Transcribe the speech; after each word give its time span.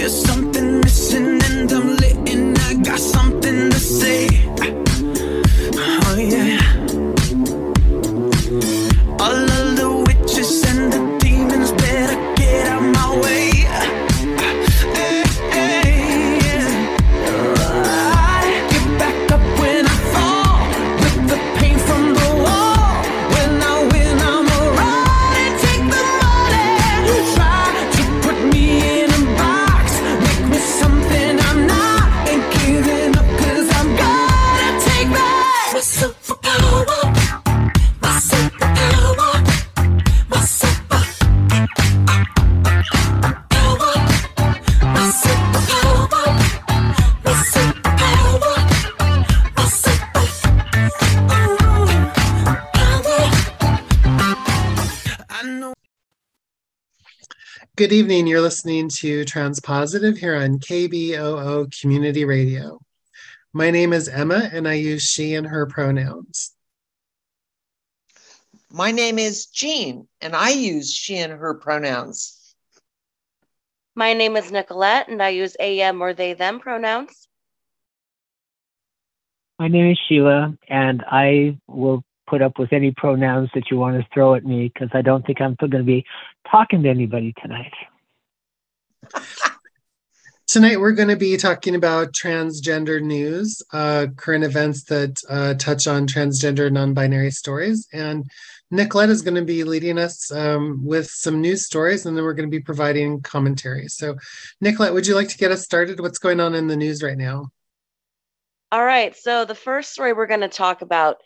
There's 0.00 0.24
something 0.24 0.49
Good 57.90 57.96
evening. 57.96 58.28
You're 58.28 58.40
listening 58.40 58.88
to 59.00 59.24
Transpositive 59.24 60.16
here 60.16 60.36
on 60.36 60.60
KBOO 60.60 61.80
Community 61.80 62.24
Radio. 62.24 62.80
My 63.52 63.72
name 63.72 63.92
is 63.92 64.06
Emma, 64.06 64.48
and 64.52 64.68
I 64.68 64.74
use 64.74 65.02
she 65.02 65.34
and 65.34 65.44
her 65.44 65.66
pronouns. 65.66 66.54
My 68.70 68.92
name 68.92 69.18
is 69.18 69.46
Jean, 69.46 70.06
and 70.20 70.36
I 70.36 70.50
use 70.50 70.94
she 70.94 71.16
and 71.16 71.32
her 71.32 71.54
pronouns. 71.54 72.54
My 73.96 74.12
name 74.12 74.36
is 74.36 74.52
Nicolette, 74.52 75.08
and 75.08 75.20
I 75.20 75.30
use 75.30 75.56
AM 75.58 76.00
or 76.00 76.14
they 76.14 76.34
them 76.34 76.60
pronouns. 76.60 77.26
My 79.58 79.66
name 79.66 79.90
is 79.90 79.98
Sheila, 80.08 80.56
and 80.68 81.02
I 81.08 81.58
will 81.66 82.04
put 82.30 82.40
up 82.40 82.58
with 82.58 82.72
any 82.72 82.92
pronouns 82.92 83.50
that 83.54 83.70
you 83.70 83.76
want 83.76 84.00
to 84.00 84.08
throw 84.14 84.34
at 84.34 84.44
me 84.44 84.70
because 84.72 84.88
I 84.94 85.02
don't 85.02 85.26
think 85.26 85.40
I'm 85.40 85.56
going 85.56 85.72
to 85.72 85.82
be 85.82 86.06
talking 86.50 86.84
to 86.84 86.88
anybody 86.88 87.34
tonight. 87.42 87.74
Tonight, 90.46 90.80
we're 90.80 90.92
going 90.92 91.08
to 91.08 91.16
be 91.16 91.36
talking 91.36 91.74
about 91.74 92.12
transgender 92.12 93.02
news, 93.02 93.62
uh, 93.72 94.06
current 94.16 94.44
events 94.44 94.84
that 94.84 95.20
uh, 95.28 95.54
touch 95.54 95.86
on 95.86 96.06
transgender 96.06 96.72
non 96.72 96.94
binary 96.94 97.30
stories. 97.30 97.86
And 97.92 98.28
Nicolette 98.72 99.10
is 99.10 99.22
going 99.22 99.36
to 99.36 99.44
be 99.44 99.62
leading 99.62 99.98
us 99.98 100.32
um, 100.32 100.84
with 100.84 101.08
some 101.08 101.40
news 101.40 101.66
stories, 101.66 102.06
and 102.06 102.16
then 102.16 102.24
we're 102.24 102.34
going 102.34 102.48
to 102.48 102.56
be 102.56 102.62
providing 102.62 103.20
commentary. 103.22 103.88
So, 103.88 104.16
Nicolette, 104.60 104.92
would 104.92 105.06
you 105.06 105.14
like 105.14 105.28
to 105.28 105.38
get 105.38 105.52
us 105.52 105.62
started? 105.62 106.00
What's 106.00 106.18
going 106.18 106.40
on 106.40 106.54
in 106.54 106.66
the 106.66 106.76
news 106.76 107.02
right 107.02 107.18
now? 107.18 107.50
All 108.72 108.84
right. 108.84 109.16
So 109.16 109.44
the 109.44 109.54
first 109.54 109.92
story 109.92 110.12
we're 110.12 110.26
going 110.26 110.40
to 110.40 110.48
talk 110.48 110.82
about 110.82 111.18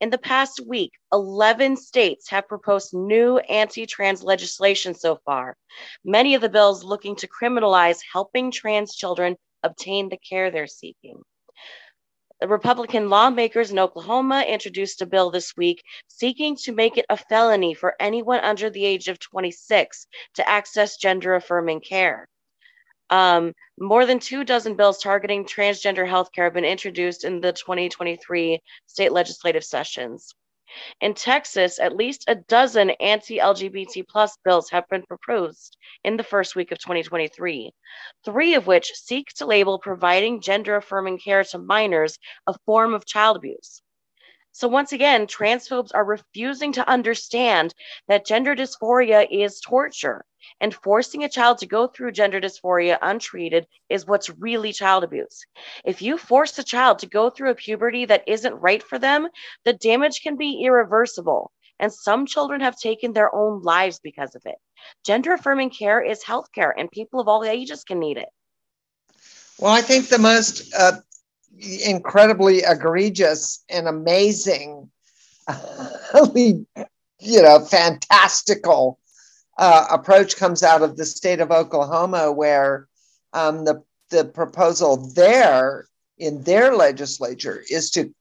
in 0.00 0.10
the 0.10 0.18
past 0.18 0.60
week, 0.66 0.92
11 1.12 1.76
states 1.76 2.30
have 2.30 2.48
proposed 2.48 2.94
new 2.94 3.38
anti 3.38 3.86
trans 3.86 4.22
legislation 4.22 4.94
so 4.94 5.18
far. 5.24 5.56
Many 6.04 6.34
of 6.34 6.40
the 6.40 6.48
bills 6.48 6.84
looking 6.84 7.16
to 7.16 7.28
criminalize 7.28 7.98
helping 8.12 8.50
trans 8.50 8.94
children 8.94 9.36
obtain 9.62 10.08
the 10.08 10.18
care 10.18 10.50
they're 10.50 10.66
seeking. 10.66 11.22
The 12.40 12.46
Republican 12.46 13.10
lawmakers 13.10 13.72
in 13.72 13.80
Oklahoma 13.80 14.42
introduced 14.42 15.02
a 15.02 15.06
bill 15.06 15.32
this 15.32 15.56
week 15.56 15.82
seeking 16.06 16.54
to 16.58 16.72
make 16.72 16.96
it 16.96 17.06
a 17.08 17.16
felony 17.16 17.74
for 17.74 17.96
anyone 17.98 18.38
under 18.40 18.70
the 18.70 18.84
age 18.84 19.08
of 19.08 19.18
26 19.18 20.06
to 20.34 20.48
access 20.48 20.96
gender 20.96 21.34
affirming 21.34 21.80
care. 21.80 22.28
Um, 23.10 23.54
more 23.78 24.04
than 24.06 24.18
two 24.18 24.44
dozen 24.44 24.74
bills 24.74 24.98
targeting 24.98 25.44
transgender 25.44 26.06
healthcare 26.06 26.44
have 26.44 26.54
been 26.54 26.64
introduced 26.64 27.24
in 27.24 27.40
the 27.40 27.52
2023 27.52 28.60
state 28.86 29.12
legislative 29.12 29.64
sessions. 29.64 30.34
In 31.00 31.14
Texas, 31.14 31.78
at 31.78 31.96
least 31.96 32.24
a 32.28 32.34
dozen 32.34 32.90
anti 32.90 33.38
LGBT 33.38 34.06
plus 34.06 34.36
bills 34.44 34.68
have 34.68 34.86
been 34.88 35.02
proposed 35.06 35.78
in 36.04 36.18
the 36.18 36.22
first 36.22 36.54
week 36.54 36.70
of 36.70 36.78
2023, 36.78 37.72
three 38.24 38.54
of 38.54 38.66
which 38.66 38.92
seek 38.92 39.28
to 39.36 39.46
label 39.46 39.78
providing 39.78 40.42
gender 40.42 40.76
affirming 40.76 41.18
care 41.18 41.42
to 41.44 41.58
minors 41.58 42.18
a 42.46 42.54
form 42.66 42.92
of 42.92 43.06
child 43.06 43.38
abuse. 43.38 43.80
So, 44.52 44.66
once 44.66 44.92
again, 44.92 45.26
transphobes 45.26 45.90
are 45.94 46.04
refusing 46.04 46.72
to 46.72 46.88
understand 46.88 47.74
that 48.08 48.26
gender 48.26 48.56
dysphoria 48.56 49.26
is 49.30 49.60
torture, 49.60 50.24
and 50.60 50.74
forcing 50.74 51.22
a 51.22 51.28
child 51.28 51.58
to 51.58 51.66
go 51.66 51.86
through 51.86 52.12
gender 52.12 52.40
dysphoria 52.40 52.98
untreated 53.02 53.66
is 53.88 54.06
what's 54.06 54.30
really 54.30 54.72
child 54.72 55.04
abuse. 55.04 55.44
If 55.84 56.02
you 56.02 56.18
force 56.18 56.58
a 56.58 56.64
child 56.64 56.98
to 57.00 57.06
go 57.06 57.30
through 57.30 57.50
a 57.50 57.54
puberty 57.54 58.04
that 58.06 58.24
isn't 58.26 58.54
right 58.54 58.82
for 58.82 58.98
them, 58.98 59.28
the 59.64 59.74
damage 59.74 60.22
can 60.22 60.36
be 60.36 60.64
irreversible. 60.64 61.52
And 61.78 61.92
some 61.92 62.26
children 62.26 62.60
have 62.60 62.76
taken 62.76 63.12
their 63.12 63.32
own 63.32 63.62
lives 63.62 64.00
because 64.00 64.34
of 64.34 64.42
it. 64.46 64.56
Gender 65.04 65.34
affirming 65.34 65.70
care 65.70 66.02
is 66.02 66.24
healthcare, 66.24 66.72
and 66.76 66.90
people 66.90 67.20
of 67.20 67.28
all 67.28 67.44
ages 67.44 67.84
can 67.84 68.00
need 68.00 68.16
it. 68.16 68.28
Well, 69.58 69.72
I 69.72 69.82
think 69.82 70.08
the 70.08 70.18
most 70.18 70.72
uh, 70.74 71.00
incredibly 71.58 72.58
egregious 72.58 73.64
and 73.68 73.88
amazing, 73.88 74.90
you 76.34 76.66
know, 77.20 77.60
fantastical 77.60 78.98
uh, 79.56 79.86
approach 79.90 80.36
comes 80.36 80.62
out 80.62 80.82
of 80.82 80.96
the 80.96 81.04
state 81.04 81.40
of 81.40 81.50
Oklahoma, 81.50 82.30
where 82.30 82.86
um, 83.32 83.64
the 83.64 83.82
the 84.10 84.24
proposal 84.24 84.96
there 85.14 85.86
in 86.16 86.42
their 86.42 86.74
legislature 86.74 87.62
is 87.70 87.90
to, 87.90 88.14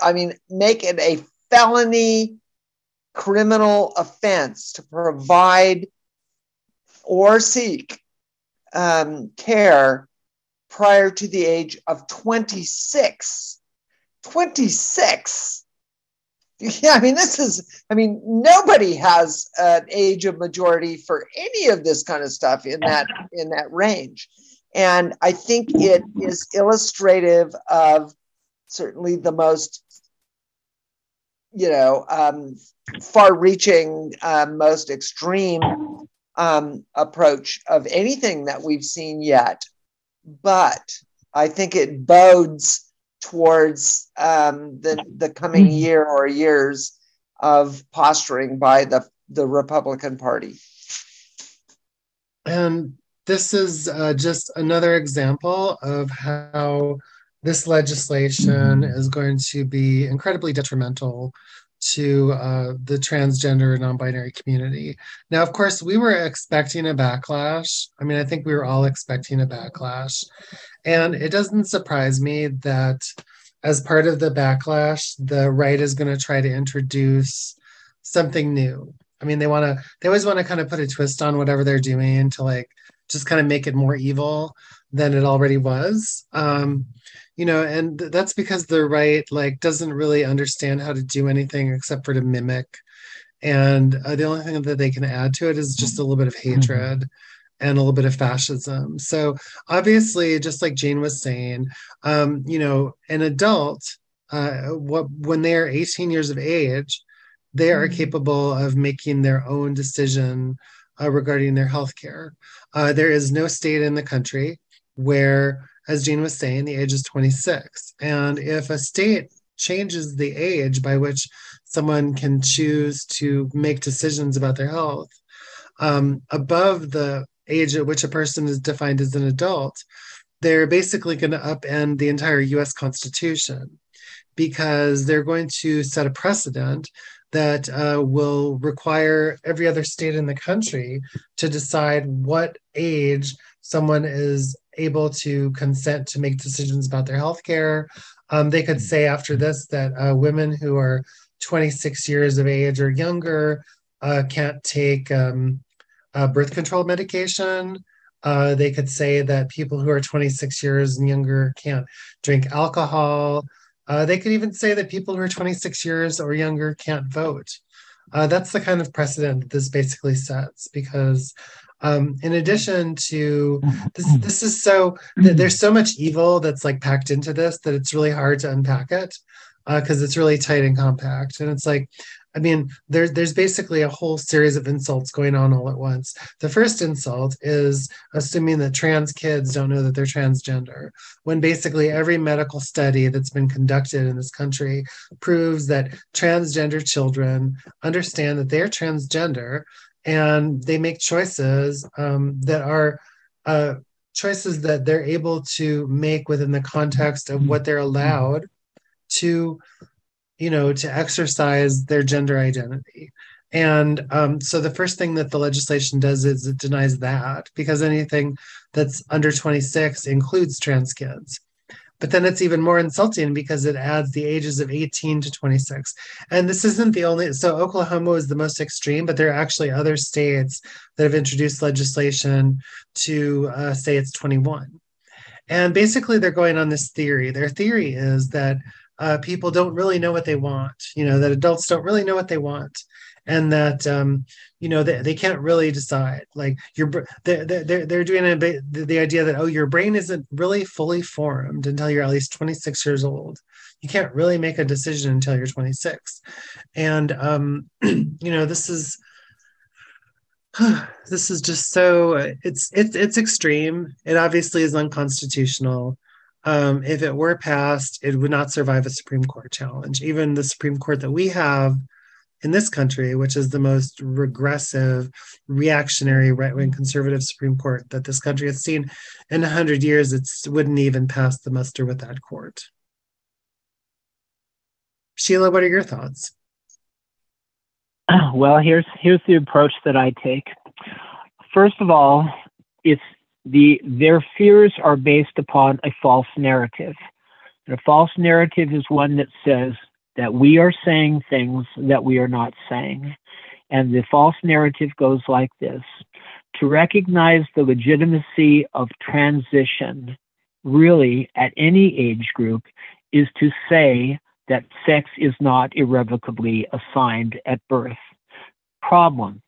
I 0.00 0.12
mean, 0.12 0.34
make 0.48 0.84
it 0.84 0.98
a 1.00 1.24
felony 1.50 2.36
criminal 3.14 3.92
offense 3.96 4.72
to 4.72 4.82
provide 4.82 5.88
or 7.02 7.40
seek 7.40 8.00
um, 8.72 9.30
care 9.36 10.08
prior 10.70 11.10
to 11.10 11.28
the 11.28 11.44
age 11.44 11.76
of 11.86 12.06
26. 12.06 13.60
26. 14.24 15.64
Yeah, 16.62 16.90
I 16.90 17.00
mean, 17.00 17.14
this 17.14 17.38
is, 17.38 17.82
I 17.88 17.94
mean, 17.94 18.20
nobody 18.22 18.94
has 18.96 19.48
an 19.56 19.86
age 19.90 20.26
of 20.26 20.36
majority 20.36 20.98
for 20.98 21.26
any 21.34 21.68
of 21.68 21.84
this 21.84 22.02
kind 22.02 22.22
of 22.22 22.30
stuff 22.30 22.66
in 22.66 22.80
that 22.80 23.06
in 23.32 23.48
that 23.48 23.72
range. 23.72 24.28
And 24.74 25.14
I 25.22 25.32
think 25.32 25.70
it 25.72 26.02
is 26.20 26.46
illustrative 26.52 27.54
of 27.70 28.12
certainly 28.66 29.16
the 29.16 29.32
most, 29.32 29.82
you 31.54 31.70
know, 31.70 32.04
um, 32.10 32.56
far-reaching, 33.00 34.12
uh, 34.20 34.46
most 34.50 34.90
extreme 34.90 35.62
um, 36.36 36.84
approach 36.94 37.60
of 37.68 37.86
anything 37.86 38.44
that 38.44 38.62
we've 38.62 38.84
seen 38.84 39.22
yet. 39.22 39.62
But 40.24 40.82
I 41.34 41.48
think 41.48 41.74
it 41.74 42.06
bodes 42.06 42.90
towards 43.20 44.10
um, 44.16 44.80
the 44.80 45.04
the 45.16 45.30
coming 45.30 45.70
year 45.70 46.04
or 46.04 46.26
years 46.26 46.98
of 47.40 47.82
posturing 47.92 48.58
by 48.58 48.84
the 48.84 49.06
the 49.28 49.46
Republican 49.46 50.16
Party. 50.16 50.56
And 52.44 52.94
this 53.26 53.54
is 53.54 53.88
uh, 53.88 54.14
just 54.14 54.50
another 54.56 54.96
example 54.96 55.78
of 55.82 56.10
how 56.10 56.98
this 57.42 57.66
legislation 57.66 58.82
is 58.84 59.08
going 59.08 59.38
to 59.50 59.64
be 59.64 60.06
incredibly 60.06 60.52
detrimental 60.52 61.32
to 61.80 62.32
uh, 62.32 62.74
the 62.84 62.96
transgender 62.96 63.78
non 63.78 63.96
binary 63.96 64.32
community. 64.32 64.96
Now, 65.30 65.42
of 65.42 65.52
course, 65.52 65.82
we 65.82 65.96
were 65.96 66.12
expecting 66.12 66.88
a 66.88 66.94
backlash. 66.94 67.88
I 68.00 68.04
mean, 68.04 68.18
I 68.18 68.24
think 68.24 68.46
we 68.46 68.54
were 68.54 68.64
all 68.64 68.84
expecting 68.84 69.40
a 69.40 69.46
backlash. 69.46 70.24
And 70.84 71.14
it 71.14 71.30
doesn't 71.30 71.66
surprise 71.66 72.20
me 72.20 72.48
that 72.48 73.02
as 73.62 73.80
part 73.80 74.06
of 74.06 74.20
the 74.20 74.30
backlash, 74.30 75.14
the 75.18 75.50
right 75.50 75.80
is 75.80 75.94
going 75.94 76.12
to 76.12 76.22
try 76.22 76.40
to 76.40 76.52
introduce 76.52 77.56
something 78.02 78.54
new. 78.54 78.92
I 79.20 79.26
mean, 79.26 79.38
they 79.38 79.46
want 79.46 79.64
to, 79.64 79.84
they 80.00 80.08
always 80.08 80.24
want 80.24 80.38
to 80.38 80.44
kind 80.44 80.60
of 80.60 80.68
put 80.68 80.80
a 80.80 80.86
twist 80.86 81.20
on 81.20 81.36
whatever 81.36 81.62
they're 81.62 81.78
doing 81.78 82.30
to 82.30 82.42
like 82.42 82.70
just 83.08 83.26
kind 83.26 83.40
of 83.40 83.46
make 83.46 83.66
it 83.66 83.74
more 83.74 83.94
evil 83.94 84.54
than 84.92 85.14
it 85.14 85.24
already 85.24 85.56
was. 85.56 86.26
Um, 86.32 86.86
you 87.40 87.46
know, 87.46 87.62
and 87.62 87.98
th- 87.98 88.12
that's 88.12 88.34
because 88.34 88.66
the 88.66 88.84
right 88.84 89.24
like 89.30 89.60
doesn't 89.60 89.94
really 89.94 90.26
understand 90.26 90.82
how 90.82 90.92
to 90.92 91.02
do 91.02 91.26
anything 91.26 91.72
except 91.72 92.04
for 92.04 92.12
to 92.12 92.20
mimic. 92.20 92.66
And 93.40 93.96
uh, 94.04 94.14
the 94.14 94.24
only 94.24 94.44
thing 94.44 94.60
that 94.60 94.76
they 94.76 94.90
can 94.90 95.04
add 95.04 95.32
to 95.36 95.48
it 95.48 95.56
is 95.56 95.74
just 95.74 95.98
a 95.98 96.02
little 96.02 96.16
bit 96.16 96.28
of 96.28 96.34
hatred 96.36 97.08
and 97.58 97.78
a 97.78 97.80
little 97.80 97.94
bit 97.94 98.04
of 98.04 98.14
fascism. 98.14 98.98
So 98.98 99.36
obviously, 99.68 100.38
just 100.38 100.60
like 100.60 100.74
Jane 100.74 101.00
was 101.00 101.22
saying, 101.22 101.68
um, 102.02 102.44
you 102.46 102.58
know, 102.58 102.92
an 103.08 103.22
adult, 103.22 103.82
uh, 104.30 104.74
what 104.74 105.10
when 105.10 105.40
they 105.40 105.54
are 105.54 105.66
18 105.66 106.10
years 106.10 106.28
of 106.28 106.36
age, 106.36 107.02
they 107.54 107.72
are 107.72 107.88
capable 107.88 108.52
of 108.52 108.76
making 108.76 109.22
their 109.22 109.48
own 109.48 109.72
decision 109.72 110.58
uh, 111.00 111.10
regarding 111.10 111.54
their 111.54 111.68
health 111.68 111.96
care. 111.96 112.34
Uh, 112.74 112.92
there 112.92 113.10
is 113.10 113.32
no 113.32 113.46
state 113.46 113.80
in 113.80 113.94
the 113.94 114.02
country 114.02 114.60
where, 114.96 115.69
as 115.88 116.04
Jane 116.04 116.22
was 116.22 116.36
saying, 116.36 116.64
the 116.64 116.76
age 116.76 116.92
is 116.92 117.02
26. 117.02 117.94
And 118.00 118.38
if 118.38 118.70
a 118.70 118.78
state 118.78 119.28
changes 119.56 120.16
the 120.16 120.34
age 120.34 120.82
by 120.82 120.96
which 120.96 121.28
someone 121.64 122.14
can 122.14 122.40
choose 122.40 123.04
to 123.04 123.50
make 123.54 123.80
decisions 123.80 124.36
about 124.36 124.56
their 124.56 124.70
health 124.70 125.10
um, 125.78 126.22
above 126.30 126.90
the 126.90 127.26
age 127.48 127.74
at 127.74 127.86
which 127.86 128.04
a 128.04 128.08
person 128.08 128.46
is 128.46 128.60
defined 128.60 129.00
as 129.00 129.14
an 129.14 129.26
adult, 129.26 129.76
they're 130.40 130.66
basically 130.66 131.16
going 131.16 131.32
to 131.32 131.38
upend 131.38 131.98
the 131.98 132.08
entire 132.08 132.40
US 132.40 132.72
Constitution 132.72 133.78
because 134.36 135.04
they're 135.04 135.24
going 135.24 135.48
to 135.60 135.82
set 135.82 136.06
a 136.06 136.10
precedent 136.10 136.88
that 137.32 137.68
uh, 137.68 138.02
will 138.02 138.58
require 138.58 139.38
every 139.44 139.68
other 139.68 139.84
state 139.84 140.14
in 140.14 140.26
the 140.26 140.34
country 140.34 141.00
to 141.36 141.48
decide 141.48 142.06
what 142.06 142.56
age 142.74 143.34
someone 143.60 144.04
is 144.04 144.56
able 144.78 145.10
to 145.10 145.50
consent 145.52 146.06
to 146.08 146.20
make 146.20 146.38
decisions 146.38 146.86
about 146.86 147.06
their 147.06 147.16
health 147.16 147.42
care. 147.42 147.88
Um, 148.30 148.50
they 148.50 148.62
could 148.62 148.80
say 148.80 149.06
after 149.06 149.36
this 149.36 149.66
that 149.66 149.92
uh, 149.92 150.14
women 150.14 150.56
who 150.56 150.76
are 150.76 151.02
26 151.40 152.08
years 152.08 152.38
of 152.38 152.46
age 152.46 152.80
or 152.80 152.90
younger 152.90 153.64
uh, 154.02 154.22
can't 154.28 154.62
take 154.62 155.10
um, 155.10 155.60
birth 156.32 156.52
control 156.52 156.84
medication. 156.84 157.78
Uh, 158.22 158.54
they 158.54 158.70
could 158.70 158.88
say 158.88 159.22
that 159.22 159.48
people 159.48 159.80
who 159.80 159.90
are 159.90 160.00
26 160.00 160.62
years 160.62 160.98
and 160.98 161.08
younger 161.08 161.52
can't 161.56 161.86
drink 162.22 162.46
alcohol. 162.52 163.44
Uh, 163.88 164.04
they 164.04 164.18
could 164.18 164.32
even 164.32 164.52
say 164.52 164.74
that 164.74 164.90
people 164.90 165.16
who 165.16 165.22
are 165.22 165.28
26 165.28 165.84
years 165.84 166.20
or 166.20 166.34
younger 166.34 166.74
can't 166.74 167.06
vote. 167.12 167.48
Uh, 168.12 168.26
that's 168.26 168.52
the 168.52 168.60
kind 168.60 168.80
of 168.80 168.92
precedent 168.92 169.40
that 169.40 169.50
this 169.50 169.68
basically 169.68 170.14
sets 170.14 170.68
because 170.68 171.34
um, 171.82 172.16
in 172.22 172.34
addition 172.34 172.94
to 173.08 173.60
this, 173.94 174.18
this 174.18 174.42
is 174.42 174.62
so 174.62 174.96
there's 175.16 175.58
so 175.58 175.72
much 175.72 175.96
evil 175.98 176.40
that's 176.40 176.64
like 176.64 176.80
packed 176.80 177.10
into 177.10 177.32
this 177.32 177.58
that 177.60 177.74
it's 177.74 177.94
really 177.94 178.10
hard 178.10 178.38
to 178.40 178.50
unpack 178.50 178.90
it 178.92 179.14
because 179.66 180.00
uh, 180.00 180.04
it's 180.04 180.16
really 180.16 180.38
tight 180.38 180.64
and 180.64 180.76
compact. 180.76 181.40
And 181.40 181.50
it's 181.50 181.66
like 181.66 181.88
I 182.34 182.38
mean, 182.38 182.70
there's 182.88 183.12
there's 183.12 183.34
basically 183.34 183.82
a 183.82 183.88
whole 183.88 184.16
series 184.16 184.56
of 184.56 184.68
insults 184.68 185.10
going 185.10 185.34
on 185.34 185.52
all 185.52 185.68
at 185.68 185.78
once. 185.78 186.14
The 186.38 186.48
first 186.48 186.80
insult 186.80 187.36
is 187.40 187.88
assuming 188.14 188.58
that 188.58 188.74
trans 188.74 189.12
kids 189.12 189.52
don't 189.52 189.68
know 189.68 189.82
that 189.82 189.94
they're 189.94 190.04
transgender, 190.04 190.90
when 191.24 191.40
basically 191.40 191.90
every 191.90 192.18
medical 192.18 192.60
study 192.60 193.08
that's 193.08 193.30
been 193.30 193.48
conducted 193.48 194.06
in 194.06 194.16
this 194.16 194.30
country 194.30 194.84
proves 195.18 195.66
that 195.66 195.92
transgender 196.14 196.84
children 196.84 197.56
understand 197.82 198.38
that 198.38 198.48
they're 198.48 198.68
transgender 198.68 199.62
and 200.04 200.62
they 200.62 200.78
make 200.78 200.98
choices 200.98 201.88
um, 201.98 202.40
that 202.42 202.62
are 202.62 203.00
uh, 203.46 203.74
choices 204.14 204.62
that 204.62 204.84
they're 204.84 205.04
able 205.04 205.42
to 205.42 205.86
make 205.88 206.28
within 206.28 206.52
the 206.52 206.60
context 206.60 207.30
of 207.30 207.46
what 207.46 207.64
they're 207.64 207.78
allowed 207.78 208.46
to 209.08 209.60
you 210.40 210.48
know, 210.48 210.72
to 210.72 210.92
exercise 210.92 211.84
their 211.84 212.02
gender 212.02 212.38
identity. 212.38 213.12
And 213.52 214.06
um, 214.10 214.40
so 214.40 214.60
the 214.60 214.70
first 214.70 214.96
thing 214.96 215.14
that 215.14 215.30
the 215.30 215.38
legislation 215.38 216.00
does 216.00 216.24
is 216.24 216.46
it 216.46 216.56
denies 216.56 216.98
that 217.00 217.50
because 217.54 217.82
anything 217.82 218.38
that's 218.72 219.04
under 219.10 219.30
26 219.30 220.06
includes 220.06 220.58
trans 220.58 220.94
kids. 220.94 221.40
But 222.00 222.10
then 222.10 222.24
it's 222.24 222.42
even 222.42 222.60
more 222.60 222.78
insulting 222.78 223.34
because 223.34 223.64
it 223.64 223.76
adds 223.76 224.10
the 224.12 224.24
ages 224.24 224.58
of 224.58 224.70
18 224.70 225.20
to 225.20 225.30
26. 225.30 225.94
And 226.30 226.48
this 226.48 226.64
isn't 226.64 226.92
the 226.92 227.04
only, 227.04 227.32
so 227.32 227.56
Oklahoma 227.56 228.12
is 228.12 228.26
the 228.26 228.34
most 228.34 228.60
extreme, 228.60 229.06
but 229.06 229.16
there 229.16 229.28
are 229.28 229.40
actually 229.40 229.70
other 229.70 229.96
states 229.96 230.60
that 230.96 231.04
have 231.04 231.14
introduced 231.14 231.62
legislation 231.62 232.58
to 232.94 233.50
uh, 233.54 233.74
say 233.74 233.96
it's 233.96 234.12
21. 234.12 234.80
And 235.48 235.74
basically, 235.74 236.18
they're 236.18 236.30
going 236.30 236.56
on 236.56 236.68
this 236.68 236.90
theory. 236.90 237.30
Their 237.30 237.48
theory 237.48 237.94
is 237.94 238.30
that 238.30 238.58
uh, 239.00 239.18
people 239.18 239.50
don't 239.50 239.74
really 239.74 239.98
know 239.98 240.12
what 240.12 240.26
they 240.26 240.36
want 240.36 240.74
you 240.94 241.06
know 241.06 241.18
that 241.18 241.32
adults 241.32 241.66
don't 241.66 241.84
really 241.84 242.04
know 242.04 242.14
what 242.14 242.28
they 242.28 242.36
want 242.36 242.84
and 243.26 243.52
that 243.52 243.86
um, 243.86 244.24
you 244.58 244.68
know 244.68 244.82
they, 244.82 245.02
they 245.02 245.14
can't 245.14 245.40
really 245.40 245.70
decide 245.70 246.24
like 246.34 246.58
your 246.76 246.90
they're, 247.24 247.44
they're, 247.44 247.86
they're 247.86 248.04
doing 248.04 248.24
a 248.24 248.36
the 248.36 248.98
idea 248.98 249.24
that 249.24 249.36
oh 249.36 249.46
your 249.46 249.66
brain 249.66 249.94
isn't 249.94 250.26
really 250.32 250.64
fully 250.64 251.02
formed 251.02 251.66
until 251.66 251.90
you're 251.90 252.02
at 252.02 252.10
least 252.10 252.32
26 252.32 252.84
years 252.84 253.04
old. 253.04 253.38
You 253.82 253.88
can't 253.88 254.14
really 254.14 254.36
make 254.36 254.58
a 254.58 254.64
decision 254.64 255.12
until 255.12 255.36
you're 255.36 255.46
26 255.46 256.20
and 256.74 257.12
um, 257.12 257.70
you 257.82 258.16
know 258.22 258.46
this 258.46 258.68
is 258.68 258.98
this 261.10 261.30
is 261.30 261.40
just 261.40 261.70
so 261.70 262.14
it's 262.42 262.70
it's 262.72 262.96
it's 262.96 263.18
extreme. 263.18 263.94
It 264.04 264.16
obviously 264.16 264.62
is 264.62 264.74
unconstitutional. 264.74 265.98
Um, 266.44 266.82
if 266.84 267.02
it 267.02 267.14
were 267.14 267.36
passed, 267.36 268.00
it 268.02 268.16
would 268.16 268.30
not 268.30 268.50
survive 268.50 268.86
a 268.86 268.90
Supreme 268.90 269.24
Court 269.24 269.52
challenge. 269.52 270.02
Even 270.02 270.34
the 270.34 270.44
Supreme 270.44 270.78
Court 270.78 271.00
that 271.00 271.10
we 271.10 271.28
have 271.28 271.76
in 272.42 272.50
this 272.50 272.68
country, 272.68 273.14
which 273.14 273.36
is 273.36 273.50
the 273.50 273.58
most 273.58 274.00
regressive, 274.00 275.10
reactionary, 275.46 276.32
right 276.32 276.54
wing 276.54 276.72
conservative 276.72 277.22
Supreme 277.22 277.56
Court 277.56 277.88
that 277.90 278.04
this 278.04 278.20
country 278.20 278.46
has 278.46 278.62
seen 278.62 278.90
in 279.30 279.42
100 279.42 279.82
years, 279.82 280.12
it 280.12 280.28
wouldn't 280.48 280.78
even 280.78 281.06
pass 281.06 281.40
the 281.40 281.50
muster 281.50 281.84
with 281.84 282.00
that 282.00 282.20
court. 282.22 282.64
Sheila, 285.14 285.50
what 285.50 285.62
are 285.62 285.68
your 285.68 285.82
thoughts? 285.82 286.32
Well, 288.34 288.58
here's 288.58 288.86
here's 289.00 289.20
the 289.26 289.36
approach 289.36 289.72
that 289.84 289.96
I 289.96 290.12
take. 290.22 290.48
First 291.54 291.76
of 291.80 291.90
all, 291.90 292.28
it's 292.82 293.02
the 293.44 293.80
their 293.84 294.24
fears 294.36 294.72
are 294.82 294.96
based 294.96 295.38
upon 295.38 295.78
a 295.84 295.94
false 296.02 296.26
narrative. 296.36 296.94
And 297.66 297.78
a 297.78 297.82
false 297.84 298.10
narrative 298.16 298.72
is 298.72 298.84
one 298.88 299.16
that 299.16 299.28
says 299.44 299.74
that 300.20 300.34
we 300.34 300.58
are 300.58 300.72
saying 300.84 301.22
things 301.30 301.64
that 301.78 302.04
we 302.04 302.18
are 302.18 302.28
not 302.28 302.52
saying. 302.68 303.16
And 303.70 303.90
the 303.90 304.04
false 304.10 304.34
narrative 304.44 304.90
goes 304.98 305.22
like 305.28 305.48
this 305.60 305.80
to 306.56 306.66
recognize 306.68 307.44
the 307.56 307.62
legitimacy 307.62 308.66
of 308.74 308.90
transition, 309.00 310.14
really, 310.62 311.30
at 311.36 311.54
any 311.56 311.98
age 311.98 312.28
group, 312.34 312.64
is 313.14 313.28
to 313.38 313.50
say 313.66 314.18
that 314.48 314.66
sex 314.84 315.08
is 315.16 315.32
not 315.40 315.74
irrevocably 315.74 316.66
assigned 316.70 317.40
at 317.46 317.66
birth. 317.68 317.96
Problem 318.82 319.40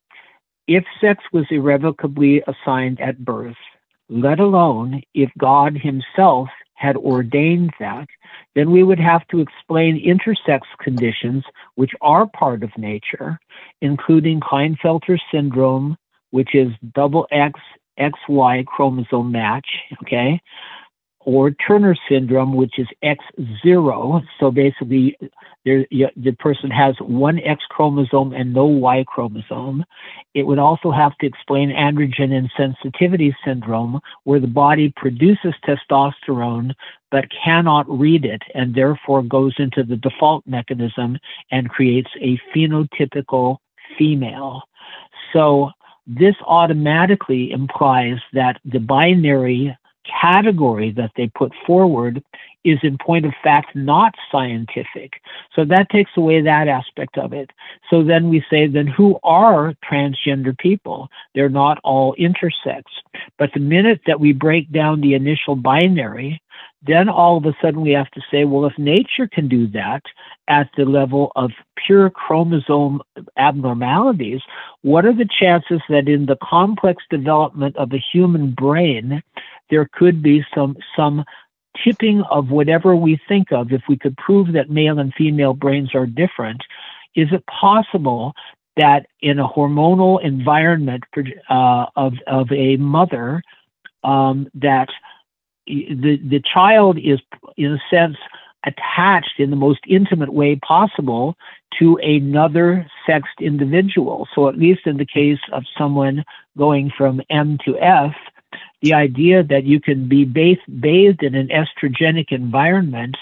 if 0.67 0.85
sex 0.99 1.23
was 1.31 1.45
irrevocably 1.51 2.41
assigned 2.47 2.99
at 2.99 3.23
birth, 3.23 3.61
let 4.09 4.39
alone 4.39 5.03
if 5.13 5.29
God 5.37 5.77
Himself 5.77 6.49
had 6.75 6.97
ordained 6.97 7.71
that, 7.79 8.07
then 8.55 8.71
we 8.71 8.83
would 8.83 8.99
have 8.99 9.27
to 9.27 9.39
explain 9.39 10.03
intersex 10.03 10.61
conditions, 10.79 11.43
which 11.75 11.91
are 12.01 12.27
part 12.27 12.63
of 12.63 12.77
nature, 12.77 13.39
including 13.81 14.39
Klinefelter 14.39 15.17
syndrome, 15.31 15.97
which 16.31 16.55
is 16.55 16.71
double 16.93 17.27
X 17.31 17.59
XY 17.99 18.65
chromosome 18.65 19.31
match, 19.31 19.67
okay, 20.01 20.41
or 21.25 21.51
Turner 21.51 21.95
syndrome, 22.09 22.55
which 22.55 22.77
is 22.77 22.87
X0. 23.03 24.23
So 24.39 24.51
basically, 24.51 25.17
there, 25.65 25.85
the 25.91 26.35
person 26.39 26.69
has 26.69 26.95
one 26.99 27.39
X 27.39 27.63
chromosome 27.69 28.33
and 28.33 28.53
no 28.53 28.65
Y 28.65 29.03
chromosome. 29.07 29.85
It 30.33 30.43
would 30.43 30.59
also 30.59 30.91
have 30.91 31.17
to 31.19 31.25
explain 31.25 31.69
androgen 31.69 32.31
insensitivity 32.31 33.33
syndrome, 33.45 33.99
where 34.23 34.39
the 34.39 34.47
body 34.47 34.93
produces 34.95 35.53
testosterone 35.65 36.73
but 37.11 37.25
cannot 37.43 37.87
read 37.87 38.25
it 38.25 38.41
and 38.55 38.73
therefore 38.73 39.21
goes 39.23 39.53
into 39.59 39.83
the 39.83 39.97
default 39.97 40.45
mechanism 40.47 41.17
and 41.51 41.69
creates 41.69 42.09
a 42.19 42.39
phenotypical 42.53 43.57
female. 43.97 44.63
So 45.31 45.69
this 46.05 46.35
automatically 46.45 47.51
implies 47.51 48.17
that 48.33 48.59
the 48.65 48.79
binary 48.79 49.77
category 50.21 50.91
that 50.91 51.11
they 51.15 51.27
put 51.27 51.51
forward 51.65 52.23
is 52.63 52.79
in 52.83 52.97
point 52.97 53.25
of 53.25 53.33
fact 53.43 53.75
not 53.75 54.13
scientific. 54.31 55.21
So 55.55 55.65
that 55.65 55.89
takes 55.89 56.11
away 56.15 56.41
that 56.41 56.67
aspect 56.67 57.17
of 57.17 57.33
it. 57.33 57.51
So 57.89 58.03
then 58.03 58.29
we 58.29 58.43
say, 58.49 58.67
then 58.67 58.87
who 58.87 59.19
are 59.23 59.73
transgender 59.89 60.57
people? 60.57 61.09
They're 61.35 61.49
not 61.49 61.79
all 61.83 62.15
intersex. 62.17 62.83
But 63.37 63.51
the 63.53 63.59
minute 63.59 64.01
that 64.07 64.19
we 64.19 64.31
break 64.33 64.71
down 64.71 65.01
the 65.01 65.13
initial 65.13 65.55
binary, 65.55 66.41
then 66.85 67.09
all 67.09 67.37
of 67.37 67.45
a 67.45 67.55
sudden 67.61 67.81
we 67.81 67.91
have 67.91 68.11
to 68.11 68.21
say, 68.31 68.45
well, 68.45 68.65
if 68.65 68.77
nature 68.77 69.27
can 69.27 69.47
do 69.47 69.67
that 69.67 70.01
at 70.47 70.69
the 70.77 70.85
level 70.85 71.31
of 71.35 71.51
pure 71.85 72.09
chromosome 72.09 73.01
abnormalities, 73.37 74.41
what 74.81 75.05
are 75.05 75.13
the 75.13 75.29
chances 75.39 75.81
that 75.89 76.07
in 76.07 76.25
the 76.25 76.37
complex 76.43 77.03
development 77.09 77.75
of 77.77 77.93
a 77.93 78.03
human 78.11 78.51
brain, 78.51 79.23
there 79.69 79.89
could 79.93 80.21
be 80.21 80.45
some 80.53 80.75
some 80.95 81.23
tipping 81.83 82.21
of 82.29 82.49
whatever 82.49 82.95
we 82.95 83.19
think 83.27 83.51
of? 83.51 83.71
If 83.71 83.83
we 83.89 83.97
could 83.97 84.17
prove 84.17 84.53
that 84.53 84.69
male 84.69 84.99
and 84.99 85.13
female 85.13 85.53
brains 85.53 85.95
are 85.95 86.05
different 86.05 86.61
is 87.15 87.27
it 87.31 87.43
possible 87.45 88.33
that 88.75 89.05
in 89.21 89.39
a 89.39 89.47
hormonal 89.47 90.23
environment 90.23 91.03
uh, 91.49 91.85
of, 91.95 92.13
of 92.25 92.51
a 92.51 92.77
mother 92.77 93.41
um, 94.03 94.47
that 94.55 94.89
the, 95.67 96.19
the 96.23 96.41
child 96.53 96.97
is 96.97 97.19
in 97.57 97.73
a 97.73 97.81
sense 97.89 98.17
attached 98.65 99.39
in 99.39 99.49
the 99.49 99.55
most 99.55 99.79
intimate 99.87 100.33
way 100.33 100.55
possible 100.55 101.35
to 101.79 101.97
another 101.97 102.87
sexed 103.05 103.41
individual. 103.41 104.27
So 104.33 104.47
at 104.47 104.57
least 104.57 104.81
in 104.85 104.97
the 104.97 105.05
case 105.05 105.39
of 105.51 105.63
someone 105.77 106.23
going 106.57 106.91
from 106.97 107.21
m 107.29 107.57
to 107.65 107.77
f 107.79 108.15
the 108.81 108.93
idea 108.93 109.43
that 109.43 109.63
you 109.63 109.79
can 109.79 110.07
be 110.07 110.25
bathed, 110.25 110.61
bathed 110.81 111.23
in 111.23 111.35
an 111.35 111.49
estrogenic 111.49 112.31
environment 112.31 113.15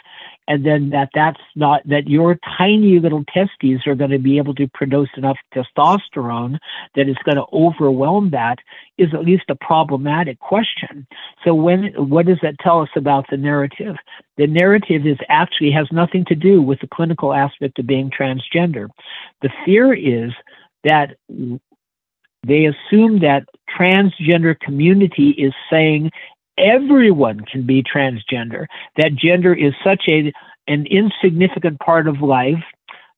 and 0.51 0.65
then 0.65 0.89
that 0.89 1.08
that's 1.15 1.39
not 1.55 1.81
that 1.88 2.10
your 2.10 2.38
tiny 2.58 3.00
little 3.00 3.24
testes 3.34 3.88
are 3.88 3.96
going 3.96 4.12
to 4.12 4.20
be 4.20 4.38
able 4.38 4.53
to 4.55 4.67
produce 4.74 5.08
enough 5.15 5.38
testosterone 5.55 6.58
that 6.93 7.08
it's 7.08 7.24
going 7.24 7.38
to 7.38 7.46
overwhelm 7.53 8.31
that 8.31 8.58
is 8.98 9.08
at 9.13 9.24
least 9.24 9.43
a 9.48 9.55
problematic 9.55 10.38
question. 10.41 11.08
So 11.46 11.55
when 11.55 11.93
what 11.96 12.25
does 12.25 12.39
that 12.41 12.60
tell 12.60 12.81
us 12.81 12.89
about 12.98 13.27
the 13.29 13.38
narrative? 13.38 13.96
The 14.36 14.48
narrative 14.48 15.08
is 15.08 15.17
actually 15.29 15.72
has 15.72 15.88
nothing 15.89 16.25
to 16.25 16.36
do 16.36 16.62
with 16.62 16.81
the 16.81 16.89
clinical 16.93 17.34
aspect 17.34 17.79
of 17.79 17.88
being 17.88 18.12
transgender. 18.12 18.89
The 19.41 19.51
fear 19.63 19.93
is 19.93 20.34
that 20.84 21.15
they 22.46 22.65
assume 22.65 23.20
that 23.20 23.46
transgender 23.70 24.60
community 24.60 25.29
is 25.29 25.53
saying 25.72 26.12
everyone 26.58 27.41
can 27.51 27.65
be 27.65 27.84
transgender, 27.84 28.65
that 28.98 29.15
gender 29.15 29.53
is 29.53 29.74
such 29.84 30.03
a, 30.10 30.31
an 30.67 30.86
insignificant 30.88 31.79
part 31.79 32.08
of 32.08 32.22
life 32.22 32.63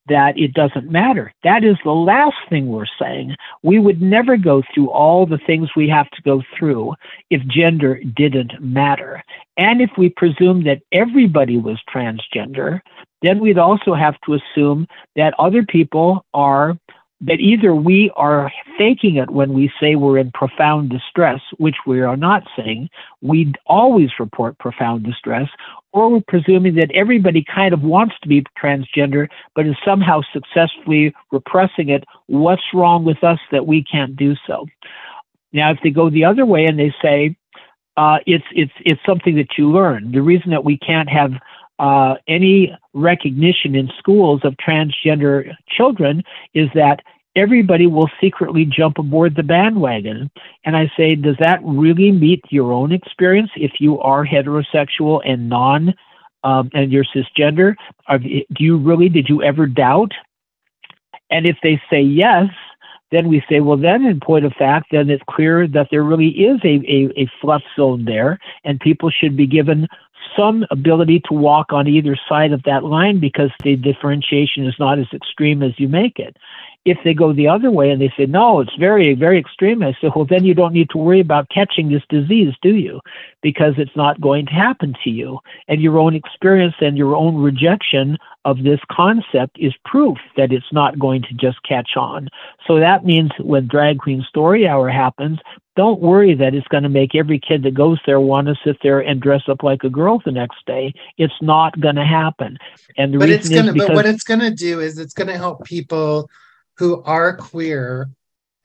that 0.08 0.38
it 0.38 0.54
doesn't 0.54 0.92
matter. 0.92 1.32
That 1.44 1.64
is 1.64 1.78
the 1.84 1.92
last 1.92 2.36
thing 2.50 2.68
we're 2.68 2.86
saying. 3.00 3.36
We 3.62 3.80
would 3.80 4.02
never 4.02 4.36
go 4.36 4.62
through 4.74 4.90
all 4.90 5.26
the 5.26 5.40
things 5.46 5.70
we 5.76 5.88
have 5.90 6.10
to 6.12 6.22
go 6.24 6.44
through 6.58 6.94
if 7.30 7.42
gender 7.48 8.02
didn't 8.16 8.62
matter. 8.62 9.24
And 9.58 9.82
if 9.82 9.92
we 9.98 10.10
presume 10.10 10.66
that 10.66 10.82
everybody 10.92 11.58
was 11.58 11.80
transgender, 11.94 12.82
then 13.22 13.40
we'd 13.40 13.58
also 13.58 13.94
have 13.94 14.16
to 14.26 14.34
assume 14.36 14.88
that 15.16 15.34
other 15.40 15.64
people 15.64 16.26
are 16.34 16.78
that 17.26 17.40
either 17.40 17.74
we 17.74 18.12
are 18.16 18.52
faking 18.78 19.16
it 19.16 19.30
when 19.30 19.54
we 19.54 19.72
say 19.80 19.96
we're 19.96 20.18
in 20.18 20.32
profound 20.32 20.90
distress, 20.90 21.40
which 21.58 21.78
we 21.88 22.02
are 22.02 22.18
not 22.18 22.44
saying, 22.58 22.90
we 23.22 23.54
always 23.66 24.10
report 24.20 24.58
profound 24.60 25.04
distress, 25.04 25.48
or 25.94 26.10
we're 26.10 26.22
presuming 26.28 26.76
that 26.76 26.92
everybody 26.94 27.44
kind 27.44 27.74
of 27.74 27.82
wants 27.82 28.16
to 28.22 28.28
be 28.28 28.44
transgender, 28.62 29.28
but 29.56 29.66
is 29.66 29.76
somehow 29.86 30.22
successfully 30.34 31.14
repressing 31.32 31.90
it. 31.90 32.04
What's 32.28 32.74
wrong 32.74 33.06
with 33.06 33.24
us 33.24 33.40
that 33.52 33.68
we 33.68 33.84
can't 33.84 34.16
do 34.16 34.36
so? 34.46 34.66
Now, 35.54 35.72
if 35.72 35.78
they 35.84 35.92
go 35.92 36.10
the 36.10 36.26
other 36.26 36.46
way 36.46 36.66
and 36.66 36.78
they 36.78 36.94
say, 37.02 37.38
uh, 37.96 38.18
it's 38.26 38.46
it's 38.54 38.74
it's 38.84 39.02
something 39.06 39.36
that 39.36 39.58
you 39.58 39.72
learn. 39.72 40.12
The 40.12 40.22
reason 40.22 40.50
that 40.50 40.66
we 40.66 40.80
can't 40.80 41.10
have 41.10 41.34
uh, 41.84 42.16
any 42.30 42.74
recognition 42.94 43.76
in 43.76 43.90
schools 44.00 44.40
of 44.46 44.56
transgender 44.56 45.54
children 45.68 46.24
is 46.54 46.70
that 46.74 47.02
everybody 47.36 47.88
will 47.88 48.10
secretly 48.22 48.64
jump 48.64 48.98
aboard 48.98 49.36
the 49.36 49.44
bandwagon. 49.44 50.32
And 50.64 50.78
I 50.78 50.90
say, 50.96 51.16
does 51.16 51.36
that 51.40 51.60
really 51.62 52.10
meet 52.14 52.42
your 52.50 52.72
own 52.72 52.94
experience 52.94 53.50
if 53.58 53.74
you 53.80 54.00
are 54.00 54.26
heterosexual 54.26 55.20
and 55.26 55.50
non 55.50 55.94
um, 56.46 56.70
and 56.74 56.90
you're 56.90 57.04
cisgender? 57.14 57.76
Are, 58.08 58.18
do 58.20 58.46
you 58.60 58.78
really, 58.78 59.10
did 59.10 59.28
you 59.28 59.44
ever 59.44 59.68
doubt? 59.68 60.14
And 61.30 61.46
if 61.46 61.58
they 61.64 61.82
say 61.90 62.02
yes, 62.02 62.46
then 63.12 63.28
we 63.28 63.44
say, 63.50 63.60
well, 63.60 63.78
then 63.78 64.06
in 64.06 64.22
point 64.22 64.46
of 64.46 64.54
fact, 64.54 64.88
then 64.92 65.10
it's 65.10 65.24
clear 65.30 65.68
that 65.68 65.88
there 65.92 66.04
really 66.04 66.30
is 66.30 66.62
a, 66.64 66.82
a, 66.88 67.24
a 67.24 67.32
fluff 67.42 67.62
zone 67.76 68.06
there, 68.06 68.40
and 68.64 68.80
people 68.80 69.12
should 69.12 69.36
be 69.36 69.48
given 69.48 69.86
some 70.38 70.66
ability 70.72 71.22
to 71.26 71.34
walk 71.34 71.72
on 71.72 71.88
either 71.88 72.18
side 72.28 72.52
of 72.52 72.64
that 72.64 72.84
line 72.84 73.20
because 73.20 73.52
the 73.64 73.76
differentiation 73.76 74.66
is 74.66 74.76
not 74.80 75.00
as 75.00 75.08
extreme 75.14 75.62
as 75.64 75.80
you 75.80 75.88
make 75.88 76.20
it. 76.20 76.38
If 76.86 76.98
they 77.06 77.14
go 77.14 77.32
the 77.32 77.48
other 77.48 77.72
way 77.72 77.92
and 77.92 78.02
they 78.02 78.14
say, 78.18 78.26
no, 78.26 78.60
it's 78.60 78.76
very, 78.78 79.14
very 79.14 79.40
extreme, 79.40 79.82
I 79.82 79.94
say, 80.02 80.12
well, 80.14 80.26
then 80.26 80.44
you 80.44 80.54
don't 80.54 80.74
need 80.74 80.90
to 80.90 80.98
worry 80.98 81.22
about 81.22 81.50
catching 81.50 81.90
this 81.90 82.04
disease, 82.10 82.54
do 82.62 82.76
you? 82.76 83.00
Because 83.42 83.76
it's 83.78 83.96
not 83.96 84.20
going 84.20 84.48
to 84.48 84.52
happen 84.52 84.94
to 85.04 85.10
you. 85.10 85.40
And 85.70 85.82
your 85.82 85.98
own 85.98 86.14
experience 86.14 86.76
and 86.82 86.98
your 86.98 87.16
own 87.16 87.38
rejection 87.38 88.18
of 88.44 88.64
this 88.64 88.82
concept 88.92 89.58
is 89.60 89.74
proof 89.86 90.18
that 90.36 90.52
it's 90.52 90.74
not 90.74 91.00
going 91.00 91.22
to 91.22 91.34
just 91.36 91.64
catch 91.64 91.92
on. 91.96 92.28
So 92.68 92.80
that 92.80 93.06
means 93.06 93.32
when 93.40 93.68
Drag 93.68 94.00
Queen 94.00 94.26
Story 94.28 94.68
Hour 94.68 94.90
happens, 94.90 95.40
don't 95.76 96.02
worry 96.02 96.36
that 96.36 96.54
it's 96.54 96.68
going 96.68 96.84
to 96.84 96.90
make 96.90 97.16
every 97.16 97.40
kid 97.40 97.64
that 97.64 97.74
goes 97.74 98.00
there 98.06 98.20
want 98.20 98.48
to 98.48 98.56
sit 98.64 98.78
there 98.84 99.00
and 99.00 99.22
dress 99.22 99.44
up 99.48 99.64
like 99.64 99.84
a 99.84 99.90
girl 99.90 100.22
the 100.24 100.32
next 100.32 100.66
day. 100.68 100.94
It's 101.18 101.34
not 101.42 101.80
going 101.80 101.96
to 101.96 102.06
happen. 102.06 102.58
And 102.98 103.14
the 103.14 103.20
but 103.20 103.30
reason 103.30 103.40
it's 103.40 103.50
going 103.50 103.66
to, 103.68 103.74
because, 103.74 103.88
but 103.88 103.96
what 103.96 104.06
it's 104.06 104.24
going 104.24 104.42
to 104.42 104.52
do 104.52 104.82
is 104.82 105.00
it's 105.00 105.14
going 105.14 105.30
to 105.30 105.38
help 105.38 105.64
people 105.64 106.30
who 106.78 107.02
are 107.04 107.36
queer 107.38 108.10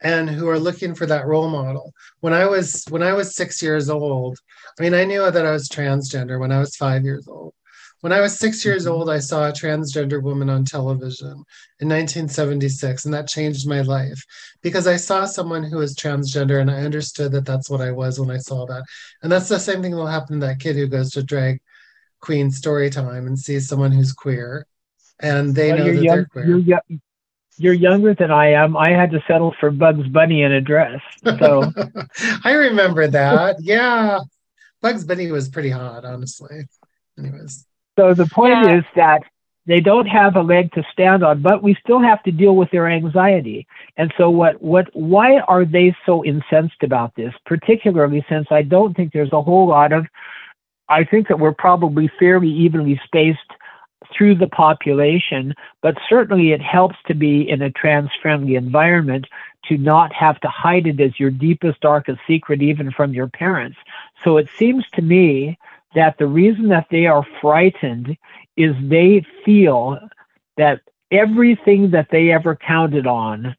and 0.01 0.29
who 0.29 0.47
are 0.47 0.59
looking 0.59 0.95
for 0.95 1.05
that 1.05 1.27
role 1.27 1.49
model. 1.49 1.93
When 2.21 2.33
I 2.33 2.45
was 2.45 2.85
when 2.89 3.03
I 3.03 3.13
was 3.13 3.35
6 3.35 3.61
years 3.61 3.89
old, 3.89 4.37
I 4.79 4.83
mean 4.83 4.93
I 4.93 5.05
knew 5.05 5.29
that 5.29 5.45
I 5.45 5.51
was 5.51 5.69
transgender 5.69 6.39
when 6.39 6.51
I 6.51 6.59
was 6.59 6.75
5 6.75 7.03
years 7.03 7.27
old. 7.27 7.53
When 8.01 8.13
I 8.13 8.21
was 8.21 8.39
6 8.39 8.63
years 8.63 8.85
Mm-hmm. 8.85 8.93
old, 8.93 9.09
I 9.09 9.19
saw 9.19 9.49
a 9.49 9.51
transgender 9.51 10.21
woman 10.23 10.49
on 10.49 10.63
television 10.63 11.43
in 11.81 11.89
1976 11.89 13.05
and 13.05 13.13
that 13.13 13.27
changed 13.27 13.67
my 13.67 13.81
life 13.81 14.23
because 14.61 14.87
I 14.87 14.95
saw 14.95 15.25
someone 15.25 15.63
who 15.63 15.77
was 15.77 15.95
transgender 15.95 16.61
and 16.61 16.71
I 16.71 16.81
understood 16.83 17.31
that 17.33 17.45
that's 17.45 17.69
what 17.69 17.81
I 17.81 17.91
was 17.91 18.19
when 18.19 18.31
I 18.31 18.37
saw 18.37 18.65
that. 18.67 18.83
And 19.21 19.31
that's 19.31 19.49
the 19.49 19.59
same 19.59 19.81
thing 19.81 19.91
that 19.91 19.97
will 19.97 20.07
happen 20.07 20.39
to 20.39 20.45
that 20.47 20.59
kid 20.59 20.75
who 20.77 20.87
goes 20.87 21.11
to 21.11 21.23
drag 21.23 21.61
queen 22.21 22.51
story 22.51 22.89
time 22.89 23.27
and 23.27 23.37
sees 23.39 23.67
someone 23.67 23.91
who's 23.91 24.13
queer 24.13 24.65
and 25.21 25.55
they 25.55 25.69
well, 25.69 25.77
know 25.77 25.93
that 25.93 26.03
young, 26.03 26.15
they're 26.15 26.25
queer. 26.25 26.47
you're, 26.47 26.59
yo- 26.59 26.79
you're 27.59 27.73
younger 27.73 28.13
than 28.15 28.31
I 28.31 28.53
am. 28.53 28.75
I 28.77 28.89
had 28.91 29.11
to 29.11 29.23
settle 29.27 29.53
for 29.59 29.69
Bugs 29.69 30.07
Bunny 30.07 30.41
in 30.41 30.51
a 30.51 30.61
dress. 30.61 31.01
So 31.39 31.71
I 32.43 32.53
remember 32.53 33.07
that. 33.07 33.57
Yeah. 33.59 34.19
Bugs 34.81 35.03
Bunny 35.03 35.31
was 35.31 35.49
pretty 35.49 35.69
hot, 35.69 36.05
honestly. 36.05 36.65
Anyways. 37.17 37.65
So 37.97 38.13
the 38.13 38.27
point 38.27 38.65
Yeah. 38.65 38.77
is 38.77 38.83
that 38.95 39.21
they 39.65 39.81
don't 39.81 40.07
have 40.07 40.35
a 40.35 40.41
leg 40.41 40.71
to 40.73 40.83
stand 40.91 41.23
on, 41.23 41.41
but 41.41 41.61
we 41.61 41.75
still 41.83 41.99
have 41.99 42.23
to 42.23 42.31
deal 42.31 42.55
with 42.55 42.71
their 42.71 42.87
anxiety. 42.87 43.67
And 43.97 44.11
so 44.17 44.29
what 44.29 44.61
what 44.61 44.87
why 44.93 45.39
are 45.41 45.65
they 45.65 45.95
so 46.05 46.23
incensed 46.25 46.81
about 46.81 47.13
this? 47.15 47.33
Particularly 47.45 48.25
since 48.29 48.47
I 48.51 48.61
don't 48.63 48.95
think 48.95 49.11
there's 49.13 49.33
a 49.33 49.41
whole 49.41 49.67
lot 49.67 49.91
of 49.91 50.07
I 50.87 51.03
think 51.03 51.27
that 51.27 51.39
we're 51.39 51.53
probably 51.53 52.09
fairly 52.17 52.49
evenly 52.49 52.99
spaced 53.05 53.39
through 54.15 54.35
the 54.35 54.47
population, 54.47 55.53
but 55.81 55.97
certainly 56.07 56.51
it 56.51 56.61
helps 56.61 56.95
to 57.07 57.13
be 57.13 57.49
in 57.49 57.61
a 57.61 57.71
trans 57.71 58.09
friendly 58.21 58.55
environment 58.55 59.27
to 59.65 59.77
not 59.77 60.13
have 60.13 60.39
to 60.41 60.47
hide 60.47 60.87
it 60.87 60.99
as 60.99 61.19
your 61.19 61.31
deepest, 61.31 61.79
darkest 61.81 62.19
secret, 62.27 62.61
even 62.61 62.91
from 62.91 63.13
your 63.13 63.27
parents. 63.27 63.77
So 64.23 64.37
it 64.37 64.49
seems 64.57 64.85
to 64.93 65.01
me 65.01 65.57
that 65.95 66.17
the 66.17 66.27
reason 66.27 66.69
that 66.69 66.87
they 66.89 67.05
are 67.07 67.25
frightened 67.41 68.17
is 68.57 68.75
they 68.81 69.25
feel 69.45 69.99
that 70.57 70.81
everything 71.11 71.91
that 71.91 72.09
they 72.11 72.31
ever 72.31 72.55
counted 72.55 73.07
on 73.07 73.55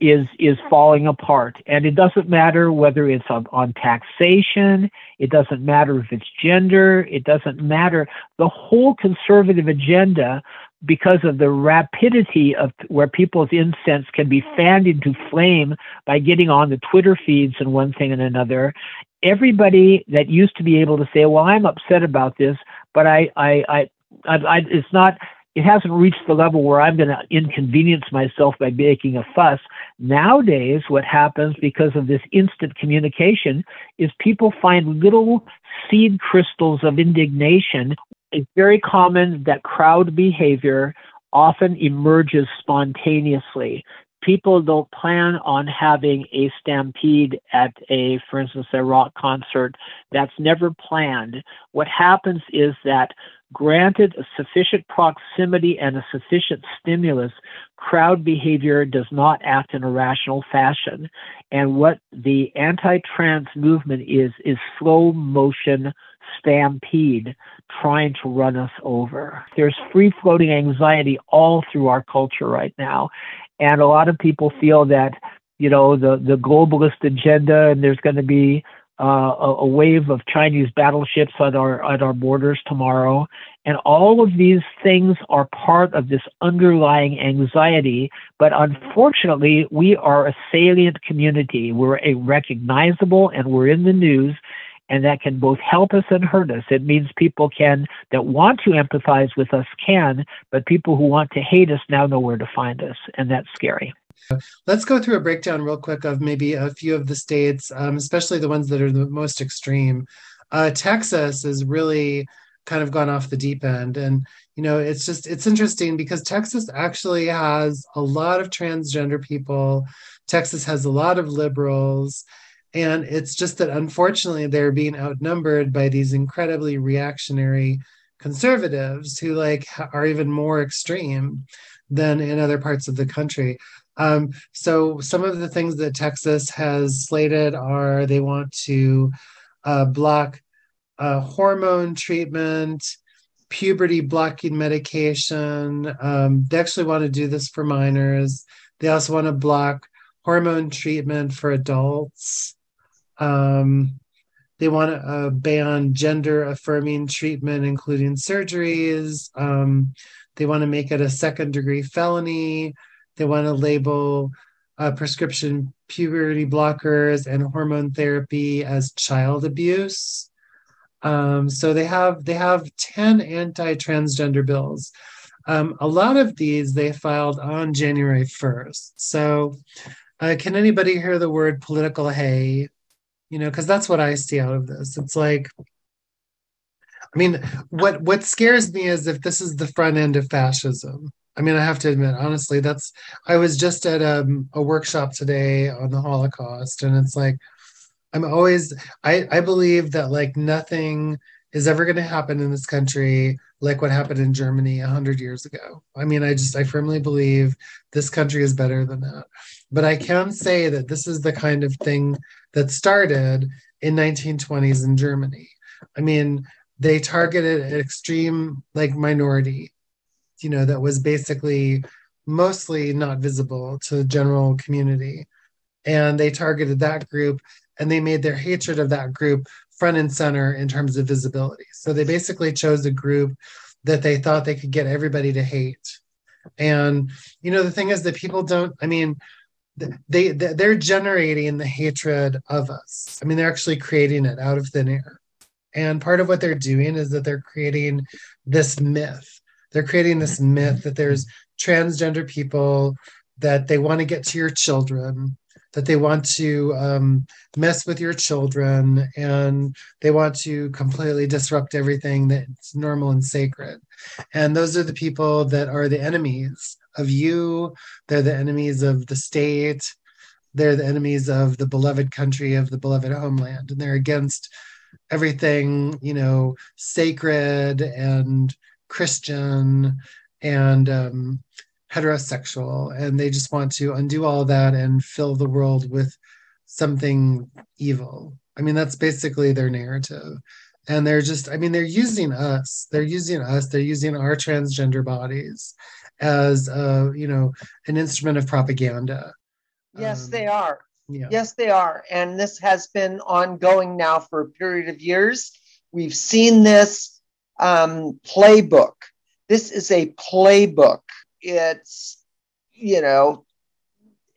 is 0.00 0.26
is 0.38 0.58
falling 0.68 1.06
apart. 1.06 1.56
And 1.66 1.86
it 1.86 1.94
doesn't 1.94 2.28
matter 2.28 2.70
whether 2.70 3.08
it's 3.08 3.24
on, 3.30 3.46
on 3.52 3.72
taxation 3.74 4.90
it 5.18 5.30
doesn't 5.30 5.64
matter 5.64 6.00
if 6.00 6.06
it's 6.10 6.26
gender 6.42 7.06
it 7.10 7.24
doesn't 7.24 7.60
matter. 7.62 8.06
The 8.38 8.48
whole 8.48 8.94
conservative 8.94 9.68
agenda 9.68 10.42
because 10.84 11.20
of 11.24 11.38
the 11.38 11.50
rapidity 11.50 12.54
of 12.54 12.70
where 12.88 13.08
people's 13.08 13.48
incense 13.50 14.06
can 14.12 14.28
be 14.28 14.42
fanned 14.56 14.86
into 14.86 15.14
flame 15.30 15.74
by 16.04 16.18
getting 16.18 16.50
on 16.50 16.68
the 16.68 16.78
twitter 16.90 17.18
feeds 17.24 17.54
and 17.58 17.72
one 17.72 17.92
thing 17.94 18.12
and 18.12 18.20
another 18.20 18.74
everybody 19.22 20.04
that 20.08 20.28
used 20.28 20.54
to 20.56 20.62
be 20.62 20.78
able 20.78 20.98
to 20.98 21.08
say 21.14 21.24
well 21.24 21.44
i'm 21.44 21.64
upset 21.64 22.02
about 22.02 22.36
this 22.36 22.56
but 22.92 23.06
i 23.06 23.28
i 23.36 23.64
i, 23.68 23.90
I, 24.26 24.36
I 24.36 24.58
it's 24.68 24.92
not 24.92 25.16
it 25.56 25.64
hasn't 25.64 25.92
reached 25.92 26.20
the 26.28 26.34
level 26.34 26.62
where 26.62 26.82
I'm 26.82 26.98
going 26.98 27.08
to 27.08 27.22
inconvenience 27.30 28.04
myself 28.12 28.54
by 28.60 28.70
making 28.70 29.16
a 29.16 29.24
fuss. 29.34 29.58
Nowadays, 29.98 30.82
what 30.88 31.02
happens 31.02 31.56
because 31.62 31.92
of 31.96 32.06
this 32.06 32.20
instant 32.30 32.76
communication 32.76 33.64
is 33.96 34.10
people 34.20 34.52
find 34.60 35.00
little 35.02 35.46
seed 35.90 36.20
crystals 36.20 36.80
of 36.82 36.98
indignation. 36.98 37.96
It's 38.32 38.46
very 38.54 38.78
common 38.78 39.44
that 39.44 39.62
crowd 39.62 40.14
behavior 40.14 40.94
often 41.32 41.74
emerges 41.76 42.46
spontaneously 42.60 43.82
people 44.22 44.60
don't 44.60 44.90
plan 44.90 45.36
on 45.44 45.66
having 45.66 46.26
a 46.32 46.52
stampede 46.60 47.38
at 47.52 47.72
a, 47.90 48.20
for 48.30 48.40
instance, 48.40 48.66
a 48.72 48.82
rock 48.82 49.12
concert. 49.14 49.74
That's 50.12 50.32
never 50.38 50.70
planned. 50.72 51.42
What 51.72 51.88
happens 51.88 52.42
is 52.52 52.74
that 52.84 53.10
granted 53.52 54.14
a 54.18 54.24
sufficient 54.36 54.86
proximity 54.88 55.78
and 55.78 55.96
a 55.96 56.06
sufficient 56.10 56.64
stimulus, 56.80 57.32
crowd 57.76 58.24
behavior 58.24 58.84
does 58.84 59.06
not 59.12 59.40
act 59.44 59.72
in 59.74 59.84
a 59.84 59.90
rational 59.90 60.44
fashion. 60.50 61.08
And 61.52 61.76
what 61.76 61.98
the 62.12 62.54
anti-trans 62.56 63.46
movement 63.54 64.02
is, 64.08 64.32
is 64.44 64.58
slow 64.78 65.12
motion 65.12 65.92
stampede 66.38 67.36
trying 67.80 68.14
to 68.22 68.28
run 68.28 68.56
us 68.56 68.70
over. 68.82 69.44
There's 69.56 69.76
free 69.92 70.12
floating 70.22 70.50
anxiety 70.50 71.18
all 71.28 71.64
through 71.70 71.86
our 71.88 72.02
culture 72.02 72.48
right 72.48 72.74
now. 72.78 73.10
And 73.60 73.80
a 73.80 73.86
lot 73.86 74.08
of 74.08 74.18
people 74.18 74.52
feel 74.60 74.84
that, 74.86 75.12
you 75.58 75.70
know, 75.70 75.96
the, 75.96 76.16
the 76.16 76.36
globalist 76.36 77.02
agenda 77.02 77.70
and 77.70 77.82
there's 77.82 77.98
going 77.98 78.16
to 78.16 78.22
be 78.22 78.62
uh, 78.98 79.04
a, 79.38 79.54
a, 79.56 79.66
wave 79.66 80.08
of 80.08 80.24
Chinese 80.26 80.68
battleships 80.74 81.32
at 81.38 81.54
our 81.54 81.84
at 81.92 82.00
our 82.00 82.14
borders 82.14 82.58
tomorrow, 82.66 83.26
and 83.66 83.76
all 83.84 84.24
of 84.24 84.38
these 84.38 84.62
things 84.82 85.18
are 85.28 85.46
part 85.48 85.92
of 85.92 86.08
this 86.08 86.22
underlying 86.40 87.20
anxiety. 87.20 88.10
But 88.38 88.52
unfortunately, 88.54 89.66
we 89.70 89.96
are 89.96 90.26
a 90.26 90.36
salient 90.50 91.02
community. 91.02 91.72
We're 91.72 91.98
a 91.98 92.14
recognizable, 92.14 93.28
and 93.28 93.48
we're 93.48 93.68
in 93.68 93.84
the 93.84 93.92
news, 93.92 94.34
and 94.88 95.04
that 95.04 95.20
can 95.20 95.38
both 95.38 95.58
help 95.58 95.92
us 95.92 96.04
and 96.10 96.24
hurt 96.24 96.50
us. 96.50 96.64
It 96.70 96.82
means 96.82 97.08
people 97.16 97.48
can 97.48 97.86
that 98.12 98.26
want 98.26 98.60
to 98.64 98.70
empathize 98.70 99.36
with 99.36 99.52
us 99.52 99.66
can, 99.84 100.24
but 100.50 100.66
people 100.66 100.96
who 100.96 101.06
want 101.06 101.30
to 101.32 101.40
hate 101.40 101.70
us 101.70 101.80
now 101.88 102.06
know 102.06 102.20
where 102.20 102.38
to 102.38 102.48
find 102.54 102.82
us, 102.82 102.96
and 103.14 103.30
that's 103.30 103.48
scary. 103.54 103.92
Let's 104.66 104.84
go 104.84 105.00
through 105.00 105.16
a 105.16 105.20
breakdown 105.20 105.62
real 105.62 105.76
quick 105.76 106.04
of 106.04 106.20
maybe 106.20 106.54
a 106.54 106.70
few 106.70 106.94
of 106.94 107.06
the 107.06 107.14
states, 107.14 107.70
um, 107.74 107.96
especially 107.96 108.38
the 108.38 108.48
ones 108.48 108.68
that 108.68 108.82
are 108.82 108.90
the 108.90 109.06
most 109.06 109.40
extreme. 109.40 110.06
Uh, 110.50 110.70
Texas 110.70 111.42
has 111.42 111.64
really 111.64 112.26
kind 112.64 112.82
of 112.82 112.90
gone 112.90 113.08
off 113.08 113.30
the 113.30 113.36
deep 113.36 113.64
end, 113.64 113.96
and 113.96 114.26
you 114.56 114.62
know 114.62 114.78
it's 114.78 115.06
just 115.06 115.26
it's 115.26 115.46
interesting 115.46 115.96
because 115.96 116.22
Texas 116.22 116.68
actually 116.74 117.26
has 117.26 117.84
a 117.94 118.00
lot 118.00 118.40
of 118.40 118.50
transgender 118.50 119.20
people. 119.20 119.86
Texas 120.26 120.64
has 120.64 120.84
a 120.84 120.90
lot 120.90 121.18
of 121.18 121.28
liberals 121.28 122.24
and 122.76 123.04
it's 123.04 123.34
just 123.34 123.56
that 123.58 123.70
unfortunately 123.70 124.46
they're 124.46 124.70
being 124.70 124.96
outnumbered 124.96 125.72
by 125.72 125.88
these 125.88 126.12
incredibly 126.12 126.76
reactionary 126.76 127.80
conservatives 128.18 129.18
who 129.18 129.34
like 129.34 129.66
are 129.94 130.04
even 130.04 130.30
more 130.30 130.60
extreme 130.60 131.44
than 131.88 132.20
in 132.20 132.38
other 132.38 132.58
parts 132.58 132.86
of 132.86 132.96
the 132.96 133.06
country. 133.06 133.56
Um, 133.96 134.30
so 134.52 135.00
some 135.00 135.24
of 135.24 135.38
the 135.38 135.48
things 135.48 135.76
that 135.76 135.94
texas 135.94 136.50
has 136.50 137.06
slated 137.06 137.54
are 137.54 138.04
they 138.04 138.20
want 138.20 138.52
to 138.64 139.10
uh, 139.64 139.86
block 139.86 140.42
uh, 140.98 141.20
hormone 141.20 141.94
treatment 141.94 142.84
puberty 143.48 144.00
blocking 144.00 144.58
medication. 144.58 145.94
Um, 146.00 146.44
they 146.48 146.58
actually 146.58 146.86
want 146.86 147.02
to 147.02 147.08
do 147.08 147.28
this 147.28 147.48
for 147.48 147.64
minors. 147.64 148.44
They 148.80 148.88
also 148.88 149.14
want 149.14 149.28
to 149.28 149.32
block 149.32 149.86
hormone 150.24 150.68
treatment 150.68 151.32
for 151.32 151.52
adults 151.52 152.55
um, 153.18 153.98
they 154.58 154.68
want 154.68 154.90
to 154.90 155.06
uh, 155.06 155.30
ban 155.30 155.92
gender 155.92 156.44
affirming 156.44 157.06
treatment, 157.06 157.64
including 157.64 158.16
surgeries. 158.16 159.30
Um, 159.34 159.94
they 160.36 160.46
want 160.46 160.62
to 160.62 160.66
make 160.66 160.90
it 160.90 161.00
a 161.00 161.10
second 161.10 161.52
degree 161.52 161.82
felony. 161.82 162.74
They 163.16 163.24
want 163.24 163.46
to 163.46 163.52
label 163.52 164.30
uh, 164.78 164.92
prescription 164.92 165.72
puberty 165.88 166.46
blockers 166.46 167.26
and 167.26 167.42
hormone 167.42 167.92
therapy 167.92 168.64
as 168.64 168.92
child 168.92 169.44
abuse. 169.44 170.30
Um, 171.02 171.48
so 171.48 171.72
they 171.72 171.84
have 171.84 172.24
they 172.24 172.34
have 172.34 172.68
10 172.76 173.20
anti-transgender 173.20 174.44
bills. 174.44 174.92
Um, 175.46 175.76
a 175.80 175.86
lot 175.86 176.16
of 176.16 176.36
these 176.36 176.74
they 176.74 176.92
filed 176.92 177.38
on 177.38 177.74
January 177.74 178.24
1st. 178.24 178.92
So 178.96 179.56
uh, 180.18 180.34
can 180.38 180.56
anybody 180.56 180.98
hear 180.98 181.18
the 181.18 181.30
word 181.30 181.60
political 181.60 182.08
hay? 182.08 182.68
You 183.30 183.38
know 183.38 183.50
because 183.50 183.66
that's 183.66 183.88
what 183.88 184.00
i 184.00 184.14
see 184.14 184.40
out 184.40 184.54
of 184.54 184.66
this 184.66 184.96
it's 184.96 185.16
like 185.16 185.48
i 187.14 187.18
mean 187.18 187.40
what 187.70 188.00
what 188.02 188.22
scares 188.22 188.72
me 188.72 188.82
is 188.82 189.06
if 189.06 189.20
this 189.20 189.40
is 189.40 189.56
the 189.56 189.68
front 189.68 189.96
end 189.96 190.16
of 190.16 190.28
fascism 190.28 191.10
i 191.36 191.40
mean 191.40 191.56
i 191.56 191.64
have 191.64 191.78
to 191.78 191.88
admit 191.88 192.14
honestly 192.14 192.60
that's 192.60 192.92
i 193.26 193.36
was 193.36 193.56
just 193.56 193.86
at 193.86 194.02
a, 194.02 194.20
um, 194.20 194.48
a 194.54 194.62
workshop 194.62 195.12
today 195.12 195.68
on 195.68 195.90
the 195.90 196.00
holocaust 196.00 196.82
and 196.82 196.96
it's 196.96 197.16
like 197.16 197.36
i'm 198.12 198.24
always 198.24 198.72
i 199.04 199.26
i 199.30 199.40
believe 199.40 199.92
that 199.92 200.10
like 200.10 200.36
nothing 200.36 201.18
is 201.52 201.66
ever 201.66 201.84
going 201.84 201.96
to 201.96 202.02
happen 202.02 202.40
in 202.40 202.50
this 202.50 202.66
country 202.66 203.38
like 203.60 203.80
what 203.80 203.90
happened 203.90 204.20
in 204.20 204.34
Germany 204.34 204.80
100 204.80 205.20
years 205.20 205.46
ago. 205.46 205.82
I 205.96 206.04
mean, 206.04 206.22
I 206.22 206.32
just, 206.32 206.56
I 206.56 206.64
firmly 206.64 207.00
believe 207.00 207.56
this 207.92 208.10
country 208.10 208.42
is 208.42 208.52
better 208.52 208.84
than 208.84 209.00
that. 209.00 209.24
But 209.70 209.84
I 209.84 209.96
can 209.96 210.32
say 210.32 210.68
that 210.68 210.88
this 210.88 211.06
is 211.06 211.20
the 211.20 211.32
kind 211.32 211.64
of 211.64 211.74
thing 211.76 212.16
that 212.54 212.70
started 212.70 213.48
in 213.80 213.96
1920s 213.96 214.84
in 214.84 214.96
Germany. 214.96 215.48
I 215.96 216.00
mean, 216.00 216.46
they 216.78 217.00
targeted 217.00 217.72
an 217.72 217.78
extreme 217.78 218.62
like 218.74 218.94
minority, 218.94 219.72
you 220.40 220.50
know, 220.50 220.64
that 220.64 220.80
was 220.80 220.98
basically 220.98 221.84
mostly 222.26 222.92
not 222.92 223.18
visible 223.18 223.78
to 223.80 223.96
the 223.96 224.04
general 224.04 224.56
community. 224.56 225.26
And 225.84 226.18
they 226.18 226.30
targeted 226.30 226.80
that 226.80 227.08
group 227.08 227.40
and 227.78 227.90
they 227.90 228.00
made 228.00 228.22
their 228.22 228.36
hatred 228.36 228.78
of 228.78 228.90
that 228.90 229.12
group 229.12 229.46
front 229.70 229.96
and 229.96 230.12
center 230.12 230.52
in 230.52 230.68
terms 230.68 230.96
of 230.96 231.06
visibility. 231.06 231.66
So 231.72 231.92
they 231.92 232.04
basically 232.04 232.52
chose 232.52 232.84
a 232.84 232.90
group 232.90 233.36
that 233.84 234.02
they 234.02 234.18
thought 234.18 234.44
they 234.44 234.54
could 234.54 234.70
get 234.70 234.86
everybody 234.86 235.32
to 235.32 235.42
hate. 235.42 236.00
And 236.58 237.10
you 237.42 237.50
know 237.50 237.62
the 237.62 237.70
thing 237.70 237.90
is 237.90 238.02
that 238.02 238.16
people 238.16 238.42
don't 238.42 238.74
I 238.80 238.86
mean 238.86 239.16
they 240.08 240.32
they're 240.32 240.76
generating 240.76 241.58
the 241.58 241.66
hatred 241.66 242.38
of 242.48 242.70
us. 242.70 243.18
I 243.22 243.26
mean 243.26 243.36
they're 243.36 243.50
actually 243.50 243.76
creating 243.76 244.24
it 244.24 244.38
out 244.38 244.58
of 244.58 244.68
thin 244.68 244.88
air. 244.88 245.20
And 245.74 246.00
part 246.00 246.20
of 246.20 246.28
what 246.28 246.40
they're 246.40 246.54
doing 246.54 246.96
is 246.96 247.10
that 247.10 247.24
they're 247.24 247.42
creating 247.42 248.06
this 248.46 248.80
myth. 248.80 249.40
They're 249.72 249.86
creating 249.86 250.18
this 250.18 250.40
myth 250.40 250.84
that 250.84 250.96
there's 250.96 251.26
transgender 251.60 252.26
people 252.26 252.96
that 253.38 253.68
they 253.68 253.76
want 253.78 254.00
to 254.00 254.06
get 254.06 254.24
to 254.26 254.38
your 254.38 254.50
children 254.50 255.36
that 255.76 255.84
they 255.84 255.96
want 255.96 256.24
to 256.24 256.74
um, 256.74 257.26
mess 257.54 257.86
with 257.86 258.00
your 258.00 258.14
children 258.14 259.06
and 259.14 259.76
they 260.00 260.10
want 260.10 260.34
to 260.34 260.70
completely 260.70 261.26
disrupt 261.26 261.74
everything 261.74 262.28
that's 262.28 262.74
normal 262.74 263.10
and 263.10 263.22
sacred. 263.22 263.78
And 264.32 264.56
those 264.56 264.74
are 264.78 264.82
the 264.82 264.94
people 264.94 265.44
that 265.44 265.68
are 265.68 265.86
the 265.90 266.00
enemies 266.00 266.78
of 266.96 267.10
you, 267.10 267.74
they're 268.08 268.22
the 268.22 268.34
enemies 268.34 268.82
of 268.82 269.06
the 269.06 269.16
state, 269.16 269.84
they're 270.54 270.76
the 270.76 270.86
enemies 270.86 271.28
of 271.28 271.58
the 271.58 271.66
beloved 271.66 272.10
country, 272.10 272.54
of 272.54 272.70
the 272.70 272.78
beloved 272.78 273.12
homeland, 273.12 273.70
and 273.70 273.80
they're 273.80 273.94
against 273.94 274.48
everything, 275.10 275.98
you 276.00 276.14
know, 276.14 276.54
sacred 276.76 277.80
and 277.80 278.54
Christian 278.88 279.98
and 280.42 280.88
um, 280.88 281.42
heterosexual 281.92 282.96
and 282.98 283.18
they 283.18 283.30
just 283.30 283.52
want 283.52 283.72
to 283.72 283.94
undo 283.94 284.24
all 284.24 284.44
that 284.44 284.74
and 284.74 285.02
fill 285.04 285.34
the 285.34 285.48
world 285.48 285.90
with 285.90 286.16
something 286.66 287.50
evil. 287.78 288.36
I 288.58 288.62
mean, 288.62 288.74
that's 288.74 288.96
basically 288.96 289.52
their 289.52 289.70
narrative. 289.70 290.38
And 290.88 291.06
they're 291.06 291.22
just, 291.22 291.48
I 291.48 291.56
mean, 291.56 291.72
they're 291.72 291.82
using 291.82 292.32
us. 292.32 292.86
They're 292.90 293.02
using 293.02 293.42
us. 293.42 293.68
They're 293.68 293.80
using 293.80 294.16
our 294.16 294.36
transgender 294.36 295.04
bodies 295.04 295.74
as, 296.20 296.68
a, 296.68 297.12
you 297.14 297.28
know, 297.28 297.52
an 297.86 297.96
instrument 297.96 298.38
of 298.38 298.46
propaganda. 298.46 299.34
Yes, 299.96 300.24
um, 300.24 300.30
they 300.30 300.46
are. 300.46 300.80
Yeah. 301.08 301.28
Yes, 301.30 301.52
they 301.54 301.70
are. 301.70 302.04
And 302.10 302.38
this 302.38 302.58
has 302.60 302.88
been 302.88 303.20
ongoing 303.20 303.96
now 303.96 304.18
for 304.18 304.40
a 304.40 304.48
period 304.48 304.88
of 304.88 305.00
years. 305.00 305.52
We've 305.92 306.14
seen 306.14 306.62
this 306.62 307.20
um, 307.60 308.20
playbook. 308.26 308.94
This 309.48 309.70
is 309.70 309.90
a 309.90 310.06
playbook 310.06 311.00
it's 311.46 312.22
you 312.72 313.00
know 313.00 313.44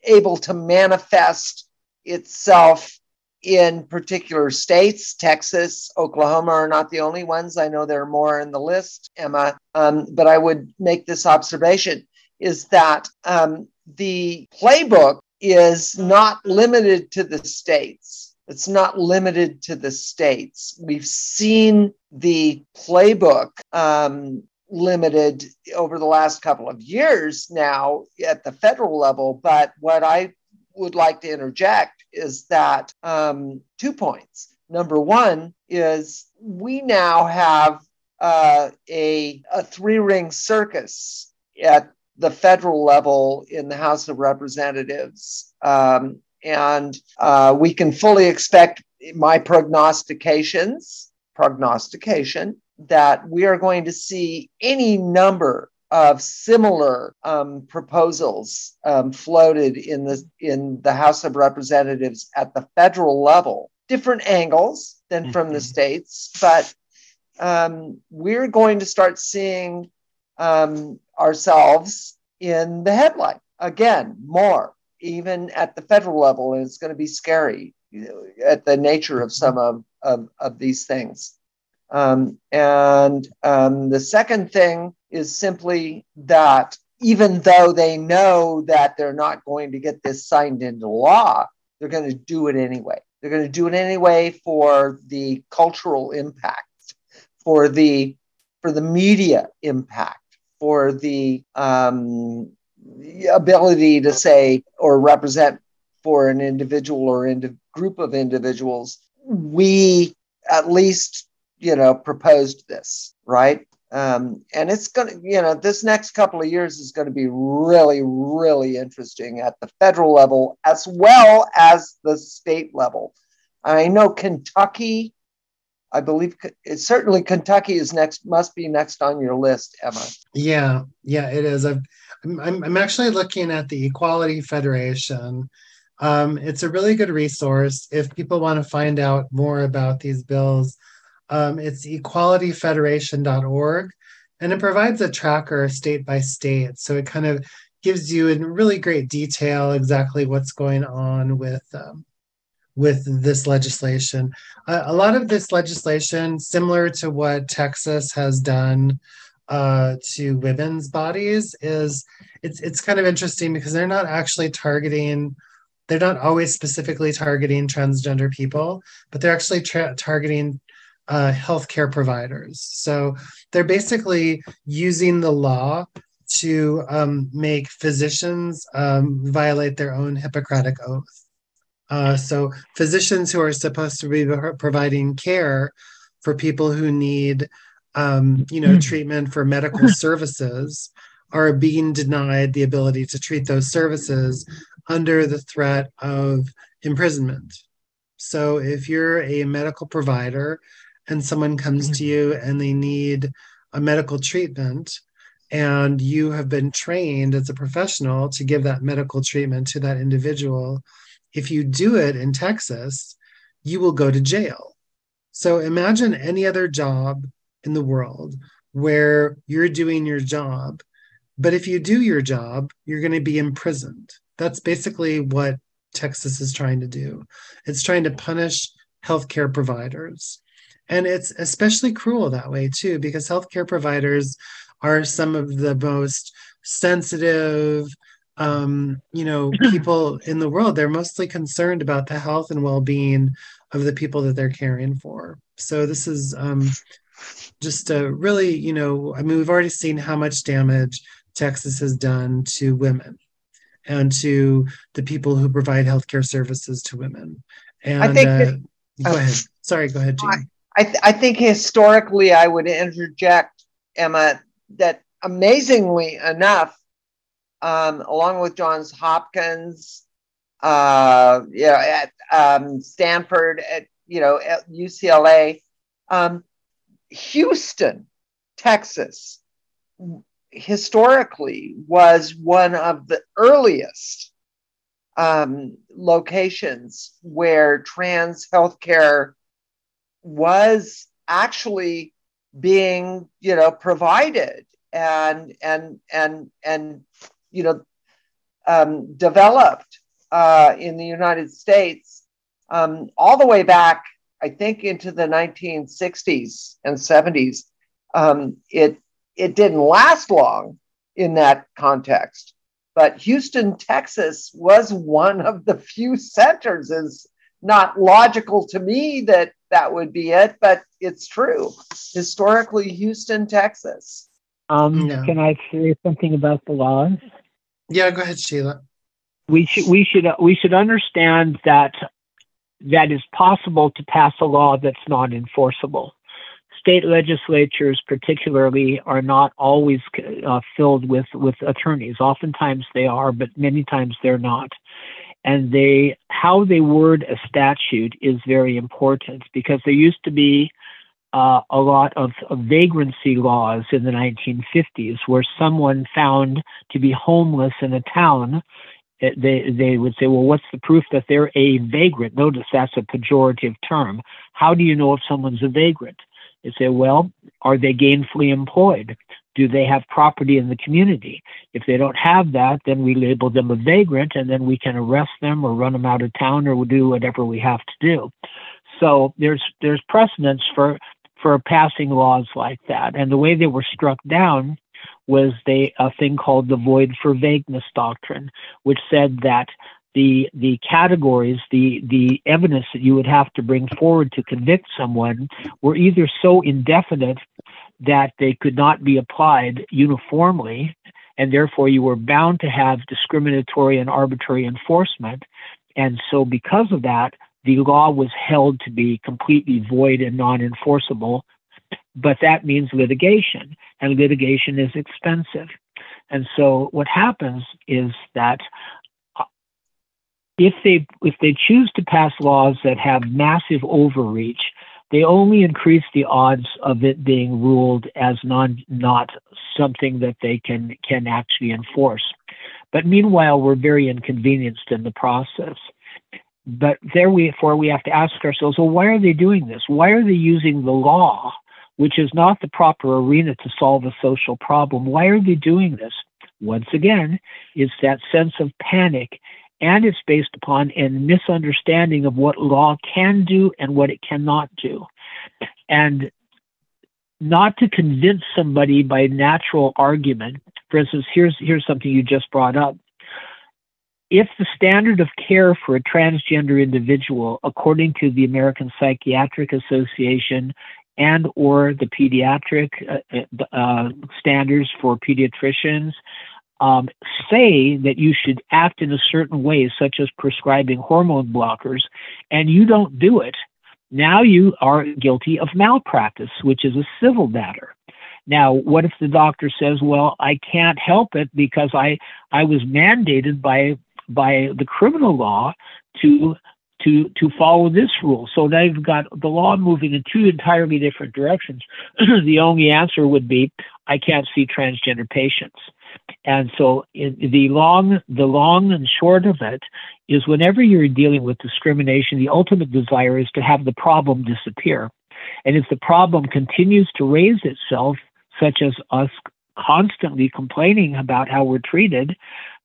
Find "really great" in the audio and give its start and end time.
148.44-149.08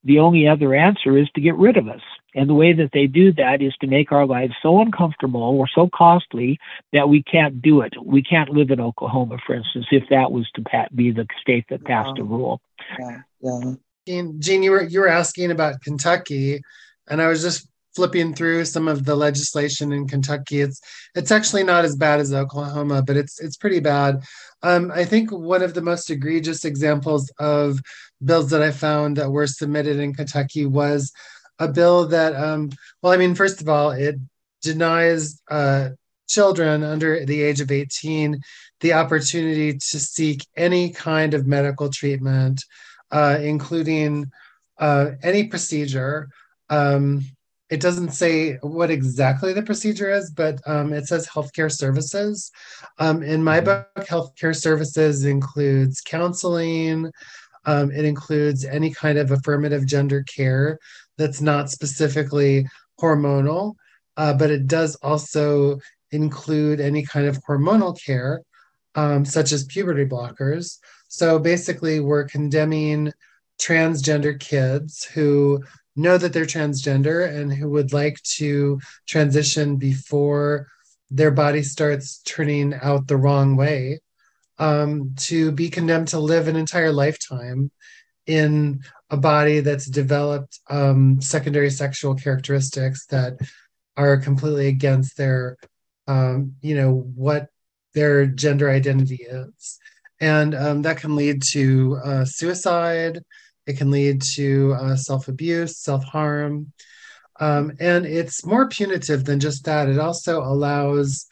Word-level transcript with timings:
the 0.06 0.20
only 0.20 0.48
other 0.48 0.74
answer 0.74 1.18
is 1.18 1.28
to 1.36 1.42
get 1.42 1.56
rid 1.56 1.76
of 1.76 1.90
us. 1.90 2.02
And 2.36 2.50
the 2.50 2.54
way 2.54 2.74
that 2.74 2.92
they 2.94 3.08
do 3.08 3.34
that 3.34 3.62
is 3.62 3.74
to 3.82 3.88
make 3.88 4.12
our 4.12 4.26
lives 4.26 4.54
so 4.62 4.80
uncomfortable 4.82 5.42
or 5.42 5.68
so 5.74 5.90
costly 5.94 6.60
that 6.94 7.10
we 7.10 7.24
can't 7.24 7.62
do 7.62 7.82
it. 7.82 7.94
We 8.04 8.22
can't 8.22 8.50
live 8.50 8.70
in 8.70 8.80
Oklahoma, 8.80 9.38
for 9.46 9.56
instance, 9.56 9.88
if 9.92 10.04
that 10.10 10.32
was 10.32 10.50
to 10.56 10.88
be 10.94 11.12
the 11.12 11.26
state 11.42 11.66
that 11.70 11.86
passed 11.86 12.20
a 12.20 12.24
rule. 12.24 12.62
Yeah, 13.00 13.22
yeah. 13.42 13.74
Jean, 14.08 14.42
Jean, 14.42 14.64
you 14.64 14.72
were 14.72 14.84
you 14.84 15.00
were 15.00 15.08
asking 15.08 15.50
about 15.50 15.82
Kentucky, 15.82 16.62
and 17.08 17.22
I 17.22 17.28
was 17.28 17.42
just 17.42 17.68
flipping 17.96 18.36
through 18.36 18.66
some 18.66 18.88
of 18.88 19.06
the 19.06 19.16
legislation 19.16 19.92
in 19.92 20.08
Kentucky. 20.08 20.62
It's 20.62 20.82
it's 21.16 21.32
actually 21.32 21.64
not 21.64 21.86
as 21.86 21.96
bad 21.96 22.20
as 22.20 22.34
Oklahoma, 22.34 23.02
but 23.02 23.18
it's 23.18 23.40
it's 23.40 23.58
pretty 23.58 23.80
bad. 23.80 24.24
Um, 24.62 24.92
I 24.94 25.06
think 25.06 25.32
one 25.32 25.64
of 25.64 25.74
the 25.74 25.82
most 25.82 26.10
egregious 26.10 26.66
examples 26.66 27.32
of 27.40 27.80
bills 28.26 28.50
that 28.50 28.62
I 28.62 28.72
found 28.72 29.18
that 29.18 29.32
were 29.32 29.48
submitted 29.48 30.00
in 30.00 30.14
Kentucky 30.14 30.66
was 30.66 31.12
a 31.60 31.68
bill 31.68 32.08
that, 32.08 32.36
um, 32.36 32.70
well, 33.02 33.14
I 33.14 33.18
mean, 33.18 33.36
first 33.36 33.62
of 33.62 33.70
all, 33.70 33.92
it 33.92 34.16
denies 34.62 35.42
uh, 35.50 35.90
children 36.28 36.84
under 36.84 37.26
the 37.26 37.42
age 37.42 37.62
of 37.62 37.72
18 37.72 38.40
the 38.82 38.94
opportunity 38.94 39.74
to 39.74 40.00
seek 40.00 40.46
any 40.56 40.90
kind 40.90 41.34
of 41.34 41.48
medical 41.48 41.90
treatment, 41.90 42.64
uh, 43.12 43.38
including 43.42 44.30
uh, 44.78 45.12
any 45.24 45.46
procedure. 45.46 46.30
Um, 46.70 47.24
it 47.70 47.82
doesn't 47.82 48.12
say 48.12 48.58
what 48.62 48.92
exactly 48.92 49.54
the 49.54 49.64
procedure 49.64 50.12
is, 50.12 50.30
but 50.30 50.60
um, 50.68 50.94
it 50.94 51.08
says 51.08 51.28
healthcare 51.28 51.72
services. 51.72 52.52
Um, 53.00 53.24
in 53.24 53.44
my 53.44 53.60
book, 53.60 53.88
healthcare 53.98 54.56
services 54.56 55.26
includes 55.26 56.02
counseling, 56.02 57.12
um, 57.66 57.92
it 57.92 58.06
includes 58.06 58.66
any 58.66 58.92
kind 58.94 59.18
of 59.18 59.32
affirmative 59.32 59.86
gender 59.86 60.24
care 60.24 60.80
that's 61.18 61.42
not 61.42 61.70
specifically 61.70 62.68
hormonal, 63.00 63.76
uh, 64.18 64.34
but 64.34 64.52
it 64.52 64.68
does 64.68 64.96
also 64.98 65.80
include 66.12 66.80
any 66.80 67.04
kind 67.04 67.28
of 67.28 67.40
hormonal 67.44 67.98
care, 68.00 68.42
um, 68.96 69.26
such 69.26 69.52
as 69.52 69.66
puberty 69.66 70.06
blockers. 70.06 70.78
So 71.08 71.40
basically, 71.40 72.00
we're 72.00 72.26
condemning 72.26 73.12
transgender 73.60 74.40
kids 74.40 75.04
who 75.06 75.64
know 75.96 76.18
that 76.18 76.34
they're 76.34 76.46
transgender 76.46 77.28
and 77.34 77.54
who 77.54 77.70
would 77.70 77.94
like 77.94 78.22
to 78.24 78.80
transition 79.08 79.78
before 79.78 80.68
their 81.10 81.32
body 81.32 81.64
starts 81.64 82.22
turning 82.26 82.74
out 82.82 83.08
the 83.08 83.18
wrong 83.18 83.56
way 83.56 84.00
um, 84.58 85.14
to 85.18 85.52
be 85.52 85.70
condemned 85.70 86.10
to 86.10 86.20
live 86.20 86.48
an 86.48 86.56
entire 86.56 86.92
lifetime 86.92 87.72
in 88.26 88.82
a 89.10 89.18
body 89.18 89.60
that's 89.60 89.86
developed 89.86 90.60
um, 90.70 91.22
secondary 91.22 91.70
sexual 91.70 92.16
characteristics 92.16 93.06
that 93.08 93.38
are 93.98 94.18
completely 94.18 94.68
against 94.68 95.18
their, 95.18 95.58
um, 96.08 96.56
you 96.62 96.76
know, 96.76 96.92
what 97.16 97.48
their 97.94 98.26
gender 98.26 98.70
identity 98.70 99.26
is. 99.30 99.80
And 100.20 100.56
um, 100.56 100.82
that 100.84 100.98
can 100.98 101.16
lead 101.16 101.42
to 101.52 102.00
uh, 102.04 102.26
suicide. 102.26 103.22
It 103.68 103.78
can 103.78 103.92
lead 103.92 104.22
to 104.36 104.76
uh, 104.80 104.96
self 104.96 105.28
abuse, 105.28 105.78
self 105.78 106.04
harm. 106.04 106.72
Um, 107.40 107.74
and 107.80 108.06
it's 108.06 108.46
more 108.46 108.70
punitive 108.70 109.26
than 109.26 109.40
just 109.40 109.66
that. 109.66 109.90
It 109.90 110.00
also 110.00 110.42
allows 110.42 111.28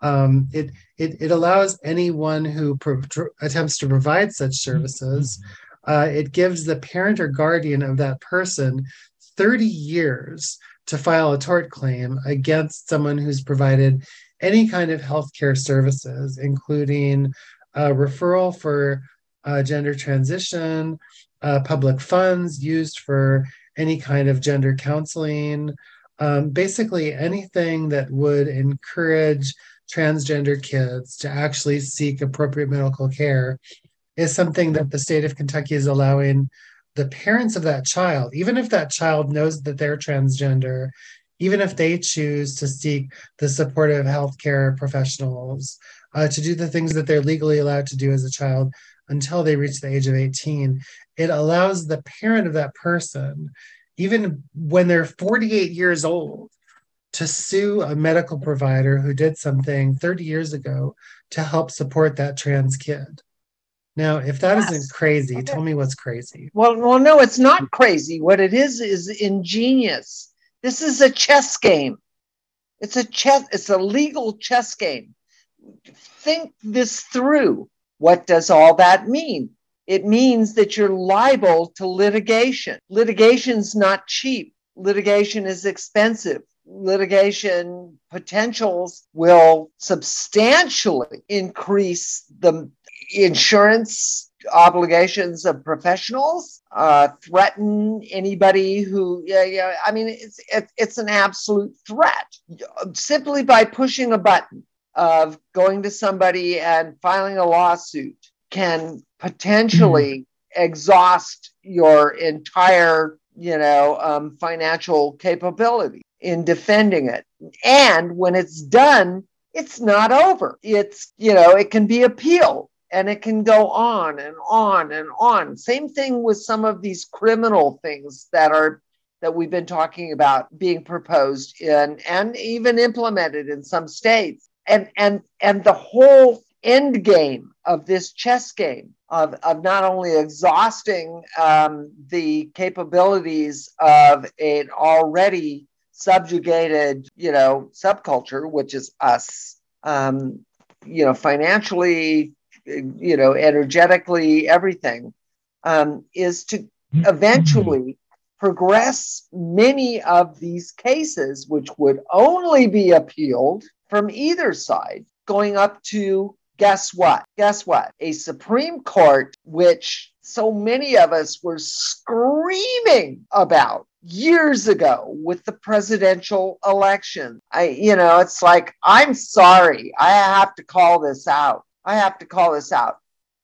um, 0.00 0.48
it, 0.52 0.70
it, 0.98 1.20
it 1.20 1.30
allows 1.30 1.78
anyone 1.84 2.44
who 2.44 2.76
pro- 2.76 3.02
attempts 3.40 3.78
to 3.78 3.88
provide 3.88 4.32
such 4.32 4.54
services, 4.56 5.42
uh, 5.86 6.08
it 6.10 6.32
gives 6.32 6.64
the 6.64 6.76
parent 6.76 7.20
or 7.20 7.28
guardian 7.28 7.82
of 7.82 7.96
that 7.96 8.20
person 8.20 8.84
30 9.36 9.64
years 9.64 10.58
to 10.86 10.98
file 10.98 11.32
a 11.32 11.38
tort 11.38 11.70
claim 11.70 12.18
against 12.26 12.88
someone 12.88 13.18
who's 13.18 13.42
provided 13.42 14.04
any 14.40 14.68
kind 14.68 14.90
of 14.90 15.00
healthcare 15.00 15.56
services, 15.56 16.38
including 16.38 17.32
a 17.74 17.90
referral 17.90 18.56
for 18.56 19.02
uh, 19.44 19.62
gender 19.62 19.94
transition, 19.94 20.98
uh, 21.42 21.60
public 21.64 22.00
funds 22.00 22.62
used 22.62 22.98
for 23.00 23.44
any 23.76 23.98
kind 23.98 24.28
of 24.28 24.40
gender 24.40 24.74
counseling, 24.74 25.72
um, 26.18 26.50
basically 26.50 27.12
anything 27.12 27.90
that 27.90 28.10
would 28.10 28.48
encourage 28.48 29.54
transgender 29.92 30.62
kids 30.62 31.16
to 31.18 31.28
actually 31.28 31.80
seek 31.80 32.20
appropriate 32.20 32.68
medical 32.68 33.08
care 33.08 33.58
is 34.16 34.34
something 34.34 34.72
that 34.72 34.90
the 34.90 34.98
state 34.98 35.24
of 35.24 35.36
Kentucky 35.36 35.74
is 35.74 35.86
allowing 35.86 36.48
the 36.94 37.08
parents 37.08 37.56
of 37.56 37.62
that 37.62 37.84
child, 37.84 38.34
even 38.34 38.56
if 38.56 38.70
that 38.70 38.90
child 38.90 39.30
knows 39.30 39.62
that 39.62 39.78
they're 39.78 39.98
transgender, 39.98 40.88
even 41.38 41.60
if 41.60 41.76
they 41.76 41.98
choose 41.98 42.56
to 42.56 42.66
seek 42.66 43.12
the 43.38 43.48
supportive 43.48 44.06
healthcare 44.06 44.76
professionals 44.76 45.78
uh, 46.14 46.26
to 46.26 46.40
do 46.40 46.54
the 46.54 46.68
things 46.68 46.94
that 46.94 47.06
they're 47.06 47.20
legally 47.20 47.58
allowed 47.58 47.86
to 47.86 47.96
do 47.96 48.10
as 48.10 48.24
a 48.24 48.30
child 48.30 48.72
until 49.08 49.44
they 49.44 49.56
reach 49.56 49.80
the 49.80 49.94
age 49.94 50.06
of 50.06 50.14
18, 50.14 50.80
it 51.16 51.30
allows 51.30 51.86
the 51.86 52.02
parent 52.20 52.46
of 52.46 52.54
that 52.54 52.74
person, 52.74 53.50
even 53.98 54.42
when 54.54 54.88
they're 54.88 55.04
48 55.04 55.70
years 55.72 56.04
old, 56.04 56.50
to 57.16 57.26
sue 57.26 57.80
a 57.80 57.96
medical 57.96 58.38
provider 58.38 58.98
who 58.98 59.14
did 59.14 59.38
something 59.38 59.94
30 59.94 60.22
years 60.22 60.52
ago 60.52 60.94
to 61.30 61.42
help 61.42 61.70
support 61.70 62.16
that 62.16 62.36
trans 62.36 62.76
kid. 62.76 63.22
Now, 63.96 64.18
if 64.18 64.38
that 64.40 64.58
yes. 64.58 64.70
not 64.70 64.94
crazy, 64.94 65.36
okay. 65.36 65.44
tell 65.44 65.62
me 65.62 65.72
what's 65.72 65.94
crazy. 65.94 66.50
Well, 66.52 66.76
well, 66.76 66.98
no, 66.98 67.20
it's 67.20 67.38
not 67.38 67.70
crazy. 67.70 68.20
What 68.20 68.38
it 68.38 68.52
is 68.52 68.82
is 68.82 69.08
ingenious. 69.08 70.30
This 70.62 70.82
is 70.82 71.00
a 71.00 71.08
chess 71.08 71.56
game. 71.56 71.96
It's 72.80 72.98
a 72.98 73.04
chess. 73.04 73.46
It's 73.50 73.70
a 73.70 73.78
legal 73.78 74.36
chess 74.36 74.74
game. 74.74 75.14
Think 75.86 76.52
this 76.62 77.00
through. 77.00 77.70
What 77.96 78.26
does 78.26 78.50
all 78.50 78.74
that 78.74 79.08
mean? 79.08 79.50
It 79.86 80.04
means 80.04 80.52
that 80.56 80.76
you're 80.76 80.90
liable 80.90 81.72
to 81.76 81.86
litigation. 81.86 82.78
Litigation's 82.90 83.74
not 83.74 84.06
cheap. 84.06 84.52
Litigation 84.76 85.46
is 85.46 85.64
expensive 85.64 86.42
litigation 86.66 87.98
potentials 88.10 89.06
will 89.12 89.70
substantially 89.78 91.22
increase 91.28 92.24
the 92.40 92.70
insurance 93.14 94.30
obligations 94.52 95.44
of 95.44 95.64
professionals 95.64 96.62
uh, 96.72 97.08
threaten 97.22 98.02
anybody 98.10 98.80
who 98.80 99.22
yeah 99.26 99.42
yeah 99.44 99.74
i 99.84 99.90
mean 99.90 100.08
it's 100.08 100.38
it, 100.52 100.70
it's 100.76 100.98
an 100.98 101.08
absolute 101.08 101.74
threat 101.86 102.26
simply 102.92 103.42
by 103.42 103.64
pushing 103.64 104.12
a 104.12 104.18
button 104.18 104.62
of 104.94 105.38
going 105.52 105.82
to 105.82 105.90
somebody 105.90 106.60
and 106.60 106.94
filing 107.00 107.38
a 107.38 107.44
lawsuit 107.44 108.16
can 108.50 109.02
potentially 109.18 110.20
mm-hmm. 110.20 110.62
exhaust 110.62 111.52
your 111.62 112.10
entire 112.10 113.18
you 113.36 113.58
know 113.58 113.98
um, 114.00 114.36
financial 114.38 115.12
capability 115.14 116.05
in 116.20 116.44
defending 116.44 117.08
it. 117.08 117.24
And 117.64 118.16
when 118.16 118.34
it's 118.34 118.60
done, 118.62 119.24
it's 119.52 119.80
not 119.80 120.12
over. 120.12 120.58
It's, 120.62 121.12
you 121.16 121.34
know, 121.34 121.52
it 121.52 121.70
can 121.70 121.86
be 121.86 122.02
appealed 122.02 122.68
and 122.90 123.08
it 123.08 123.22
can 123.22 123.42
go 123.42 123.68
on 123.68 124.18
and 124.18 124.36
on 124.48 124.92
and 124.92 125.08
on. 125.18 125.56
Same 125.56 125.88
thing 125.88 126.22
with 126.22 126.38
some 126.38 126.64
of 126.64 126.82
these 126.82 127.04
criminal 127.04 127.78
things 127.82 128.28
that 128.32 128.52
are 128.52 128.82
that 129.22 129.34
we've 129.34 129.50
been 129.50 129.66
talking 129.66 130.12
about 130.12 130.56
being 130.58 130.84
proposed 130.84 131.60
in 131.60 131.98
and 132.08 132.36
even 132.36 132.78
implemented 132.78 133.48
in 133.48 133.62
some 133.62 133.88
states. 133.88 134.48
And 134.66 134.90
and 134.96 135.22
and 135.40 135.64
the 135.64 135.72
whole 135.72 136.42
end 136.62 137.04
game 137.04 137.52
of 137.64 137.86
this 137.86 138.12
chess 138.12 138.52
game 138.52 138.94
of, 139.08 139.34
of 139.34 139.62
not 139.62 139.84
only 139.84 140.16
exhausting 140.16 141.22
um, 141.40 141.92
the 142.08 142.50
capabilities 142.54 143.70
of 143.78 144.26
an 144.38 144.70
already 144.70 145.66
subjugated, 145.96 147.08
you 147.16 147.32
know, 147.32 147.70
subculture, 147.72 148.48
which 148.48 148.74
is 148.74 148.92
us, 149.00 149.56
um, 149.82 150.44
you 150.84 151.06
know, 151.06 151.14
financially, 151.14 152.34
you 152.66 153.16
know, 153.16 153.32
energetically, 153.32 154.46
everything, 154.46 155.14
um, 155.64 156.04
is 156.14 156.44
to 156.44 156.68
eventually 156.92 157.96
progress 158.38 159.26
many 159.32 160.02
of 160.02 160.38
these 160.38 160.70
cases, 160.70 161.48
which 161.48 161.68
would 161.78 162.00
only 162.12 162.66
be 162.66 162.90
appealed 162.90 163.64
from 163.88 164.10
either 164.10 164.52
side, 164.52 165.06
going 165.24 165.56
up 165.56 165.82
to 165.82 166.36
guess 166.58 166.92
what? 166.92 167.24
Guess 167.38 167.66
what? 167.66 167.92
A 168.00 168.12
Supreme 168.12 168.82
Court, 168.82 169.34
which 169.44 170.12
so 170.20 170.52
many 170.52 170.98
of 170.98 171.12
us 171.12 171.42
were 171.42 171.58
screaming 171.58 173.26
about 173.30 173.86
years 174.06 174.68
ago 174.68 175.14
with 175.22 175.44
the 175.44 175.52
presidential 175.52 176.58
election. 176.64 177.40
I, 177.52 177.68
you 177.68 177.96
know, 177.96 178.20
it's 178.20 178.42
like, 178.42 178.74
I'm 178.82 179.14
sorry, 179.14 179.92
I 179.98 180.10
have 180.10 180.54
to 180.56 180.64
call 180.64 181.00
this 181.00 181.26
out. 181.26 181.64
I 181.84 181.96
have 181.96 182.18
to 182.18 182.26
call 182.26 182.52
this 182.52 182.72
out. 182.72 182.98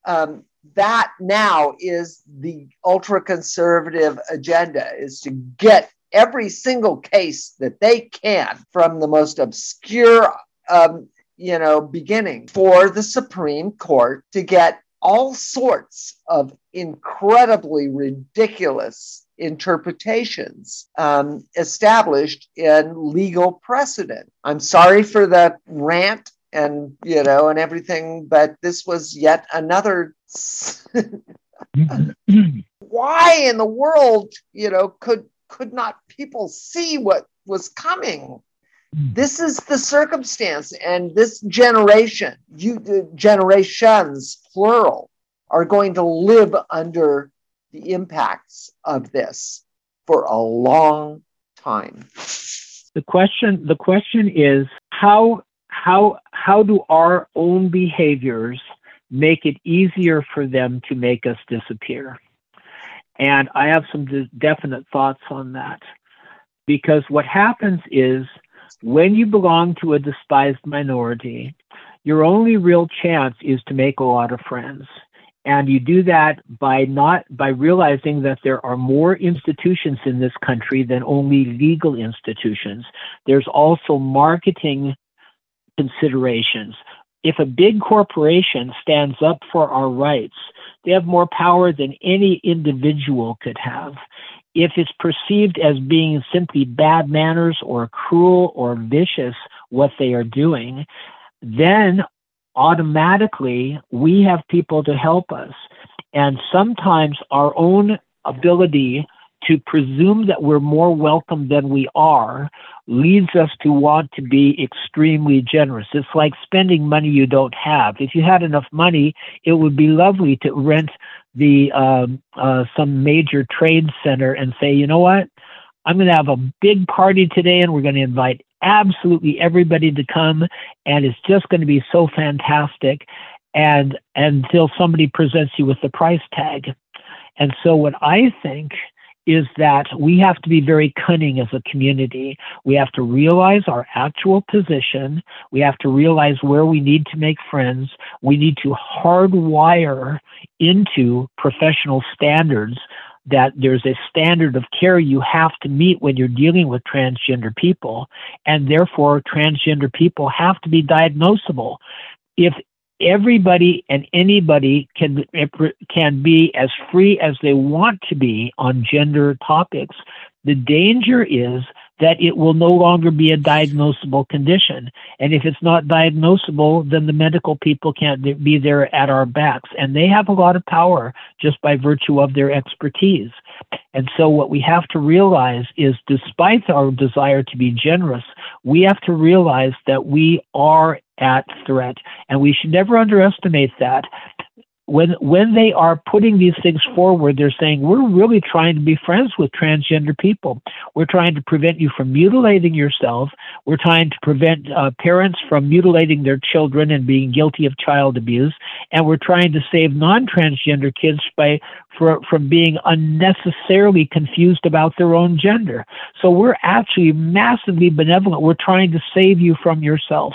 Um, 0.05 0.43
that 0.75 1.11
now 1.19 1.75
is 1.79 2.21
the 2.39 2.67
ultra 2.85 3.21
conservative 3.21 4.19
agenda 4.29 4.91
is 4.97 5.19
to 5.21 5.31
get 5.31 5.91
every 6.11 6.49
single 6.49 6.97
case 6.97 7.55
that 7.59 7.79
they 7.79 8.01
can 8.01 8.57
from 8.71 8.99
the 8.99 9.07
most 9.07 9.39
obscure 9.39 10.33
um, 10.69 11.09
you 11.37 11.59
know 11.59 11.81
beginning 11.81 12.47
for 12.47 12.89
the 12.89 13.03
supreme 13.03 13.71
court 13.71 14.23
to 14.31 14.41
get 14.41 14.79
all 15.01 15.33
sorts 15.33 16.21
of 16.27 16.55
incredibly 16.71 17.89
ridiculous 17.89 19.25
interpretations 19.43 20.87
um, 20.97 21.45
established 21.55 22.47
in 22.55 22.93
legal 22.95 23.53
precedent. 23.53 24.31
I'm 24.43 24.59
sorry 24.59 25.03
for 25.03 25.27
the 25.27 25.57
rant 25.67 26.31
and 26.51 26.97
you 27.03 27.23
know 27.23 27.49
and 27.49 27.59
everything, 27.59 28.25
but 28.25 28.55
this 28.61 28.85
was 28.85 29.15
yet 29.15 29.45
another. 29.53 30.15
Why 32.79 33.35
in 33.45 33.57
the 33.57 33.65
world, 33.65 34.33
you 34.53 34.69
know, 34.69 34.89
could 34.89 35.25
could 35.47 35.73
not 35.73 35.97
people 36.07 36.47
see 36.47 36.97
what 36.97 37.25
was 37.45 37.69
coming? 37.69 38.41
This 38.95 39.39
is 39.39 39.57
the 39.57 39.79
circumstance, 39.79 40.71
and 40.73 41.15
this 41.15 41.39
generation, 41.41 42.37
you 42.55 43.09
generations 43.15 44.37
plural, 44.53 45.09
are 45.49 45.65
going 45.65 45.95
to 45.95 46.03
live 46.03 46.55
under 46.69 47.31
the 47.73 47.91
impacts 47.91 48.71
of 48.85 49.11
this 49.11 49.65
for 50.07 50.23
a 50.23 50.37
long 50.37 51.23
time. 51.57 52.07
The 52.95 53.01
question 53.01 53.65
the 53.65 53.75
question 53.75 54.29
is 54.29 54.67
how 54.91 55.43
how 55.67 56.19
how 56.31 56.63
do 56.63 56.81
our 56.87 57.27
own 57.35 57.69
behaviors 57.69 58.61
make 59.09 59.45
it 59.45 59.57
easier 59.65 60.23
for 60.33 60.45
them 60.47 60.81
to 60.87 60.95
make 60.95 61.25
us 61.25 61.37
disappear? 61.47 62.19
And 63.17 63.49
I 63.53 63.67
have 63.67 63.83
some 63.91 64.05
de- 64.05 64.29
definite 64.37 64.85
thoughts 64.91 65.21
on 65.29 65.53
that. 65.53 65.81
Because 66.65 67.03
what 67.09 67.25
happens 67.25 67.81
is 67.91 68.25
when 68.81 69.15
you 69.15 69.25
belong 69.25 69.75
to 69.81 69.93
a 69.93 69.99
despised 69.99 70.65
minority, 70.65 71.55
your 72.03 72.23
only 72.23 72.57
real 72.57 72.87
chance 73.01 73.35
is 73.41 73.61
to 73.67 73.73
make 73.73 73.99
a 73.99 74.03
lot 74.03 74.31
of 74.31 74.39
friends. 74.41 74.85
And 75.45 75.67
you 75.67 75.79
do 75.79 76.03
that 76.03 76.41
by 76.59 76.85
not 76.85 77.25
by 77.29 77.49
realizing 77.49 78.21
that 78.21 78.39
there 78.43 78.65
are 78.65 78.77
more 78.77 79.15
institutions 79.15 79.99
in 80.05 80.19
this 80.19 80.31
country 80.45 80.83
than 80.83 81.03
only 81.03 81.45
legal 81.45 81.95
institutions. 81.95 82.85
There's 83.25 83.47
also 83.47 83.97
marketing 83.97 84.95
considerations. 85.77 86.75
If 87.23 87.39
a 87.39 87.45
big 87.45 87.81
corporation 87.81 88.73
stands 88.81 89.15
up 89.21 89.39
for 89.51 89.69
our 89.69 89.89
rights, 89.89 90.35
they 90.85 90.91
have 90.91 91.05
more 91.05 91.27
power 91.27 91.71
than 91.71 91.95
any 92.01 92.39
individual 92.43 93.37
could 93.41 93.57
have. 93.57 93.93
If 94.55 94.73
it's 94.77 94.91
perceived 94.99 95.57
as 95.57 95.79
being 95.79 96.23
simply 96.31 96.65
bad 96.65 97.09
manners 97.09 97.57
or 97.63 97.87
cruel 97.87 98.51
or 98.55 98.75
vicious 98.75 99.35
what 99.69 99.91
they 99.97 100.13
are 100.13 100.23
doing, 100.23 100.85
then 101.41 102.03
automatically 102.55 103.79
we 103.91 104.21
have 104.23 104.41
people 104.49 104.83
to 104.83 104.93
help 104.93 105.31
us. 105.31 105.53
And 106.13 106.39
sometimes 106.51 107.17
our 107.31 107.53
own 107.57 107.97
ability 108.25 109.07
to 109.47 109.59
presume 109.65 110.27
that 110.27 110.41
we're 110.41 110.59
more 110.59 110.95
welcome 110.95 111.49
than 111.49 111.69
we 111.69 111.87
are 111.95 112.49
leads 112.87 113.35
us 113.35 113.49
to 113.61 113.71
want 113.71 114.11
to 114.13 114.21
be 114.21 114.61
extremely 114.61 115.41
generous. 115.41 115.87
It's 115.93 116.07
like 116.15 116.33
spending 116.43 116.87
money 116.87 117.09
you 117.09 117.25
don't 117.25 117.53
have. 117.55 117.95
If 117.99 118.15
you 118.15 118.23
had 118.23 118.43
enough 118.43 118.65
money, 118.71 119.13
it 119.43 119.53
would 119.53 119.75
be 119.75 119.87
lovely 119.87 120.37
to 120.43 120.53
rent 120.53 120.89
the 121.35 121.71
um, 121.71 122.21
uh, 122.35 122.65
some 122.77 123.03
major 123.03 123.45
trade 123.51 123.89
center 124.03 124.33
and 124.33 124.53
say, 124.61 124.71
you 124.71 124.87
know 124.87 124.99
what, 124.99 125.27
I'm 125.85 125.97
going 125.97 126.07
to 126.07 126.15
have 126.15 126.29
a 126.29 126.37
big 126.61 126.87
party 126.87 127.27
today, 127.27 127.59
and 127.59 127.73
we're 127.73 127.81
going 127.81 127.95
to 127.95 128.01
invite 128.01 128.45
absolutely 128.63 129.39
everybody 129.39 129.91
to 129.91 130.03
come, 130.11 130.47
and 130.85 131.05
it's 131.05 131.19
just 131.27 131.47
going 131.49 131.61
to 131.61 131.67
be 131.67 131.83
so 131.91 132.07
fantastic. 132.15 133.05
And 133.53 133.99
until 134.15 134.71
somebody 134.77 135.07
presents 135.07 135.53
you 135.57 135.65
with 135.65 135.77
the 135.83 135.89
price 135.89 136.21
tag. 136.33 136.73
And 137.37 137.55
so, 137.63 137.75
what 137.75 137.93
I 138.01 138.33
think 138.41 138.71
is 139.25 139.45
that 139.57 139.85
we 139.97 140.19
have 140.19 140.35
to 140.41 140.49
be 140.49 140.59
very 140.59 140.93
cunning 141.05 141.39
as 141.39 141.47
a 141.53 141.61
community. 141.69 142.37
We 142.65 142.75
have 142.75 142.91
to 142.91 143.01
realize 143.01 143.63
our 143.67 143.87
actual 143.95 144.43
position. 144.51 145.21
We 145.51 145.61
have 145.61 145.77
to 145.79 145.89
realize 145.89 146.35
where 146.41 146.65
we 146.65 146.79
need 146.81 147.05
to 147.07 147.17
make 147.17 147.37
friends. 147.49 147.89
We 148.21 148.37
need 148.37 148.57
to 148.63 148.75
hardwire 148.75 150.19
into 150.59 151.27
professional 151.37 152.03
standards 152.13 152.77
that 153.27 153.53
there's 153.55 153.85
a 153.85 153.97
standard 154.09 154.55
of 154.55 154.63
care 154.77 154.99
you 154.99 155.21
have 155.21 155.51
to 155.61 155.69
meet 155.69 156.01
when 156.01 156.17
you're 156.17 156.27
dealing 156.27 156.67
with 156.67 156.81
transgender 156.83 157.55
people, 157.55 158.07
and 158.45 158.69
therefore 158.69 159.21
transgender 159.21 159.91
people 159.91 160.29
have 160.29 160.59
to 160.61 160.69
be 160.69 160.83
diagnosable. 160.83 161.77
If 162.35 162.53
everybody 163.01 163.83
and 163.89 164.07
anybody 164.13 164.87
can 164.95 165.25
can 165.89 166.21
be 166.21 166.53
as 166.55 166.69
free 166.91 167.19
as 167.19 167.37
they 167.41 167.53
want 167.53 167.99
to 168.09 168.15
be 168.15 168.53
on 168.57 168.85
gender 168.89 169.35
topics. 169.45 169.95
The 170.43 170.55
danger 170.55 171.23
is 171.23 171.63
that 171.99 172.19
it 172.19 172.35
will 172.35 172.53
no 172.53 172.67
longer 172.67 173.11
be 173.11 173.31
a 173.31 173.37
diagnosable 173.37 174.27
condition. 174.27 174.89
And 175.19 175.33
if 175.33 175.45
it's 175.45 175.61
not 175.61 175.85
diagnosable, 175.85 176.89
then 176.89 177.05
the 177.05 177.13
medical 177.13 177.55
people 177.57 177.93
can't 177.93 178.21
be 178.43 178.57
there 178.57 178.93
at 178.93 179.09
our 179.09 179.25
backs. 179.25 179.69
And 179.77 179.95
they 179.95 180.07
have 180.07 180.27
a 180.27 180.33
lot 180.33 180.55
of 180.55 180.65
power 180.65 181.13
just 181.39 181.61
by 181.61 181.75
virtue 181.77 182.19
of 182.19 182.33
their 182.33 182.51
expertise. 182.51 183.31
And 183.93 184.09
so, 184.17 184.27
what 184.27 184.49
we 184.49 184.59
have 184.61 184.87
to 184.89 184.99
realize 184.99 185.65
is, 185.77 185.95
despite 186.07 186.69
our 186.69 186.91
desire 186.91 187.43
to 187.43 187.57
be 187.57 187.71
generous, 187.71 188.23
we 188.63 188.81
have 188.81 188.99
to 189.01 189.13
realize 189.13 189.73
that 189.85 190.05
we 190.05 190.41
are 190.53 190.99
at 191.19 191.45
threat. 191.65 191.97
And 192.27 192.41
we 192.41 192.53
should 192.53 192.71
never 192.71 192.97
underestimate 192.97 193.71
that 193.79 194.03
when 194.85 195.11
when 195.21 195.53
they 195.53 195.71
are 195.71 196.01
putting 196.11 196.37
these 196.37 196.55
things 196.61 196.81
forward, 196.93 197.37
they're 197.37 197.55
saying 197.57 197.81
we're 197.81 198.07
really 198.07 198.41
trying 198.41 198.75
to 198.75 198.81
be 198.81 198.97
friends 199.05 199.31
with 199.37 199.49
transgender 199.51 200.17
people. 200.17 200.61
We're 200.93 201.05
trying 201.05 201.35
to 201.35 201.41
prevent 201.41 201.79
you 201.79 201.89
from 201.95 202.11
mutilating 202.11 202.73
yourself. 202.73 203.29
We're 203.65 203.77
trying 203.77 204.09
to 204.09 204.15
prevent 204.21 204.69
uh, 204.71 204.91
parents 204.99 205.39
from 205.47 205.69
mutilating 205.69 206.23
their 206.23 206.39
children 206.51 206.91
and 206.91 207.07
being 207.07 207.31
guilty 207.31 207.65
of 207.65 207.77
child 207.77 208.17
abuse, 208.17 208.53
and 208.91 209.05
we're 209.05 209.17
trying 209.21 209.53
to 209.53 209.61
save 209.71 209.95
non-transgender 209.95 210.93
kids 210.93 211.19
by 211.37 211.59
for, 211.97 212.19
from 212.29 212.49
being 212.49 212.77
unnecessarily 212.83 214.09
confused 214.11 214.65
about 214.65 214.93
their 214.97 215.15
own 215.15 215.39
gender. 215.41 215.85
So 216.21 216.29
we're 216.29 216.57
actually 216.61 217.13
massively 217.13 217.89
benevolent. 217.89 218.41
We're 218.41 218.55
trying 218.59 218.91
to 218.91 218.99
save 219.13 219.39
you 219.39 219.55
from 219.63 219.81
yourself, 219.81 220.33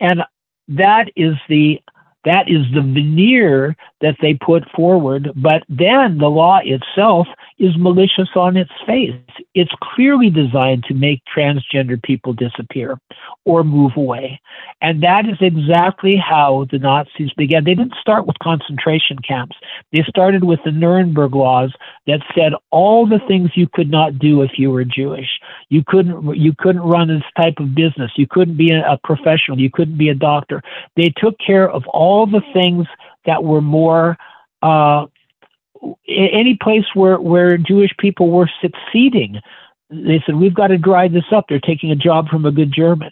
and 0.00 0.22
that 0.68 1.06
is 1.16 1.34
the 1.48 1.80
that 2.24 2.48
is 2.48 2.66
the 2.74 2.82
veneer 2.82 3.76
that 4.00 4.16
they 4.20 4.34
put 4.34 4.68
forward. 4.76 5.30
But 5.36 5.62
then 5.68 6.18
the 6.18 6.28
law 6.28 6.60
itself 6.62 7.26
is 7.60 7.76
malicious 7.76 8.30
on 8.34 8.56
its 8.56 8.70
face. 8.86 9.14
It's 9.54 9.70
clearly 9.94 10.30
designed 10.30 10.84
to 10.84 10.94
make 10.94 11.20
transgender 11.36 12.02
people 12.02 12.32
disappear 12.32 12.98
or 13.44 13.62
move 13.62 13.92
away. 13.96 14.40
And 14.80 15.02
that 15.02 15.26
is 15.26 15.36
exactly 15.42 16.16
how 16.16 16.66
the 16.70 16.78
Nazis 16.78 17.30
began. 17.36 17.64
They 17.64 17.74
didn't 17.74 18.00
start 18.00 18.26
with 18.26 18.38
concentration 18.42 19.18
camps. 19.18 19.56
They 19.92 20.02
started 20.08 20.42
with 20.42 20.60
the 20.64 20.70
Nuremberg 20.70 21.34
laws 21.34 21.70
that 22.06 22.20
said 22.34 22.54
all 22.70 23.06
the 23.06 23.20
things 23.28 23.50
you 23.54 23.68
could 23.70 23.90
not 23.90 24.18
do 24.18 24.40
if 24.40 24.52
you 24.56 24.70
were 24.70 24.84
Jewish. 24.84 25.28
You 25.68 25.84
couldn't 25.86 26.34
you 26.36 26.54
couldn't 26.56 26.82
run 26.82 27.08
this 27.08 27.22
type 27.36 27.58
of 27.58 27.74
business. 27.74 28.10
You 28.16 28.26
couldn't 28.26 28.56
be 28.56 28.72
a, 28.72 28.98
professional. 29.04 29.60
You 29.60 29.70
couldn't 29.70 29.98
be 29.98 30.08
a 30.08 30.14
doctor. 30.14 30.62
They 30.96 31.12
took 31.18 31.34
care 31.44 31.68
of 31.68 31.86
all 31.88 32.26
the 32.26 32.42
things 32.54 32.86
that 33.26 33.44
were 33.44 33.60
more 33.60 34.16
uh, 34.62 35.06
any 36.08 36.58
place 36.60 36.84
where, 36.94 37.20
where 37.20 37.56
Jewish 37.56 37.90
people 37.98 38.30
were 38.30 38.50
succeeding, 38.60 39.40
they 39.90 40.22
said 40.24 40.36
we've 40.36 40.54
got 40.54 40.68
to 40.68 40.78
dry 40.78 41.08
this 41.08 41.24
up. 41.34 41.46
They're 41.48 41.60
taking 41.60 41.90
a 41.90 41.96
job 41.96 42.28
from 42.28 42.46
a 42.46 42.52
good 42.52 42.72
German, 42.72 43.10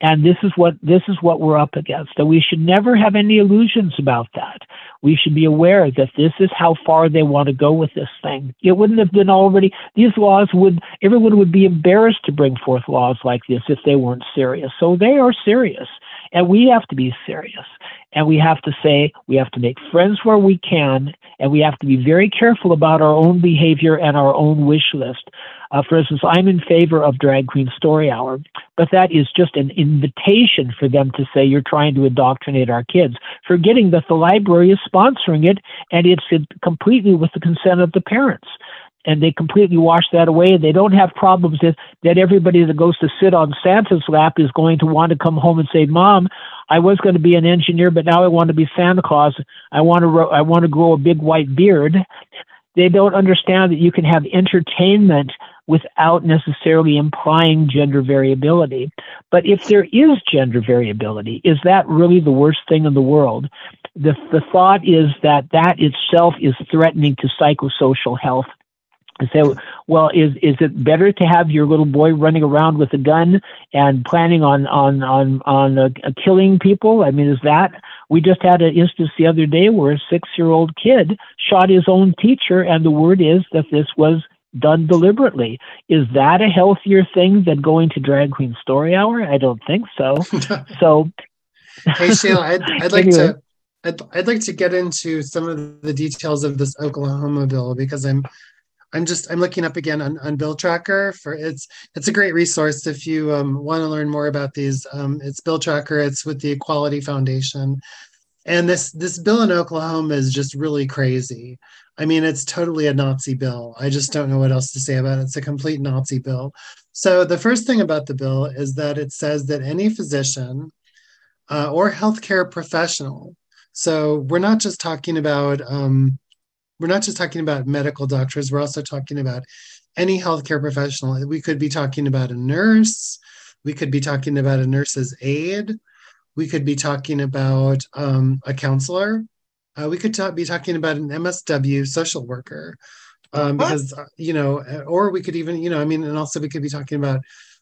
and 0.00 0.24
this 0.24 0.36
is 0.42 0.52
what 0.56 0.74
this 0.82 1.02
is 1.08 1.16
what 1.22 1.40
we're 1.40 1.58
up 1.58 1.74
against. 1.74 2.12
And 2.18 2.28
we 2.28 2.44
should 2.46 2.60
never 2.60 2.94
have 2.96 3.14
any 3.14 3.38
illusions 3.38 3.94
about 3.98 4.26
that. 4.34 4.60
We 5.00 5.16
should 5.16 5.34
be 5.34 5.46
aware 5.46 5.90
that 5.90 6.10
this 6.16 6.32
is 6.38 6.50
how 6.54 6.74
far 6.84 7.08
they 7.08 7.22
want 7.22 7.46
to 7.46 7.54
go 7.54 7.72
with 7.72 7.90
this 7.94 8.10
thing. 8.22 8.54
It 8.62 8.72
wouldn't 8.72 8.98
have 8.98 9.12
been 9.12 9.30
already. 9.30 9.72
These 9.94 10.16
laws 10.16 10.50
would 10.52 10.80
everyone 11.02 11.38
would 11.38 11.52
be 11.52 11.64
embarrassed 11.64 12.24
to 12.26 12.32
bring 12.32 12.56
forth 12.56 12.82
laws 12.88 13.18
like 13.24 13.42
this 13.48 13.62
if 13.68 13.78
they 13.86 13.96
weren't 13.96 14.24
serious. 14.34 14.70
So 14.78 14.96
they 14.96 15.16
are 15.16 15.32
serious, 15.44 15.88
and 16.32 16.48
we 16.48 16.68
have 16.72 16.86
to 16.88 16.96
be 16.96 17.14
serious. 17.26 17.66
And 18.12 18.26
we 18.26 18.38
have 18.38 18.60
to 18.62 18.72
say, 18.82 19.12
we 19.26 19.36
have 19.36 19.50
to 19.52 19.60
make 19.60 19.76
friends 19.92 20.20
where 20.24 20.38
we 20.38 20.58
can, 20.58 21.14
and 21.38 21.52
we 21.52 21.60
have 21.60 21.78
to 21.80 21.86
be 21.86 22.02
very 22.02 22.30
careful 22.30 22.72
about 22.72 23.02
our 23.02 23.12
own 23.12 23.40
behavior 23.40 23.96
and 23.96 24.16
our 24.16 24.34
own 24.34 24.66
wish 24.66 24.94
list. 24.94 25.28
Uh, 25.70 25.82
for 25.86 25.98
instance, 25.98 26.22
I'm 26.24 26.48
in 26.48 26.60
favor 26.60 27.02
of 27.02 27.18
Drag 27.18 27.46
Queen 27.46 27.70
Story 27.76 28.10
Hour, 28.10 28.38
but 28.78 28.88
that 28.90 29.12
is 29.12 29.28
just 29.36 29.54
an 29.56 29.70
invitation 29.72 30.74
for 30.78 30.88
them 30.88 31.10
to 31.16 31.26
say 31.34 31.44
you're 31.44 31.60
trying 31.60 31.94
to 31.96 32.06
indoctrinate 32.06 32.70
our 32.70 32.84
kids, 32.84 33.16
forgetting 33.46 33.90
that 33.90 34.04
the 34.08 34.14
library 34.14 34.70
is 34.70 34.78
sponsoring 34.90 35.46
it 35.46 35.58
and 35.92 36.06
it's 36.06 36.24
completely 36.62 37.14
with 37.14 37.30
the 37.34 37.40
consent 37.40 37.80
of 37.82 37.92
the 37.92 38.00
parents 38.00 38.48
and 39.04 39.22
they 39.22 39.32
completely 39.32 39.76
wash 39.76 40.04
that 40.12 40.28
away. 40.28 40.52
and 40.52 40.62
They 40.62 40.72
don't 40.72 40.92
have 40.92 41.10
problems 41.14 41.58
that, 41.62 41.76
that 42.02 42.18
everybody 42.18 42.64
that 42.64 42.76
goes 42.76 42.98
to 42.98 43.08
sit 43.20 43.34
on 43.34 43.54
Santa's 43.62 44.04
lap 44.08 44.34
is 44.38 44.50
going 44.52 44.78
to 44.80 44.86
want 44.86 45.10
to 45.10 45.18
come 45.18 45.36
home 45.36 45.58
and 45.58 45.68
say, 45.72 45.86
"Mom, 45.86 46.28
I 46.68 46.78
was 46.78 46.98
going 46.98 47.14
to 47.14 47.20
be 47.20 47.34
an 47.34 47.46
engineer, 47.46 47.90
but 47.90 48.04
now 48.04 48.22
I 48.22 48.28
want 48.28 48.48
to 48.48 48.54
be 48.54 48.68
Santa 48.76 49.02
Claus. 49.02 49.34
I 49.72 49.80
want 49.80 50.02
to 50.02 50.20
I 50.30 50.42
want 50.42 50.62
to 50.62 50.68
grow 50.68 50.92
a 50.92 50.98
big 50.98 51.18
white 51.18 51.54
beard." 51.54 51.96
They 52.76 52.88
don't 52.88 53.14
understand 53.14 53.72
that 53.72 53.80
you 53.80 53.90
can 53.90 54.04
have 54.04 54.24
entertainment 54.32 55.32
without 55.66 56.24
necessarily 56.24 56.96
implying 56.96 57.68
gender 57.68 58.02
variability. 58.02 58.90
But 59.30 59.46
if 59.46 59.66
there 59.66 59.84
is 59.84 60.22
gender 60.32 60.60
variability, 60.60 61.40
is 61.44 61.58
that 61.64 61.88
really 61.88 62.20
the 62.20 62.30
worst 62.30 62.60
thing 62.68 62.84
in 62.84 62.94
the 62.94 63.02
world? 63.02 63.48
The, 63.96 64.14
the 64.30 64.42
thought 64.52 64.86
is 64.86 65.10
that 65.24 65.50
that 65.50 65.76
itself 65.78 66.34
is 66.40 66.54
threatening 66.70 67.16
to 67.16 67.28
psychosocial 67.40 68.18
health 68.18 68.46
and 69.18 69.28
say, 69.32 69.42
well, 69.86 70.10
is 70.10 70.32
is 70.42 70.56
it 70.60 70.84
better 70.84 71.12
to 71.12 71.24
have 71.24 71.50
your 71.50 71.66
little 71.66 71.86
boy 71.86 72.12
running 72.14 72.42
around 72.42 72.78
with 72.78 72.92
a 72.92 72.98
gun 72.98 73.40
and 73.72 74.04
planning 74.04 74.42
on 74.42 74.66
on 74.66 75.02
on 75.02 75.42
on 75.44 75.78
uh, 75.78 75.88
killing 76.24 76.58
people? 76.58 77.02
I 77.02 77.10
mean, 77.10 77.28
is 77.28 77.38
that 77.42 77.72
we 78.08 78.20
just 78.20 78.42
had 78.42 78.62
an 78.62 78.76
instance 78.76 79.10
the 79.18 79.26
other 79.26 79.46
day 79.46 79.68
where 79.68 79.92
a 79.92 79.98
six 80.10 80.28
year 80.36 80.48
old 80.48 80.76
kid 80.76 81.18
shot 81.38 81.70
his 81.70 81.84
own 81.88 82.14
teacher, 82.20 82.62
and 82.62 82.84
the 82.84 82.90
word 82.90 83.20
is 83.20 83.42
that 83.52 83.66
this 83.70 83.86
was 83.96 84.22
done 84.58 84.86
deliberately. 84.86 85.58
Is 85.88 86.06
that 86.14 86.40
a 86.40 86.48
healthier 86.48 87.06
thing 87.14 87.44
than 87.44 87.60
going 87.60 87.90
to 87.90 88.00
drag 88.00 88.32
queen 88.32 88.56
story 88.60 88.94
hour? 88.94 89.22
I 89.22 89.38
don't 89.38 89.62
think 89.66 89.86
so. 89.96 90.16
so, 90.80 91.10
hey 91.96 92.14
Sheila, 92.14 92.40
I'd, 92.40 92.62
I'd 92.82 92.92
like 92.92 93.06
anyway. 93.06 93.26
to. 93.28 93.42
I'd, 93.84 94.00
I'd 94.12 94.26
like 94.26 94.40
to 94.40 94.52
get 94.52 94.74
into 94.74 95.22
some 95.22 95.48
of 95.48 95.82
the 95.82 95.92
details 95.92 96.42
of 96.42 96.58
this 96.58 96.74
Oklahoma 96.80 97.46
bill 97.46 97.76
because 97.76 98.04
I'm 98.04 98.24
I'm 98.92 99.04
just 99.04 99.30
I'm 99.30 99.40
looking 99.40 99.64
up 99.64 99.76
again 99.76 100.00
on, 100.00 100.18
on 100.18 100.36
Bill 100.36 100.54
Tracker 100.54 101.12
for 101.12 101.34
it's 101.34 101.68
it's 101.94 102.08
a 102.08 102.12
great 102.12 102.34
resource 102.34 102.86
if 102.86 103.06
you 103.06 103.34
um, 103.34 103.62
want 103.62 103.80
to 103.80 103.86
learn 103.86 104.08
more 104.08 104.26
about 104.26 104.54
these. 104.54 104.86
Um, 104.92 105.20
it's 105.22 105.40
Bill 105.40 105.58
Tracker. 105.58 105.98
It's 105.98 106.24
with 106.24 106.40
the 106.40 106.52
Equality 106.52 107.00
Foundation, 107.00 107.80
and 108.46 108.68
this 108.68 108.90
this 108.92 109.18
bill 109.18 109.42
in 109.42 109.52
Oklahoma 109.52 110.14
is 110.14 110.32
just 110.32 110.54
really 110.54 110.86
crazy. 110.86 111.58
I 111.98 112.06
mean, 112.06 112.24
it's 112.24 112.44
totally 112.44 112.86
a 112.86 112.94
Nazi 112.94 113.34
bill. 113.34 113.74
I 113.78 113.90
just 113.90 114.12
don't 114.12 114.30
know 114.30 114.38
what 114.38 114.52
else 114.52 114.72
to 114.72 114.80
say 114.80 114.96
about 114.96 115.18
it. 115.18 115.22
It's 115.22 115.36
a 115.36 115.40
complete 115.42 115.80
Nazi 115.80 116.18
bill. 116.18 116.52
So 116.92 117.24
the 117.24 117.38
first 117.38 117.66
thing 117.66 117.80
about 117.80 118.06
the 118.06 118.14
bill 118.14 118.46
is 118.46 118.74
that 118.74 118.98
it 118.98 119.12
says 119.12 119.46
that 119.46 119.62
any 119.62 119.90
physician 119.90 120.72
uh, 121.50 121.70
or 121.72 121.90
healthcare 121.90 122.50
professional. 122.50 123.36
So 123.72 124.20
we're 124.28 124.38
not 124.38 124.58
just 124.58 124.80
talking 124.80 125.18
about 125.18 125.60
um, 125.60 126.18
we're 126.78 126.88
not 126.88 127.02
just 127.02 127.16
talking 127.16 127.40
about 127.40 127.66
medical 127.66 128.06
doctors. 128.06 128.52
We're 128.52 128.60
also 128.60 128.82
talking 128.82 129.18
about 129.18 129.44
any 129.96 130.20
healthcare 130.20 130.60
professional. 130.60 131.26
We 131.26 131.40
could 131.40 131.58
be 131.58 131.68
talking 131.68 132.06
about 132.06 132.30
a 132.30 132.34
nurse. 132.34 133.18
We 133.64 133.72
could 133.72 133.90
be 133.90 134.00
talking 134.00 134.38
about 134.38 134.60
a 134.60 134.66
nurse's 134.66 135.16
aide. 135.20 135.74
We 136.36 136.46
could 136.46 136.64
be 136.64 136.76
talking 136.76 137.20
about 137.20 137.84
um, 137.94 138.40
a 138.46 138.54
counselor. 138.54 139.24
Uh, 139.76 139.88
we 139.88 139.98
could 139.98 140.14
talk, 140.14 140.34
be 140.34 140.44
talking 140.44 140.76
about 140.76 140.96
an 140.96 141.08
MSW 141.08 141.86
social 141.86 142.26
worker, 142.26 142.76
um, 143.32 143.56
because 143.56 143.92
uh, 143.92 144.06
you 144.16 144.32
know, 144.32 144.62
or 144.86 145.10
we 145.10 145.20
could 145.20 145.36
even, 145.36 145.60
you 145.60 145.70
know, 145.70 145.80
I 145.80 145.84
mean, 145.84 146.04
and 146.04 146.16
also 146.16 146.40
we 146.40 146.48
could 146.48 146.62
be 146.62 146.68
talking 146.68 146.98
about 146.98 147.20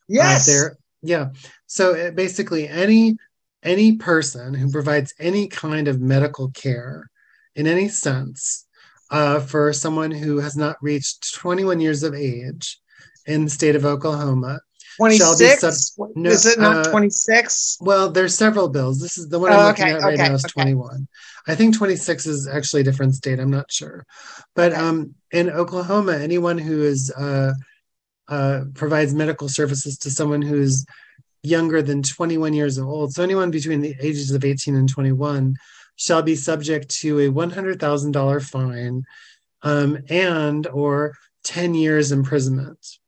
yes, 0.08 0.48
uh, 0.48 0.52
there, 0.52 0.76
yeah. 1.02 1.28
So 1.66 1.94
uh, 1.94 2.10
basically, 2.10 2.68
any 2.68 3.16
any 3.62 3.96
person 3.96 4.54
who 4.54 4.70
provides 4.70 5.14
any 5.18 5.48
kind 5.48 5.88
of 5.88 6.00
medical 6.00 6.50
care 6.50 7.10
in 7.54 7.66
any 7.66 7.88
sense 7.88 8.65
uh, 9.10 9.40
for 9.40 9.72
someone 9.72 10.10
who 10.10 10.38
has 10.38 10.56
not 10.56 10.76
reached 10.82 11.34
21 11.34 11.80
years 11.80 12.02
of 12.02 12.14
age 12.14 12.80
in 13.26 13.44
the 13.44 13.50
state 13.50 13.76
of 13.76 13.84
Oklahoma. 13.84 14.60
26? 14.96 15.60
Sub- 15.60 16.08
no, 16.14 16.30
is 16.30 16.46
it 16.46 16.58
not 16.58 16.86
uh, 16.86 16.90
26? 16.90 17.78
Well, 17.80 18.10
there's 18.10 18.34
several 18.34 18.68
bills. 18.68 19.00
This 19.00 19.18
is 19.18 19.28
the 19.28 19.38
one 19.38 19.52
I'm 19.52 19.60
oh, 19.60 19.66
looking 19.68 19.88
at 19.88 20.00
right 20.00 20.14
okay, 20.14 20.28
now 20.28 20.34
is 20.34 20.44
okay. 20.44 20.62
21. 20.62 21.06
I 21.46 21.54
think 21.54 21.76
26 21.76 22.26
is 22.26 22.48
actually 22.48 22.80
a 22.80 22.84
different 22.84 23.14
state. 23.14 23.38
I'm 23.38 23.50
not 23.50 23.70
sure. 23.70 24.06
But 24.54 24.72
okay. 24.72 24.80
um, 24.80 25.14
in 25.32 25.50
Oklahoma, 25.50 26.16
anyone 26.16 26.58
who 26.58 26.82
is 26.82 27.10
uh, 27.10 27.52
uh, 28.28 28.64
provides 28.74 29.14
medical 29.14 29.48
services 29.48 29.98
to 29.98 30.10
someone 30.10 30.42
who's 30.42 30.86
younger 31.42 31.82
than 31.82 32.02
21 32.02 32.54
years 32.54 32.78
old, 32.78 33.12
so 33.12 33.22
anyone 33.22 33.50
between 33.50 33.80
the 33.80 33.94
ages 34.00 34.32
of 34.32 34.44
18 34.44 34.74
and 34.74 34.88
21, 34.88 35.54
shall 35.96 36.22
be 36.22 36.36
subject 36.36 36.90
to 37.00 37.20
a 37.20 37.30
$100,000 37.30 38.42
fine 38.42 39.04
um, 39.62 39.98
and 40.08 40.66
or 40.68 41.14
10 41.44 41.74
years 41.74 42.12
imprisonment 42.12 42.98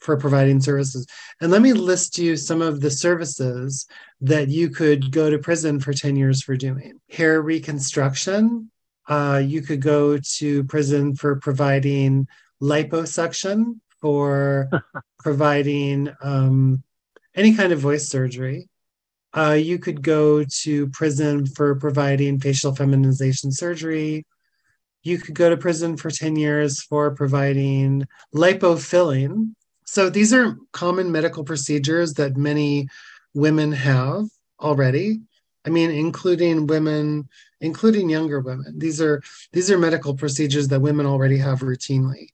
for 0.00 0.16
providing 0.16 0.60
services. 0.60 1.06
And 1.40 1.50
let 1.50 1.62
me 1.62 1.72
list 1.72 2.18
you 2.18 2.36
some 2.36 2.62
of 2.62 2.80
the 2.80 2.90
services 2.90 3.86
that 4.20 4.48
you 4.48 4.70
could 4.70 5.10
go 5.10 5.30
to 5.30 5.38
prison 5.38 5.80
for 5.80 5.92
10 5.92 6.16
years 6.16 6.42
for 6.42 6.56
doing. 6.56 7.00
Hair 7.10 7.42
reconstruction, 7.42 8.70
uh, 9.08 9.42
you 9.44 9.62
could 9.62 9.82
go 9.82 10.18
to 10.18 10.64
prison 10.64 11.16
for 11.16 11.36
providing 11.36 12.28
liposuction, 12.62 13.80
for 14.00 14.70
providing 15.18 16.10
um, 16.22 16.82
any 17.34 17.54
kind 17.54 17.72
of 17.72 17.80
voice 17.80 18.08
surgery. 18.08 18.67
Uh, 19.36 19.52
you 19.52 19.78
could 19.78 20.02
go 20.02 20.42
to 20.44 20.88
prison 20.88 21.46
for 21.46 21.74
providing 21.74 22.40
facial 22.40 22.74
feminization 22.74 23.52
surgery. 23.52 24.24
You 25.02 25.18
could 25.18 25.34
go 25.34 25.50
to 25.50 25.56
prison 25.56 25.96
for 25.96 26.10
10 26.10 26.36
years 26.36 26.82
for 26.82 27.10
providing 27.10 28.06
lipofilling. 28.34 29.54
So 29.84 30.10
these 30.10 30.32
are 30.32 30.56
common 30.72 31.12
medical 31.12 31.44
procedures 31.44 32.14
that 32.14 32.36
many 32.36 32.88
women 33.34 33.72
have 33.72 34.26
already. 34.60 35.20
I 35.64 35.70
mean, 35.70 35.90
including 35.90 36.66
women, 36.66 37.28
including 37.60 38.08
younger 38.08 38.40
women. 38.40 38.78
These 38.78 39.00
are 39.00 39.22
these 39.52 39.70
are 39.70 39.78
medical 39.78 40.14
procedures 40.14 40.68
that 40.68 40.80
women 40.80 41.06
already 41.06 41.36
have 41.38 41.60
routinely. 41.60 42.28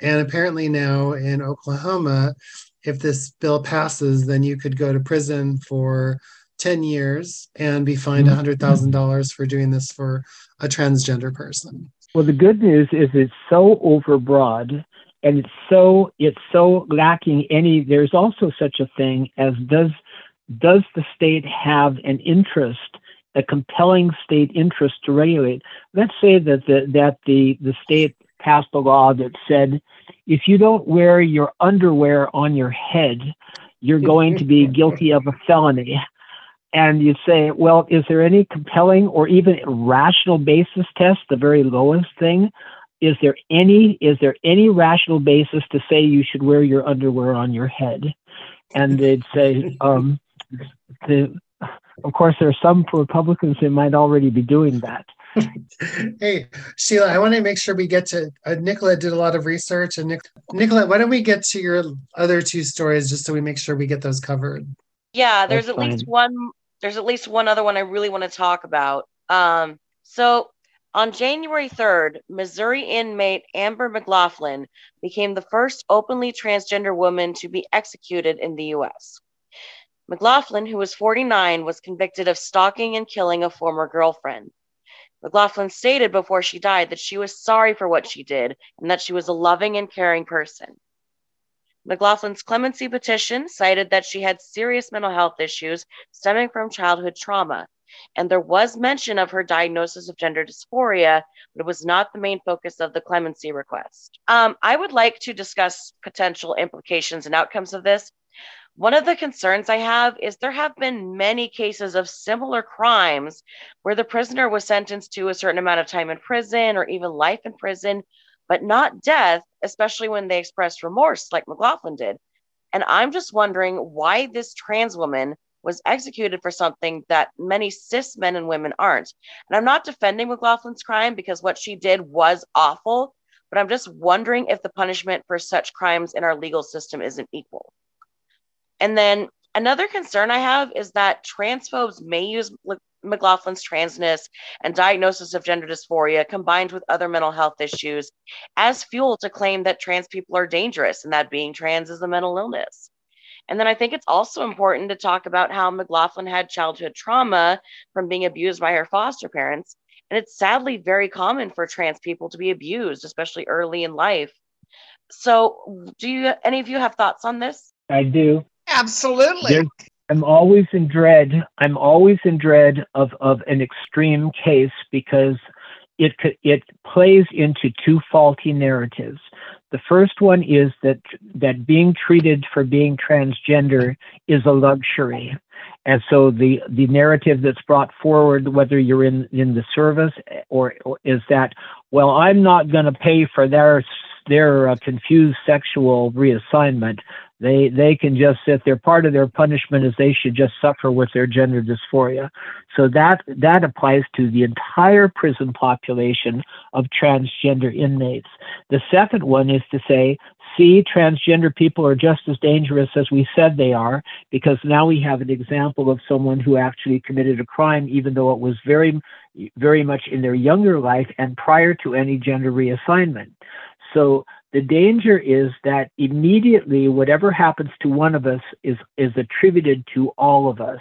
And 0.00 0.20
apparently 0.20 0.68
now 0.68 1.12
in 1.12 1.42
Oklahoma, 1.42 2.34
if 2.82 2.98
this 2.98 3.30
bill 3.40 3.62
passes, 3.62 4.26
then 4.26 4.42
you 4.42 4.56
could 4.56 4.76
go 4.76 4.92
to 4.92 5.00
prison 5.00 5.58
for 5.58 6.20
10 6.60 6.82
years 6.82 7.48
and 7.56 7.84
be 7.84 7.96
fined 7.96 8.28
$100,000 8.28 8.58
mm-hmm. 8.58 9.22
for 9.34 9.46
doing 9.46 9.70
this 9.70 9.90
for 9.90 10.22
a 10.60 10.68
transgender 10.68 11.34
person. 11.34 11.90
Well, 12.14 12.24
the 12.24 12.32
good 12.32 12.62
news 12.62 12.88
is 12.92 13.08
it's 13.14 13.32
so 13.48 13.76
overbroad 13.84 14.84
and 15.22 15.38
it's 15.38 15.48
so 15.68 16.12
it's 16.18 16.40
so 16.52 16.86
lacking 16.88 17.46
any 17.50 17.82
there's 17.82 18.14
also 18.14 18.50
such 18.58 18.80
a 18.80 18.88
thing 18.96 19.28
as 19.36 19.54
does 19.66 19.90
does 20.58 20.82
the 20.94 21.04
state 21.14 21.44
have 21.46 21.96
an 22.04 22.18
interest 22.20 22.96
a 23.34 23.42
compelling 23.42 24.10
state 24.24 24.50
interest 24.54 24.94
to 25.04 25.12
regulate 25.12 25.62
let's 25.94 26.14
say 26.20 26.38
that 26.38 26.64
the 26.66 26.86
that 26.92 27.18
the 27.26 27.58
the 27.60 27.74
state 27.82 28.16
passed 28.38 28.68
a 28.72 28.78
law 28.78 29.12
that 29.12 29.32
said 29.46 29.80
if 30.26 30.42
you 30.46 30.56
don't 30.56 30.86
wear 30.86 31.20
your 31.20 31.52
underwear 31.60 32.34
on 32.34 32.54
your 32.56 32.70
head 32.70 33.18
you're 33.80 34.00
going 34.00 34.36
to 34.36 34.44
be 34.44 34.66
guilty 34.66 35.12
of 35.12 35.26
a 35.26 35.32
felony 35.46 36.00
and 36.72 37.02
you 37.02 37.14
say, 37.26 37.50
well, 37.50 37.86
is 37.90 38.04
there 38.08 38.22
any 38.22 38.44
compelling 38.44 39.08
or 39.08 39.26
even 39.28 39.58
rational 39.66 40.38
basis 40.38 40.86
test, 40.96 41.18
the 41.28 41.36
very 41.36 41.64
lowest 41.64 42.06
thing? 42.18 42.50
Is 43.00 43.16
there 43.22 43.34
any 43.50 43.98
is 44.00 44.18
there 44.20 44.36
any 44.44 44.68
rational 44.68 45.20
basis 45.20 45.64
to 45.72 45.80
say 45.88 46.00
you 46.00 46.22
should 46.22 46.42
wear 46.42 46.62
your 46.62 46.86
underwear 46.86 47.34
on 47.34 47.52
your 47.52 47.66
head? 47.66 48.14
And 48.74 48.98
they'd 48.98 49.24
say, 49.34 49.76
um, 49.80 50.20
the, 51.08 51.34
of 52.04 52.12
course, 52.12 52.36
there 52.38 52.48
are 52.48 52.56
some 52.62 52.84
Republicans 52.92 53.56
that 53.60 53.70
might 53.70 53.94
already 53.94 54.30
be 54.30 54.42
doing 54.42 54.78
that. 54.80 55.06
hey, 56.20 56.46
Sheila, 56.76 57.06
I 57.06 57.18
want 57.18 57.34
to 57.34 57.40
make 57.40 57.58
sure 57.58 57.74
we 57.74 57.86
get 57.86 58.06
to. 58.06 58.30
Uh, 58.46 58.56
Nicolette 58.60 59.00
did 59.00 59.12
a 59.12 59.16
lot 59.16 59.34
of 59.34 59.46
research, 59.46 59.98
and 59.98 60.08
Nic- 60.08 60.28
Nicolette, 60.52 60.88
why 60.88 60.98
don't 60.98 61.10
we 61.10 61.22
get 61.22 61.42
to 61.46 61.60
your 61.60 61.84
other 62.16 62.42
two 62.42 62.62
stories 62.62 63.08
just 63.08 63.24
so 63.24 63.32
we 63.32 63.40
make 63.40 63.58
sure 63.58 63.74
we 63.74 63.86
get 63.86 64.02
those 64.02 64.20
covered? 64.20 64.66
Yeah, 65.12 65.46
there's 65.46 65.66
That's 65.66 65.78
at 65.78 65.82
fine. 65.82 65.90
least 65.90 66.06
one 66.06 66.52
there's 66.80 66.96
at 66.96 67.04
least 67.04 67.28
one 67.28 67.48
other 67.48 67.62
one 67.62 67.76
I 67.76 67.80
really 67.80 68.08
want 68.08 68.24
to 68.24 68.30
talk 68.30 68.64
about. 68.64 69.08
Um, 69.28 69.78
so 70.02 70.50
on 70.92 71.12
January 71.12 71.68
3rd, 71.68 72.18
Missouri 72.28 72.82
inmate 72.82 73.44
Amber 73.54 73.88
McLaughlin 73.88 74.66
became 75.00 75.34
the 75.34 75.42
first 75.50 75.84
openly 75.88 76.32
transgender 76.32 76.96
woman 76.96 77.34
to 77.34 77.48
be 77.48 77.66
executed 77.72 78.38
in 78.38 78.56
the 78.56 78.74
US. 78.76 79.20
McLaughlin, 80.08 80.66
who 80.66 80.76
was 80.76 80.92
49, 80.92 81.64
was 81.64 81.80
convicted 81.80 82.26
of 82.26 82.36
stalking 82.36 82.96
and 82.96 83.06
killing 83.06 83.44
a 83.44 83.50
former 83.50 83.86
girlfriend. 83.86 84.50
McLaughlin 85.22 85.70
stated 85.70 86.10
before 86.10 86.42
she 86.42 86.58
died 86.58 86.90
that 86.90 86.98
she 86.98 87.18
was 87.18 87.40
sorry 87.40 87.74
for 87.74 87.88
what 87.88 88.06
she 88.06 88.24
did 88.24 88.56
and 88.80 88.90
that 88.90 89.00
she 89.00 89.12
was 89.12 89.28
a 89.28 89.32
loving 89.32 89.76
and 89.76 89.92
caring 89.92 90.24
person. 90.24 90.80
McLaughlin's 91.88 92.42
clemency 92.42 92.88
petition 92.88 93.48
cited 93.48 93.90
that 93.90 94.04
she 94.04 94.20
had 94.20 94.40
serious 94.40 94.92
mental 94.92 95.10
health 95.10 95.40
issues 95.40 95.86
stemming 96.10 96.50
from 96.50 96.70
childhood 96.70 97.16
trauma, 97.16 97.66
and 98.16 98.30
there 98.30 98.40
was 98.40 98.76
mention 98.76 99.18
of 99.18 99.30
her 99.30 99.42
diagnosis 99.42 100.08
of 100.08 100.16
gender 100.16 100.44
dysphoria, 100.44 101.22
but 101.54 101.60
it 101.60 101.66
was 101.66 101.84
not 101.84 102.12
the 102.12 102.20
main 102.20 102.40
focus 102.44 102.80
of 102.80 102.92
the 102.92 103.00
clemency 103.00 103.50
request. 103.50 104.18
Um, 104.28 104.56
I 104.62 104.76
would 104.76 104.92
like 104.92 105.18
to 105.20 105.32
discuss 105.32 105.92
potential 106.02 106.54
implications 106.54 107.26
and 107.26 107.34
outcomes 107.34 107.72
of 107.72 107.82
this. 107.82 108.12
One 108.76 108.94
of 108.94 109.04
the 109.04 109.16
concerns 109.16 109.68
I 109.68 109.78
have 109.78 110.16
is 110.22 110.36
there 110.36 110.52
have 110.52 110.76
been 110.76 111.16
many 111.16 111.48
cases 111.48 111.94
of 111.94 112.08
similar 112.08 112.62
crimes 112.62 113.42
where 113.82 113.94
the 113.94 114.04
prisoner 114.04 114.48
was 114.48 114.64
sentenced 114.64 115.12
to 115.14 115.28
a 115.28 115.34
certain 115.34 115.58
amount 115.58 115.80
of 115.80 115.86
time 115.86 116.08
in 116.08 116.18
prison 116.18 116.76
or 116.76 116.88
even 116.88 117.10
life 117.10 117.40
in 117.44 117.54
prison 117.54 118.02
but 118.50 118.64
not 118.64 119.00
death, 119.00 119.42
especially 119.62 120.08
when 120.08 120.26
they 120.26 120.40
expressed 120.40 120.82
remorse 120.82 121.28
like 121.32 121.46
McLaughlin 121.46 121.94
did. 121.94 122.16
And 122.72 122.82
I'm 122.88 123.12
just 123.12 123.32
wondering 123.32 123.76
why 123.76 124.26
this 124.26 124.54
trans 124.54 124.96
woman 124.96 125.36
was 125.62 125.80
executed 125.86 126.40
for 126.42 126.50
something 126.50 127.04
that 127.08 127.28
many 127.38 127.70
cis 127.70 128.18
men 128.18 128.34
and 128.34 128.48
women 128.48 128.72
aren't. 128.76 129.14
And 129.48 129.56
I'm 129.56 129.64
not 129.64 129.84
defending 129.84 130.28
McLaughlin's 130.28 130.82
crime 130.82 131.14
because 131.14 131.44
what 131.44 131.58
she 131.58 131.76
did 131.76 132.00
was 132.00 132.44
awful, 132.56 133.14
but 133.50 133.60
I'm 133.60 133.68
just 133.68 133.86
wondering 133.86 134.46
if 134.48 134.60
the 134.62 134.70
punishment 134.70 135.22
for 135.28 135.38
such 135.38 135.72
crimes 135.72 136.14
in 136.14 136.24
our 136.24 136.34
legal 136.34 136.64
system 136.64 137.02
isn't 137.02 137.28
equal. 137.32 137.72
And 138.80 138.98
then 138.98 139.28
another 139.54 139.86
concern 139.86 140.32
I 140.32 140.38
have 140.38 140.72
is 140.74 140.90
that 140.92 141.24
transphobes 141.24 142.02
may 142.02 142.24
use 142.24 142.50
McLaughlin's 143.04 143.66
transness 143.66 144.20
and 144.62 144.74
diagnosis 144.74 145.34
of 145.34 145.44
gender 145.44 145.66
dysphoria 145.66 146.28
combined 146.28 146.72
with 146.72 146.84
other 146.88 147.08
mental 147.08 147.30
health 147.30 147.60
issues 147.60 148.10
as 148.56 148.84
fuel 148.84 149.16
to 149.18 149.30
claim 149.30 149.62
that 149.62 149.80
trans 149.80 150.08
people 150.08 150.36
are 150.36 150.46
dangerous 150.46 151.04
and 151.04 151.12
that 151.12 151.30
being 151.30 151.52
trans 151.52 151.90
is 151.90 152.02
a 152.02 152.08
mental 152.08 152.38
illness. 152.38 152.90
And 153.48 153.58
then 153.58 153.66
I 153.66 153.74
think 153.74 153.92
it's 153.92 154.06
also 154.06 154.44
important 154.44 154.90
to 154.90 154.96
talk 154.96 155.26
about 155.26 155.52
how 155.52 155.70
McLaughlin 155.70 156.26
had 156.26 156.48
childhood 156.48 156.94
trauma 156.94 157.60
from 157.92 158.08
being 158.08 158.24
abused 158.24 158.60
by 158.60 158.72
her 158.72 158.84
foster 158.84 159.28
parents. 159.28 159.76
And 160.10 160.18
it's 160.18 160.38
sadly 160.38 160.76
very 160.76 161.08
common 161.08 161.50
for 161.50 161.66
trans 161.66 161.98
people 161.98 162.28
to 162.30 162.38
be 162.38 162.50
abused, 162.50 163.04
especially 163.04 163.46
early 163.48 163.84
in 163.84 163.94
life. 163.94 164.32
So, 165.10 165.84
do 165.98 166.08
you 166.08 166.32
any 166.44 166.60
of 166.60 166.68
you 166.68 166.78
have 166.78 166.94
thoughts 166.94 167.24
on 167.24 167.40
this? 167.40 167.72
I 167.88 168.04
do. 168.04 168.44
Absolutely. 168.68 169.54
There's, 169.54 169.66
I'm 170.10 170.24
always 170.24 170.66
in 170.72 170.88
dread. 170.88 171.44
I'm 171.58 171.78
always 171.78 172.18
in 172.24 172.36
dread 172.36 172.84
of, 172.94 173.10
of 173.20 173.40
an 173.46 173.62
extreme 173.62 174.30
case 174.44 174.72
because 174.90 175.36
it 175.98 176.12
it 176.42 176.62
plays 176.84 177.24
into 177.30 177.70
two 177.84 178.00
faulty 178.10 178.52
narratives. 178.52 179.20
The 179.70 179.80
first 179.88 180.20
one 180.20 180.42
is 180.42 180.72
that 180.82 180.98
that 181.36 181.64
being 181.64 181.94
treated 181.94 182.44
for 182.52 182.64
being 182.64 182.96
transgender 182.96 183.94
is 184.26 184.42
a 184.46 184.50
luxury. 184.50 185.36
And 185.86 186.02
so 186.10 186.30
the, 186.30 186.60
the 186.68 186.86
narrative 186.88 187.42
that's 187.42 187.62
brought 187.62 187.90
forward, 188.02 188.48
whether 188.48 188.78
you're 188.78 189.04
in, 189.04 189.28
in 189.32 189.54
the 189.54 189.64
service 189.74 190.12
or, 190.48 190.74
or 190.84 190.98
is 191.04 191.20
that, 191.28 191.52
well, 191.90 192.10
I'm 192.10 192.42
not 192.42 192.70
going 192.70 192.86
to 192.86 192.92
pay 192.92 193.28
for 193.32 193.46
their 193.46 193.84
their 194.28 194.68
uh, 194.68 194.76
confused 194.80 195.38
sexual 195.46 196.12
reassignment. 196.12 196.98
They 197.40 197.70
they 197.70 197.96
can 197.96 198.16
just 198.16 198.40
sit 198.44 198.62
there. 198.64 198.76
Part 198.76 199.06
of 199.06 199.12
their 199.12 199.26
punishment 199.26 199.84
is 199.84 199.94
they 199.96 200.12
should 200.12 200.34
just 200.34 200.52
suffer 200.60 200.90
with 200.90 201.08
their 201.14 201.26
gender 201.26 201.62
dysphoria. 201.62 202.28
So 202.76 202.88
that 202.88 203.22
that 203.26 203.64
applies 203.64 204.02
to 204.16 204.30
the 204.30 204.42
entire 204.42 205.08
prison 205.08 205.52
population 205.52 206.42
of 206.74 206.86
transgender 207.02 207.74
inmates. 207.74 208.28
The 208.68 208.80
second 208.90 209.24
one 209.24 209.48
is 209.48 209.62
to 209.70 209.80
say, 209.88 210.18
see, 210.56 210.84
transgender 210.94 211.54
people 211.54 211.86
are 211.86 211.94
just 211.94 212.22
as 212.28 212.38
dangerous 212.40 212.90
as 212.94 213.10
we 213.10 213.26
said 213.34 213.56
they 213.56 213.72
are, 213.72 214.02
because 214.30 214.58
now 214.62 214.84
we 214.86 215.00
have 215.00 215.22
an 215.22 215.30
example 215.30 215.90
of 215.90 215.98
someone 216.06 216.40
who 216.40 216.58
actually 216.58 217.00
committed 217.00 217.40
a 217.40 217.46
crime, 217.46 217.88
even 217.88 218.12
though 218.12 218.32
it 218.32 218.38
was 218.38 218.56
very 218.66 219.00
very 219.56 219.82
much 219.82 220.02
in 220.10 220.20
their 220.22 220.34
younger 220.34 220.80
life 220.80 221.06
and 221.16 221.36
prior 221.36 221.72
to 221.72 221.94
any 221.94 222.16
gender 222.18 222.52
reassignment. 222.52 223.30
So 223.94 224.24
the 224.52 224.60
danger 224.60 225.18
is 225.18 225.50
that 225.64 225.90
immediately 225.98 226.88
whatever 226.88 227.30
happens 227.30 227.70
to 227.82 227.88
one 227.88 228.14
of 228.14 228.26
us 228.26 228.42
is, 228.62 228.76
is 228.96 229.12
attributed 229.16 229.84
to 229.94 230.08
all 230.18 230.48
of 230.48 230.60
us. 230.60 230.80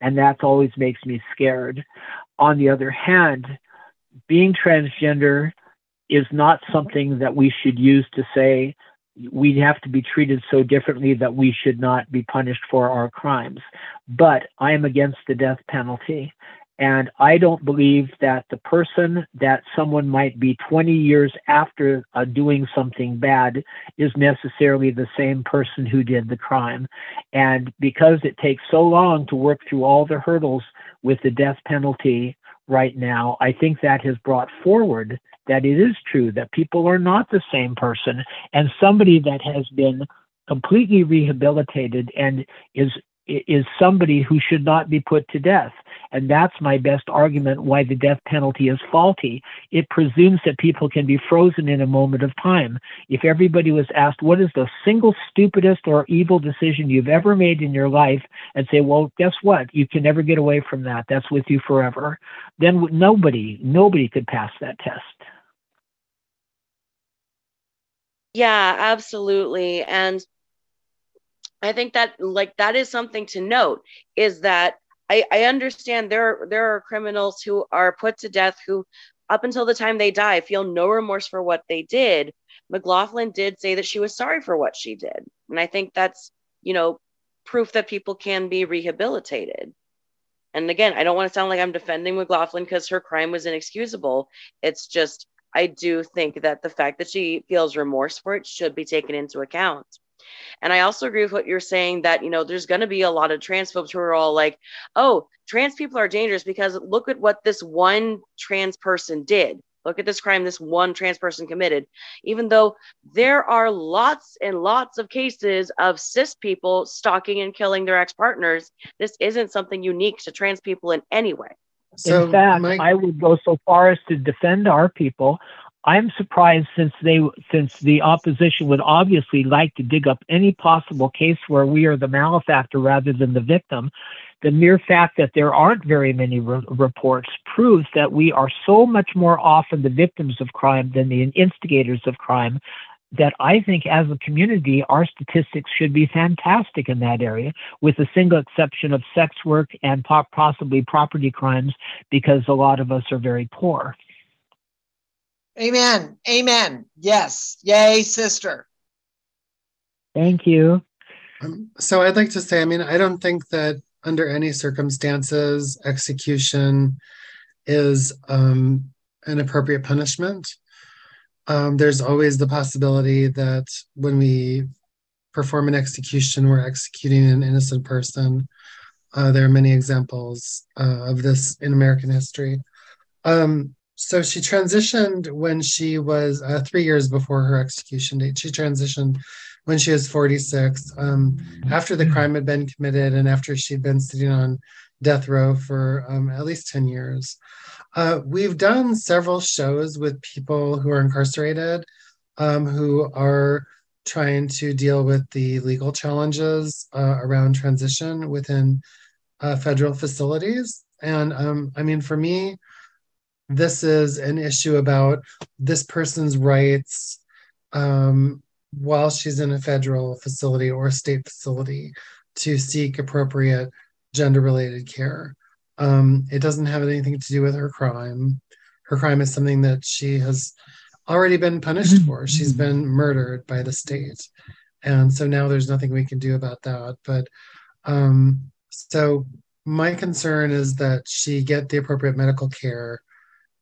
And 0.00 0.16
that 0.18 0.42
always 0.42 0.70
makes 0.76 1.04
me 1.04 1.22
scared. 1.32 1.84
On 2.38 2.56
the 2.56 2.70
other 2.70 2.90
hand, 2.90 3.46
being 4.26 4.54
transgender 4.54 5.52
is 6.08 6.26
not 6.32 6.60
something 6.72 7.18
that 7.18 7.36
we 7.36 7.52
should 7.62 7.78
use 7.78 8.06
to 8.14 8.26
say 8.34 8.74
we 9.30 9.58
have 9.58 9.80
to 9.82 9.88
be 9.88 10.02
treated 10.02 10.42
so 10.50 10.62
differently 10.62 11.14
that 11.14 11.34
we 11.34 11.54
should 11.62 11.80
not 11.80 12.10
be 12.10 12.22
punished 12.22 12.62
for 12.70 12.90
our 12.90 13.10
crimes. 13.10 13.60
But 14.08 14.48
I 14.58 14.72
am 14.72 14.84
against 14.84 15.18
the 15.28 15.34
death 15.34 15.58
penalty. 15.68 16.32
And 16.80 17.10
I 17.18 17.36
don't 17.36 17.62
believe 17.62 18.08
that 18.22 18.46
the 18.50 18.56
person 18.56 19.26
that 19.34 19.62
someone 19.76 20.08
might 20.08 20.40
be 20.40 20.56
20 20.70 20.90
years 20.90 21.32
after 21.46 22.04
uh, 22.14 22.24
doing 22.24 22.66
something 22.74 23.18
bad 23.18 23.62
is 23.98 24.10
necessarily 24.16 24.90
the 24.90 25.06
same 25.16 25.44
person 25.44 25.84
who 25.84 26.02
did 26.02 26.28
the 26.28 26.38
crime. 26.38 26.88
And 27.34 27.70
because 27.80 28.18
it 28.24 28.38
takes 28.38 28.62
so 28.70 28.80
long 28.80 29.26
to 29.26 29.36
work 29.36 29.60
through 29.68 29.84
all 29.84 30.06
the 30.06 30.20
hurdles 30.20 30.62
with 31.02 31.18
the 31.22 31.30
death 31.30 31.58
penalty 31.66 32.34
right 32.66 32.96
now, 32.96 33.36
I 33.42 33.52
think 33.52 33.82
that 33.82 34.02
has 34.06 34.16
brought 34.24 34.48
forward 34.64 35.20
that 35.48 35.66
it 35.66 35.78
is 35.78 35.96
true 36.10 36.32
that 36.32 36.50
people 36.52 36.88
are 36.88 36.98
not 36.98 37.30
the 37.30 37.42
same 37.52 37.74
person. 37.74 38.24
And 38.54 38.70
somebody 38.80 39.18
that 39.20 39.42
has 39.42 39.68
been 39.74 40.06
completely 40.48 41.04
rehabilitated 41.04 42.10
and 42.16 42.46
is 42.74 42.90
is 43.26 43.64
somebody 43.78 44.22
who 44.22 44.38
should 44.40 44.64
not 44.64 44.90
be 44.90 45.00
put 45.00 45.28
to 45.28 45.38
death. 45.38 45.72
And 46.12 46.28
that's 46.28 46.54
my 46.60 46.76
best 46.78 47.08
argument 47.08 47.62
why 47.62 47.84
the 47.84 47.94
death 47.94 48.18
penalty 48.26 48.68
is 48.68 48.80
faulty. 48.90 49.42
It 49.70 49.88
presumes 49.90 50.40
that 50.44 50.58
people 50.58 50.88
can 50.88 51.06
be 51.06 51.20
frozen 51.28 51.68
in 51.68 51.82
a 51.82 51.86
moment 51.86 52.24
of 52.24 52.32
time. 52.42 52.78
If 53.08 53.24
everybody 53.24 53.70
was 53.70 53.86
asked, 53.94 54.22
what 54.22 54.40
is 54.40 54.50
the 54.54 54.68
single 54.84 55.14
stupidest 55.30 55.86
or 55.86 56.04
evil 56.08 56.40
decision 56.40 56.90
you've 56.90 57.08
ever 57.08 57.36
made 57.36 57.62
in 57.62 57.72
your 57.72 57.88
life, 57.88 58.22
and 58.56 58.66
say, 58.70 58.80
well, 58.80 59.12
guess 59.18 59.34
what? 59.42 59.72
You 59.72 59.86
can 59.86 60.02
never 60.02 60.22
get 60.22 60.38
away 60.38 60.62
from 60.68 60.82
that. 60.82 61.04
That's 61.08 61.30
with 61.30 61.44
you 61.48 61.60
forever. 61.66 62.18
Then 62.58 62.86
nobody, 62.90 63.58
nobody 63.62 64.08
could 64.08 64.26
pass 64.26 64.50
that 64.60 64.78
test. 64.80 65.00
Yeah, 68.34 68.76
absolutely. 68.78 69.82
And 69.82 70.24
I 71.62 71.72
think 71.72 71.92
that 71.92 72.14
like 72.18 72.56
that 72.56 72.76
is 72.76 72.88
something 72.88 73.26
to 73.26 73.40
note 73.40 73.82
is 74.16 74.40
that 74.40 74.76
I, 75.10 75.24
I 75.30 75.44
understand 75.44 76.10
there 76.10 76.46
there 76.48 76.74
are 76.74 76.80
criminals 76.80 77.42
who 77.42 77.66
are 77.72 77.96
put 77.98 78.18
to 78.18 78.28
death 78.28 78.58
who 78.66 78.86
up 79.28 79.44
until 79.44 79.64
the 79.64 79.74
time 79.74 79.98
they 79.98 80.10
die 80.10 80.40
feel 80.40 80.64
no 80.64 80.88
remorse 80.88 81.26
for 81.26 81.42
what 81.42 81.62
they 81.68 81.82
did. 81.82 82.32
McLaughlin 82.70 83.30
did 83.32 83.60
say 83.60 83.74
that 83.74 83.86
she 83.86 84.00
was 84.00 84.16
sorry 84.16 84.40
for 84.40 84.56
what 84.56 84.76
she 84.76 84.94
did. 84.96 85.24
And 85.48 85.58
I 85.58 85.66
think 85.66 85.92
that's, 85.94 86.30
you 86.62 86.74
know, 86.74 87.00
proof 87.44 87.72
that 87.72 87.88
people 87.88 88.14
can 88.14 88.48
be 88.48 88.64
rehabilitated. 88.64 89.72
And 90.54 90.70
again, 90.70 90.94
I 90.94 91.04
don't 91.04 91.16
want 91.16 91.28
to 91.28 91.34
sound 91.34 91.48
like 91.48 91.60
I'm 91.60 91.72
defending 91.72 92.16
McLaughlin 92.16 92.64
because 92.64 92.88
her 92.88 93.00
crime 93.00 93.30
was 93.30 93.46
inexcusable. 93.46 94.28
It's 94.62 94.86
just 94.86 95.26
I 95.54 95.66
do 95.66 96.02
think 96.02 96.42
that 96.42 96.62
the 96.62 96.70
fact 96.70 96.98
that 96.98 97.10
she 97.10 97.44
feels 97.48 97.76
remorse 97.76 98.18
for 98.18 98.34
it 98.36 98.46
should 98.46 98.74
be 98.74 98.84
taken 98.84 99.14
into 99.14 99.40
account. 99.40 99.86
And 100.62 100.72
I 100.72 100.80
also 100.80 101.06
agree 101.06 101.22
with 101.22 101.32
what 101.32 101.46
you're 101.46 101.60
saying 101.60 102.02
that, 102.02 102.22
you 102.22 102.30
know, 102.30 102.44
there's 102.44 102.66
going 102.66 102.82
to 102.82 102.86
be 102.86 103.02
a 103.02 103.10
lot 103.10 103.30
of 103.30 103.40
transphobes 103.40 103.92
who 103.92 103.98
are 103.98 104.14
all 104.14 104.34
like, 104.34 104.58
oh, 104.96 105.28
trans 105.48 105.74
people 105.74 105.98
are 105.98 106.08
dangerous 106.08 106.44
because 106.44 106.78
look 106.80 107.08
at 107.08 107.20
what 107.20 107.42
this 107.44 107.62
one 107.62 108.20
trans 108.38 108.76
person 108.76 109.24
did. 109.24 109.60
Look 109.84 109.98
at 109.98 110.04
this 110.04 110.20
crime 110.20 110.44
this 110.44 110.60
one 110.60 110.92
trans 110.92 111.18
person 111.18 111.46
committed. 111.46 111.86
Even 112.22 112.48
though 112.48 112.76
there 113.14 113.44
are 113.44 113.70
lots 113.70 114.36
and 114.42 114.62
lots 114.62 114.98
of 114.98 115.08
cases 115.08 115.72
of 115.78 115.98
cis 115.98 116.34
people 116.34 116.84
stalking 116.84 117.40
and 117.40 117.54
killing 117.54 117.86
their 117.86 117.98
ex 117.98 118.12
partners, 118.12 118.70
this 118.98 119.16
isn't 119.20 119.52
something 119.52 119.82
unique 119.82 120.18
to 120.18 120.32
trans 120.32 120.60
people 120.60 120.90
in 120.92 121.02
any 121.10 121.32
way. 121.32 121.56
So 121.96 122.24
in 122.24 122.32
fact, 122.32 122.60
my... 122.60 122.76
I 122.76 122.94
would 122.94 123.18
go 123.20 123.38
so 123.44 123.58
far 123.64 123.90
as 123.90 123.98
to 124.08 124.16
defend 124.16 124.68
our 124.68 124.88
people. 124.88 125.38
I'm 125.84 126.12
surprised 126.18 126.68
since 126.76 126.92
they 127.02 127.20
since 127.50 127.72
the 127.80 128.02
opposition 128.02 128.68
would 128.68 128.82
obviously 128.82 129.44
like 129.44 129.74
to 129.76 129.82
dig 129.82 130.06
up 130.06 130.22
any 130.28 130.52
possible 130.52 131.08
case 131.08 131.38
where 131.48 131.64
we 131.64 131.86
are 131.86 131.96
the 131.96 132.08
malefactor 132.08 132.78
rather 132.78 133.14
than 133.14 133.32
the 133.32 133.40
victim. 133.40 133.90
The 134.42 134.50
mere 134.50 134.78
fact 134.78 135.16
that 135.16 135.32
there 135.34 135.54
aren't 135.54 135.84
very 135.84 136.12
many 136.12 136.40
re- 136.40 136.62
reports 136.68 137.30
proves 137.54 137.86
that 137.94 138.12
we 138.12 138.30
are 138.32 138.48
so 138.66 138.84
much 138.84 139.10
more 139.14 139.38
often 139.40 139.82
the 139.82 139.88
victims 139.88 140.36
of 140.40 140.52
crime 140.52 140.90
than 140.94 141.08
the 141.08 141.24
instigators 141.34 142.02
of 142.06 142.18
crime. 142.18 142.60
That 143.18 143.32
I 143.40 143.60
think, 143.60 143.86
as 143.86 144.08
a 144.08 144.18
community, 144.18 144.84
our 144.88 145.04
statistics 145.04 145.70
should 145.76 145.92
be 145.92 146.06
fantastic 146.06 146.88
in 146.88 147.00
that 147.00 147.22
area, 147.22 147.52
with 147.80 147.96
the 147.96 148.08
single 148.14 148.38
exception 148.38 148.92
of 148.92 149.02
sex 149.16 149.34
work 149.44 149.70
and 149.82 150.04
po- 150.04 150.26
possibly 150.32 150.82
property 150.82 151.30
crimes, 151.30 151.74
because 152.10 152.42
a 152.46 152.52
lot 152.52 152.78
of 152.78 152.92
us 152.92 153.02
are 153.10 153.18
very 153.18 153.48
poor. 153.50 153.96
Amen. 155.60 156.16
Amen. 156.28 156.86
Yes. 156.98 157.58
Yay, 157.62 158.02
sister. 158.02 158.66
Thank 160.14 160.46
you. 160.46 160.82
Um, 161.42 161.70
so 161.78 162.02
I'd 162.02 162.16
like 162.16 162.30
to 162.30 162.40
say, 162.40 162.62
I 162.62 162.64
mean, 162.64 162.80
I 162.80 162.96
don't 162.96 163.18
think 163.18 163.48
that 163.48 163.80
under 164.04 164.26
any 164.26 164.52
circumstances 164.52 165.78
execution 165.84 166.98
is 167.66 168.12
um, 168.28 168.84
an 169.26 169.40
appropriate 169.40 169.84
punishment. 169.84 170.48
Um, 171.46 171.76
there's 171.76 172.00
always 172.00 172.38
the 172.38 172.46
possibility 172.46 173.28
that 173.28 173.66
when 173.94 174.18
we 174.18 174.66
perform 175.32 175.68
an 175.68 175.74
execution, 175.74 176.48
we're 176.48 176.66
executing 176.66 177.28
an 177.30 177.42
innocent 177.42 177.84
person. 177.84 178.48
Uh, 179.12 179.32
there 179.32 179.44
are 179.44 179.50
many 179.50 179.72
examples 179.72 180.64
uh, 180.78 181.10
of 181.10 181.22
this 181.22 181.56
in 181.56 181.72
American 181.72 182.10
history. 182.10 182.58
Um, 183.24 183.74
so 184.00 184.22
she 184.22 184.40
transitioned 184.40 185.30
when 185.30 185.60
she 185.60 185.98
was 185.98 186.40
uh, 186.40 186.64
three 186.66 186.82
years 186.84 187.06
before 187.06 187.44
her 187.44 187.60
execution 187.60 188.16
date. 188.16 188.38
She 188.38 188.48
transitioned 188.48 189.18
when 189.66 189.76
she 189.76 189.92
was 189.92 190.08
46, 190.08 190.94
um, 190.96 191.36
after 191.70 191.94
the 191.96 192.06
crime 192.06 192.34
had 192.34 192.46
been 192.46 192.66
committed 192.66 193.12
and 193.12 193.28
after 193.28 193.54
she'd 193.54 193.82
been 193.82 194.00
sitting 194.00 194.30
on 194.30 194.58
death 195.02 195.28
row 195.28 195.54
for 195.54 196.06
um, 196.08 196.30
at 196.30 196.46
least 196.46 196.68
10 196.68 196.88
years. 196.88 197.36
Uh, 197.94 198.20
we've 198.24 198.56
done 198.56 198.96
several 198.96 199.38
shows 199.38 199.98
with 199.98 200.22
people 200.22 200.78
who 200.78 200.90
are 200.90 201.02
incarcerated 201.02 201.84
um, 202.38 202.64
who 202.64 203.12
are 203.12 203.66
trying 204.06 204.48
to 204.48 204.72
deal 204.72 205.04
with 205.04 205.28
the 205.32 205.60
legal 205.60 205.92
challenges 205.92 206.88
uh, 206.94 207.18
around 207.20 207.54
transition 207.54 208.30
within 208.30 208.80
uh, 209.40 209.56
federal 209.56 209.92
facilities. 209.92 210.84
And 211.02 211.34
um, 211.34 211.72
I 211.76 211.82
mean, 211.82 212.00
for 212.00 212.16
me, 212.16 212.56
this 213.50 213.82
is 213.82 214.18
an 214.18 214.38
issue 214.38 214.76
about 214.76 215.18
this 215.58 215.82
person's 215.82 216.36
rights 216.36 217.18
um, 217.72 218.42
while 218.72 219.10
she's 219.10 219.40
in 219.40 219.50
a 219.52 219.60
federal 219.60 220.16
facility 220.20 220.70
or 220.70 220.86
a 220.86 220.92
state 220.92 221.28
facility 221.28 221.92
to 222.36 222.56
seek 222.56 222.98
appropriate 222.98 223.68
gender 224.14 224.40
related 224.40 224.86
care. 224.86 225.34
Um, 225.78 226.26
it 226.30 226.40
doesn't 226.40 226.66
have 226.66 226.82
anything 226.82 227.18
to 227.18 227.28
do 227.28 227.42
with 227.42 227.54
her 227.54 227.68
crime. 227.68 228.40
Her 228.84 228.96
crime 228.96 229.20
is 229.20 229.34
something 229.34 229.62
that 229.62 229.84
she 229.84 230.18
has 230.20 230.52
already 231.08 231.36
been 231.36 231.60
punished 231.60 232.02
for. 232.02 232.26
She's 232.26 232.52
been 232.52 232.86
murdered 232.86 233.46
by 233.46 233.62
the 233.62 233.72
state. 233.72 234.28
And 234.82 235.12
so 235.12 235.26
now 235.26 235.48
there's 235.48 235.68
nothing 235.68 235.92
we 235.92 236.06
can 236.06 236.18
do 236.18 236.34
about 236.36 236.62
that. 236.62 236.96
But 237.04 237.26
um, 237.84 238.50
So 238.70 239.26
my 239.64 239.94
concern 239.94 240.50
is 240.50 240.76
that 240.76 241.02
she 241.06 241.42
get 241.42 241.68
the 241.68 241.78
appropriate 241.78 242.16
medical 242.16 242.48
care, 242.48 243.00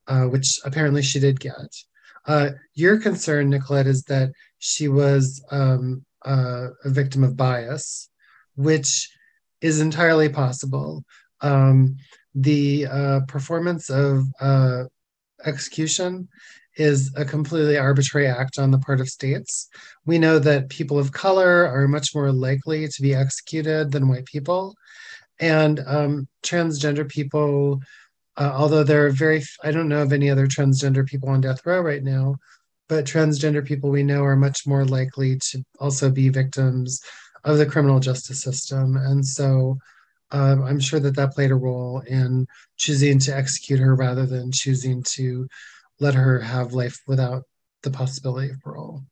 uh, 0.09 0.25
which 0.25 0.59
apparently 0.65 1.01
she 1.01 1.19
did 1.19 1.39
get. 1.39 1.73
Uh, 2.25 2.49
your 2.73 2.99
concern, 2.99 3.49
Nicolette, 3.49 3.87
is 3.87 4.03
that 4.03 4.31
she 4.57 4.87
was 4.87 5.41
um, 5.51 6.05
uh, 6.25 6.67
a 6.83 6.89
victim 6.89 7.23
of 7.23 7.37
bias, 7.37 8.09
which 8.55 9.09
is 9.61 9.79
entirely 9.79 10.29
possible. 10.29 11.03
Um, 11.41 11.95
the 12.35 12.87
uh, 12.87 13.19
performance 13.27 13.89
of 13.89 14.25
uh, 14.41 14.83
execution 15.45 16.27
is 16.75 17.11
a 17.15 17.25
completely 17.25 17.77
arbitrary 17.77 18.27
act 18.27 18.57
on 18.57 18.71
the 18.71 18.79
part 18.79 19.01
of 19.01 19.09
states. 19.09 19.67
We 20.05 20.17
know 20.17 20.39
that 20.39 20.69
people 20.69 20.97
of 20.97 21.11
color 21.11 21.65
are 21.67 21.87
much 21.87 22.15
more 22.15 22.31
likely 22.31 22.87
to 22.87 23.01
be 23.01 23.13
executed 23.13 23.91
than 23.91 24.07
white 24.07 24.25
people. 24.25 24.75
And 25.39 25.81
um, 25.85 26.27
transgender 26.43 27.07
people, 27.07 27.81
uh, 28.37 28.51
although 28.55 28.83
there 28.83 29.05
are 29.05 29.11
very, 29.11 29.43
I 29.63 29.71
don't 29.71 29.89
know 29.89 30.01
of 30.01 30.13
any 30.13 30.29
other 30.29 30.47
transgender 30.47 31.05
people 31.05 31.29
on 31.29 31.41
death 31.41 31.65
row 31.65 31.81
right 31.81 32.03
now, 32.03 32.35
but 32.87 33.05
transgender 33.05 33.65
people 33.65 33.89
we 33.89 34.03
know 34.03 34.23
are 34.23 34.35
much 34.35 34.65
more 34.65 34.85
likely 34.85 35.37
to 35.37 35.63
also 35.79 36.09
be 36.09 36.29
victims 36.29 37.01
of 37.43 37.57
the 37.57 37.65
criminal 37.65 37.99
justice 37.99 38.41
system. 38.41 38.97
And 38.97 39.25
so 39.25 39.77
um, 40.31 40.63
I'm 40.63 40.79
sure 40.79 40.99
that 40.99 41.15
that 41.15 41.33
played 41.33 41.51
a 41.51 41.55
role 41.55 42.01
in 42.01 42.47
choosing 42.77 43.19
to 43.19 43.35
execute 43.35 43.79
her 43.79 43.95
rather 43.95 44.25
than 44.25 44.51
choosing 44.51 45.03
to 45.03 45.47
let 45.99 46.13
her 46.13 46.39
have 46.39 46.73
life 46.73 47.01
without 47.07 47.43
the 47.83 47.91
possibility 47.91 48.51
of 48.51 48.59
parole. 48.61 49.03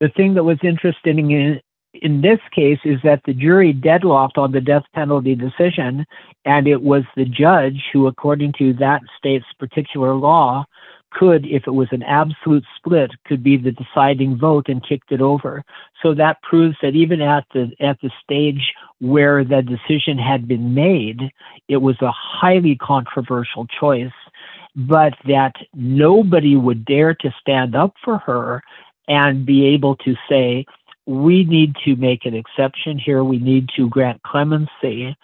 The 0.00 0.08
thing 0.16 0.34
that 0.34 0.44
was 0.44 0.58
interesting 0.62 1.30
in 1.30 1.60
in 2.02 2.20
this 2.20 2.40
case 2.54 2.78
is 2.84 2.98
that 3.04 3.20
the 3.24 3.32
jury 3.32 3.72
deadlocked 3.72 4.38
on 4.38 4.52
the 4.52 4.60
death 4.60 4.84
penalty 4.94 5.34
decision, 5.34 6.04
and 6.44 6.66
it 6.66 6.82
was 6.82 7.04
the 7.16 7.24
judge 7.24 7.82
who, 7.92 8.06
according 8.06 8.52
to 8.58 8.72
that 8.74 9.00
state's 9.18 9.46
particular 9.58 10.14
law, 10.14 10.64
could, 11.12 11.46
if 11.46 11.62
it 11.66 11.70
was 11.70 11.88
an 11.92 12.02
absolute 12.02 12.64
split, 12.76 13.10
could 13.26 13.42
be 13.42 13.56
the 13.56 13.72
deciding 13.72 14.36
vote 14.36 14.68
and 14.68 14.86
kicked 14.86 15.12
it 15.12 15.20
over. 15.20 15.62
So 16.02 16.12
that 16.14 16.42
proves 16.42 16.76
that 16.82 16.96
even 16.96 17.22
at 17.22 17.44
the 17.54 17.70
at 17.80 18.00
the 18.02 18.10
stage 18.22 18.72
where 19.00 19.44
the 19.44 19.62
decision 19.62 20.18
had 20.18 20.48
been 20.48 20.74
made, 20.74 21.20
it 21.68 21.76
was 21.76 21.96
a 22.02 22.10
highly 22.12 22.76
controversial 22.76 23.66
choice, 23.80 24.12
but 24.74 25.14
that 25.26 25.54
nobody 25.72 26.56
would 26.56 26.84
dare 26.84 27.14
to 27.14 27.34
stand 27.40 27.76
up 27.76 27.94
for 28.04 28.18
her 28.18 28.60
and 29.06 29.46
be 29.46 29.66
able 29.66 29.96
to 29.96 30.14
say, 30.28 30.64
we 31.06 31.44
need 31.44 31.74
to 31.84 31.96
make 31.96 32.24
an 32.24 32.34
exception 32.34 32.98
here. 32.98 33.22
We 33.22 33.38
need 33.38 33.68
to 33.76 33.88
grant 33.88 34.22
clemency. 34.22 35.16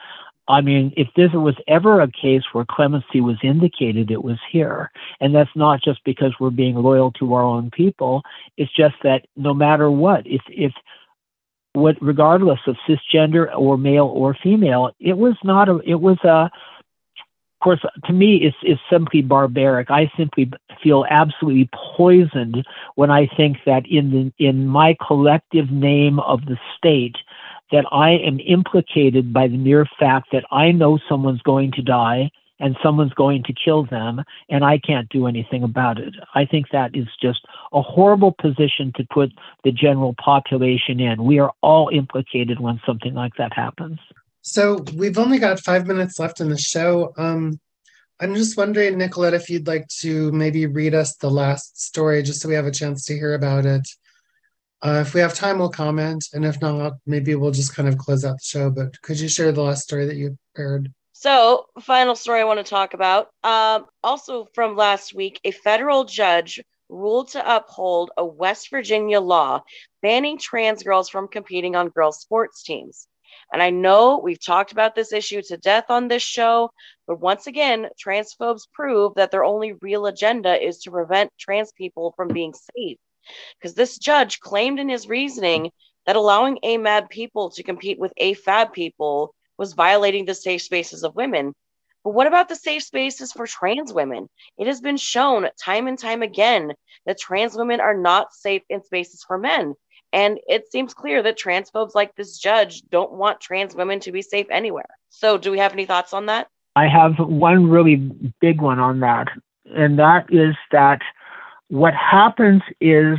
I 0.49 0.61
mean, 0.61 0.93
if 0.97 1.09
this 1.15 1.31
was 1.33 1.55
ever 1.69 2.01
a 2.01 2.11
case 2.11 2.43
where 2.53 2.65
clemency 2.69 3.21
was 3.21 3.37
indicated, 3.43 4.11
it 4.11 4.23
was 4.23 4.39
here. 4.51 4.91
And 5.21 5.35
that's 5.35 5.51
not 5.55 5.81
just 5.83 6.03
because 6.05 6.35
we're 6.41 6.51
being 6.51 6.75
loyal 6.75 7.13
to 7.13 7.35
our 7.35 7.43
own 7.43 7.71
people. 7.71 8.23
It's 8.57 8.75
just 8.75 8.97
that 9.05 9.27
no 9.37 9.55
matter 9.55 9.91
what, 9.91 10.27
if, 10.27 10.43
if, 10.49 10.73
what, 11.73 11.97
regardless 12.01 12.59
of 12.67 12.77
cisgender 12.89 13.47
or 13.57 13.79
male 13.79 14.07
or 14.07 14.37
female, 14.43 14.91
it 14.99 15.17
was 15.17 15.37
not 15.45 15.69
a, 15.69 15.79
it 15.87 16.01
was 16.01 16.19
a, 16.25 16.51
of 17.61 17.65
course, 17.65 17.81
to 18.07 18.13
me, 18.15 18.37
it's, 18.37 18.57
it's 18.63 18.81
simply 18.89 19.21
barbaric. 19.21 19.91
I 19.91 20.11
simply 20.17 20.51
feel 20.83 21.05
absolutely 21.11 21.69
poisoned 21.95 22.65
when 22.95 23.11
I 23.11 23.29
think 23.37 23.59
that 23.67 23.85
in 23.87 24.11
the, 24.39 24.47
in 24.47 24.67
my 24.67 24.97
collective 25.07 25.71
name 25.71 26.21
of 26.21 26.47
the 26.47 26.57
state, 26.79 27.17
that 27.71 27.85
I 27.93 28.13
am 28.13 28.41
implicated 28.41 29.35
by 29.35 29.47
the 29.47 29.59
mere 29.59 29.87
fact 29.99 30.29
that 30.33 30.45
I 30.51 30.73
know 30.73 30.99
someone's 31.07 31.43
going 31.43 31.73
to 31.73 31.83
die 31.83 32.31
and 32.61 32.79
someone's 32.83 33.13
going 33.13 33.43
to 33.43 33.53
kill 33.53 33.85
them 33.85 34.23
and 34.49 34.65
I 34.65 34.79
can't 34.79 35.11
do 35.11 35.27
anything 35.27 35.63
about 35.63 35.99
it. 35.99 36.15
I 36.35 36.47
think 36.47 36.71
that 36.73 36.97
is 36.97 37.09
just 37.21 37.41
a 37.75 37.83
horrible 37.83 38.35
position 38.41 38.91
to 38.97 39.07
put 39.13 39.33
the 39.65 39.73
general 39.73 40.15
population 40.15 40.99
in. 40.99 41.25
We 41.25 41.39
are 41.41 41.53
all 41.63 41.91
implicated 41.93 42.59
when 42.59 42.81
something 42.87 43.13
like 43.13 43.35
that 43.37 43.53
happens. 43.53 43.99
So 44.43 44.85
we've 44.95 45.19
only 45.19 45.39
got 45.39 45.61
five 45.61 45.87
minutes 45.87 46.19
left 46.19 46.41
in 46.41 46.49
the 46.49 46.59
show. 46.59 47.13
Um, 47.17 47.61
I'm 48.21 48.35
just 48.35 48.57
wondering, 48.57 48.99
Nicolette, 48.99 49.35
if 49.35 49.49
you'd 49.49 49.67
like 49.67 49.89
to 50.01 50.31
maybe 50.33 50.67
read 50.67 50.95
us 50.95 51.17
the 51.17 51.31
last 51.31 51.81
story 51.81 52.23
just 52.23 52.41
so 52.41 52.49
we 52.49 52.55
have 52.55 52.67
a 52.67 52.71
chance 52.71 53.05
to 53.07 53.15
hear 53.15 53.35
about 53.35 53.65
it. 53.65 53.89
Uh, 54.83 55.03
if 55.07 55.15
we 55.15 55.21
have 55.21 55.35
time, 55.35 55.59
we'll 55.59 55.71
comment, 55.71 56.27
and 56.33 56.45
if 56.45 56.61
not, 56.63 56.95
maybe 57.07 57.35
we'll 57.35 57.51
just 57.51 57.75
kind 57.75 57.89
of 57.89 57.99
close 57.99 58.25
out 58.25 58.39
the 58.39 58.45
show. 58.45 58.71
But 58.71 59.01
could 59.03 59.21
you 59.21 59.29
share 59.29 59.53
the 59.53 59.63
last 59.63 59.83
story 59.83 60.07
that 60.07 60.17
you 60.17 60.39
prepared? 60.55 60.93
So, 61.13 61.67
final 61.81 62.15
story 62.15 62.41
I 62.41 62.45
want 62.45 62.65
to 62.65 62.71
talk 62.71 62.95
about. 62.95 63.29
Um, 63.45 63.87
also 64.03 64.47
from 64.55 64.77
last 64.77 65.15
week, 65.15 65.39
a 65.45 65.51
federal 65.51 66.05
judge 66.05 66.63
ruled 66.89 67.29
to 67.29 67.57
uphold 67.57 68.11
a 68.17 68.25
West 68.25 68.71
Virginia 68.71 69.21
law 69.21 69.63
banning 70.03 70.39
trans 70.39 70.83
girls 70.83 71.11
from 71.11 71.29
competing 71.29 71.77
on 71.77 71.89
girls' 71.89 72.21
sports 72.21 72.63
teams. 72.63 73.07
And 73.53 73.63
I 73.63 73.71
know 73.71 74.19
we've 74.19 74.43
talked 74.43 74.73
about 74.73 74.95
this 74.95 75.13
issue 75.13 75.43
to 75.43 75.57
death 75.57 75.87
on 75.89 76.09
this 76.09 76.23
show, 76.23 76.71
but 77.07 77.21
once 77.21 77.47
again, 77.47 77.89
transphobes 78.05 78.63
prove 78.73 79.15
that 79.15 79.31
their 79.31 79.45
only 79.45 79.73
real 79.81 80.07
agenda 80.07 80.63
is 80.63 80.79
to 80.83 80.91
prevent 80.91 81.33
trans 81.39 81.73
people 81.73 82.13
from 82.17 82.29
being 82.29 82.55
safe 82.77 82.99
because 83.59 83.75
this 83.75 83.99
judge 83.99 84.41
claimed 84.41 84.79
in 84.79 84.89
his 84.89 85.09
reasoning 85.09 85.71
that 86.07 86.17
allowing 86.17 86.59
AMAB 86.65 87.09
people 87.11 87.51
to 87.51 87.63
compete 87.63 87.99
with 87.99 88.13
AFAB 88.21 88.73
people 88.73 89.35
was 89.59 89.75
violating 89.75 90.25
the 90.25 90.35
safe 90.35 90.63
spaces 90.63 91.05
of 91.05 91.15
women. 91.15 91.55
But 92.03 92.15
what 92.15 92.27
about 92.27 92.49
the 92.49 92.57
safe 92.57 92.83
spaces 92.83 93.33
for 93.33 93.47
trans 93.47 93.93
women? 93.93 94.29
It 94.57 94.67
has 94.67 94.81
been 94.81 94.97
shown 94.97 95.49
time 95.63 95.87
and 95.87 95.99
time 95.99 96.23
again 96.23 96.73
that 97.05 97.19
trans 97.19 97.57
women 97.57 97.81
are 97.81 97.97
not 97.97 98.33
safe 98.33 98.63
in 98.71 98.83
spaces 98.83 99.23
for 99.23 99.37
men. 99.37 99.75
And 100.13 100.41
it 100.49 100.71
seems 100.71 100.95
clear 100.95 101.23
that 101.23 101.39
transphobes 101.39 101.95
like 101.95 102.17
this 102.17 102.39
judge 102.39 102.83
don't 102.91 103.13
want 103.13 103.41
trans 103.41 103.75
women 103.75 104.01
to 104.01 104.13
be 104.13 104.23
safe 104.23 104.47
anywhere. 104.51 104.89
So, 105.09 105.39
do 105.39 105.51
we 105.51 105.59
have 105.59 105.73
any 105.73 105.87
thoughts 105.87 106.13
on 106.13 106.27
that? 106.27 106.49
I 106.77 106.87
have 106.87 107.15
one 107.19 107.69
really 107.69 107.97
big 108.41 108.61
one 108.61 108.79
on 108.79 109.01
that. 109.01 109.29
And 109.67 109.99
that 109.99 110.27
is 110.31 110.57
that 110.73 111.01
what 111.69 111.95
happens 111.95 112.63
is 112.81 113.19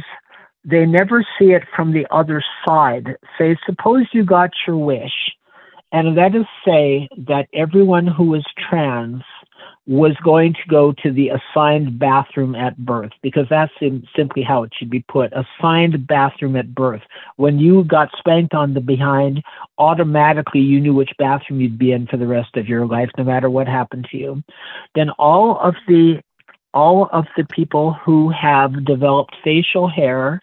they 0.63 0.85
never 0.85 1.25
see 1.39 1.51
it 1.51 1.63
from 1.75 1.93
the 1.93 2.05
other 2.11 2.43
side. 2.65 3.15
Say, 3.37 3.57
suppose 3.65 4.05
you 4.13 4.23
got 4.23 4.51
your 4.67 4.77
wish, 4.77 5.35
and 5.91 6.15
let 6.15 6.35
us 6.35 6.45
say 6.65 7.09
that 7.27 7.47
everyone 7.53 8.07
who 8.07 8.35
is 8.35 8.45
trans 8.69 9.23
was 9.87 10.15
going 10.23 10.53
to 10.53 10.69
go 10.69 10.93
to 11.03 11.11
the 11.11 11.29
assigned 11.29 11.97
bathroom 11.97 12.55
at 12.55 12.77
birth 12.77 13.11
because 13.23 13.47
that's 13.49 13.73
simply 14.15 14.43
how 14.43 14.61
it 14.63 14.71
should 14.77 14.89
be 14.89 15.03
put 15.07 15.33
assigned 15.33 16.05
bathroom 16.05 16.55
at 16.55 16.73
birth 16.75 17.01
when 17.37 17.57
you 17.57 17.83
got 17.85 18.09
spanked 18.19 18.53
on 18.53 18.73
the 18.75 18.79
behind 18.79 19.41
automatically 19.79 20.61
you 20.61 20.79
knew 20.79 20.93
which 20.93 21.11
bathroom 21.17 21.59
you'd 21.59 21.79
be 21.79 21.91
in 21.91 22.05
for 22.05 22.17
the 22.17 22.27
rest 22.27 22.55
of 22.57 22.67
your 22.67 22.85
life 22.85 23.09
no 23.17 23.23
matter 23.23 23.49
what 23.49 23.67
happened 23.67 24.07
to 24.11 24.17
you 24.17 24.43
then 24.93 25.09
all 25.17 25.59
of 25.59 25.73
the 25.87 26.21
all 26.73 27.09
of 27.11 27.25
the 27.35 27.45
people 27.45 27.93
who 27.93 28.29
have 28.29 28.85
developed 28.85 29.35
facial 29.43 29.89
hair 29.89 30.39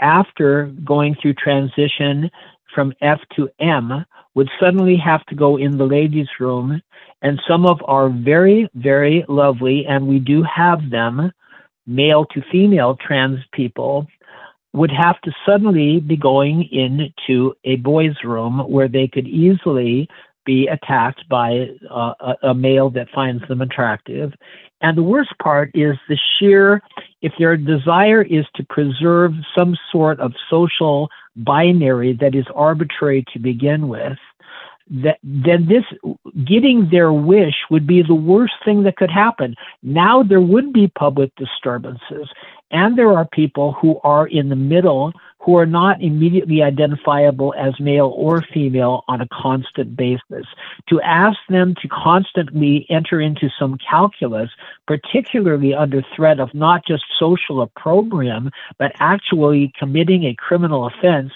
after 0.00 0.66
going 0.84 1.14
through 1.20 1.34
transition 1.34 2.30
from 2.74 2.92
F 3.00 3.20
to 3.36 3.48
M 3.58 4.04
would 4.34 4.48
suddenly 4.60 4.96
have 4.96 5.24
to 5.26 5.34
go 5.34 5.56
in 5.56 5.76
the 5.76 5.86
ladies' 5.86 6.28
room. 6.38 6.80
And 7.22 7.40
some 7.48 7.66
of 7.66 7.80
our 7.86 8.08
very, 8.08 8.68
very 8.74 9.24
lovely, 9.28 9.84
and 9.86 10.06
we 10.06 10.18
do 10.18 10.42
have 10.42 10.90
them, 10.90 11.32
male 11.86 12.24
to 12.26 12.42
female 12.50 12.96
trans 12.96 13.40
people, 13.52 14.06
would 14.72 14.90
have 14.90 15.20
to 15.22 15.32
suddenly 15.44 16.00
be 16.00 16.16
going 16.16 16.68
into 16.70 17.54
a 17.64 17.76
boys' 17.76 18.16
room 18.24 18.60
where 18.70 18.88
they 18.88 19.08
could 19.08 19.26
easily 19.26 20.08
be 20.46 20.68
attacked 20.68 21.28
by 21.28 21.68
uh, 21.90 22.14
a, 22.20 22.48
a 22.48 22.54
male 22.54 22.90
that 22.90 23.08
finds 23.14 23.46
them 23.48 23.60
attractive. 23.60 24.32
And 24.80 24.96
the 24.96 25.02
worst 25.02 25.30
part 25.42 25.70
is 25.74 25.96
the 26.08 26.18
sheer, 26.38 26.80
if 27.20 27.32
their 27.38 27.56
desire 27.56 28.22
is 28.22 28.46
to 28.54 28.64
preserve 28.70 29.32
some 29.56 29.76
sort 29.92 30.20
of 30.20 30.32
social 30.48 31.08
binary 31.36 32.16
that 32.20 32.34
is 32.34 32.46
arbitrary 32.54 33.24
to 33.32 33.38
begin 33.38 33.88
with, 33.88 34.18
that 34.90 35.18
then 35.22 35.68
this 35.68 35.84
getting 36.44 36.88
their 36.90 37.12
wish 37.12 37.54
would 37.70 37.86
be 37.86 38.02
the 38.02 38.14
worst 38.14 38.54
thing 38.64 38.82
that 38.82 38.96
could 38.96 39.10
happen. 39.10 39.54
Now 39.82 40.22
there 40.22 40.40
would 40.40 40.72
be 40.72 40.88
public 40.88 41.32
disturbances, 41.36 42.28
and 42.70 42.98
there 42.98 43.12
are 43.12 43.26
people 43.26 43.72
who 43.72 44.00
are 44.02 44.26
in 44.26 44.48
the 44.48 44.56
middle 44.56 45.12
who 45.42 45.56
are 45.56 45.66
not 45.66 46.02
immediately 46.02 46.62
identifiable 46.62 47.54
as 47.58 47.72
male 47.80 48.12
or 48.14 48.42
female 48.52 49.04
on 49.08 49.22
a 49.22 49.28
constant 49.32 49.96
basis. 49.96 50.46
To 50.90 51.00
ask 51.00 51.38
them 51.48 51.74
to 51.80 51.88
constantly 51.88 52.86
enter 52.90 53.20
into 53.22 53.48
some 53.58 53.78
calculus, 53.78 54.50
particularly 54.86 55.74
under 55.74 56.02
threat 56.14 56.40
of 56.40 56.52
not 56.52 56.84
just 56.86 57.04
social 57.18 57.62
opprobrium, 57.62 58.50
but 58.78 58.92
actually 59.00 59.72
committing 59.78 60.24
a 60.24 60.34
criminal 60.34 60.86
offense, 60.86 61.32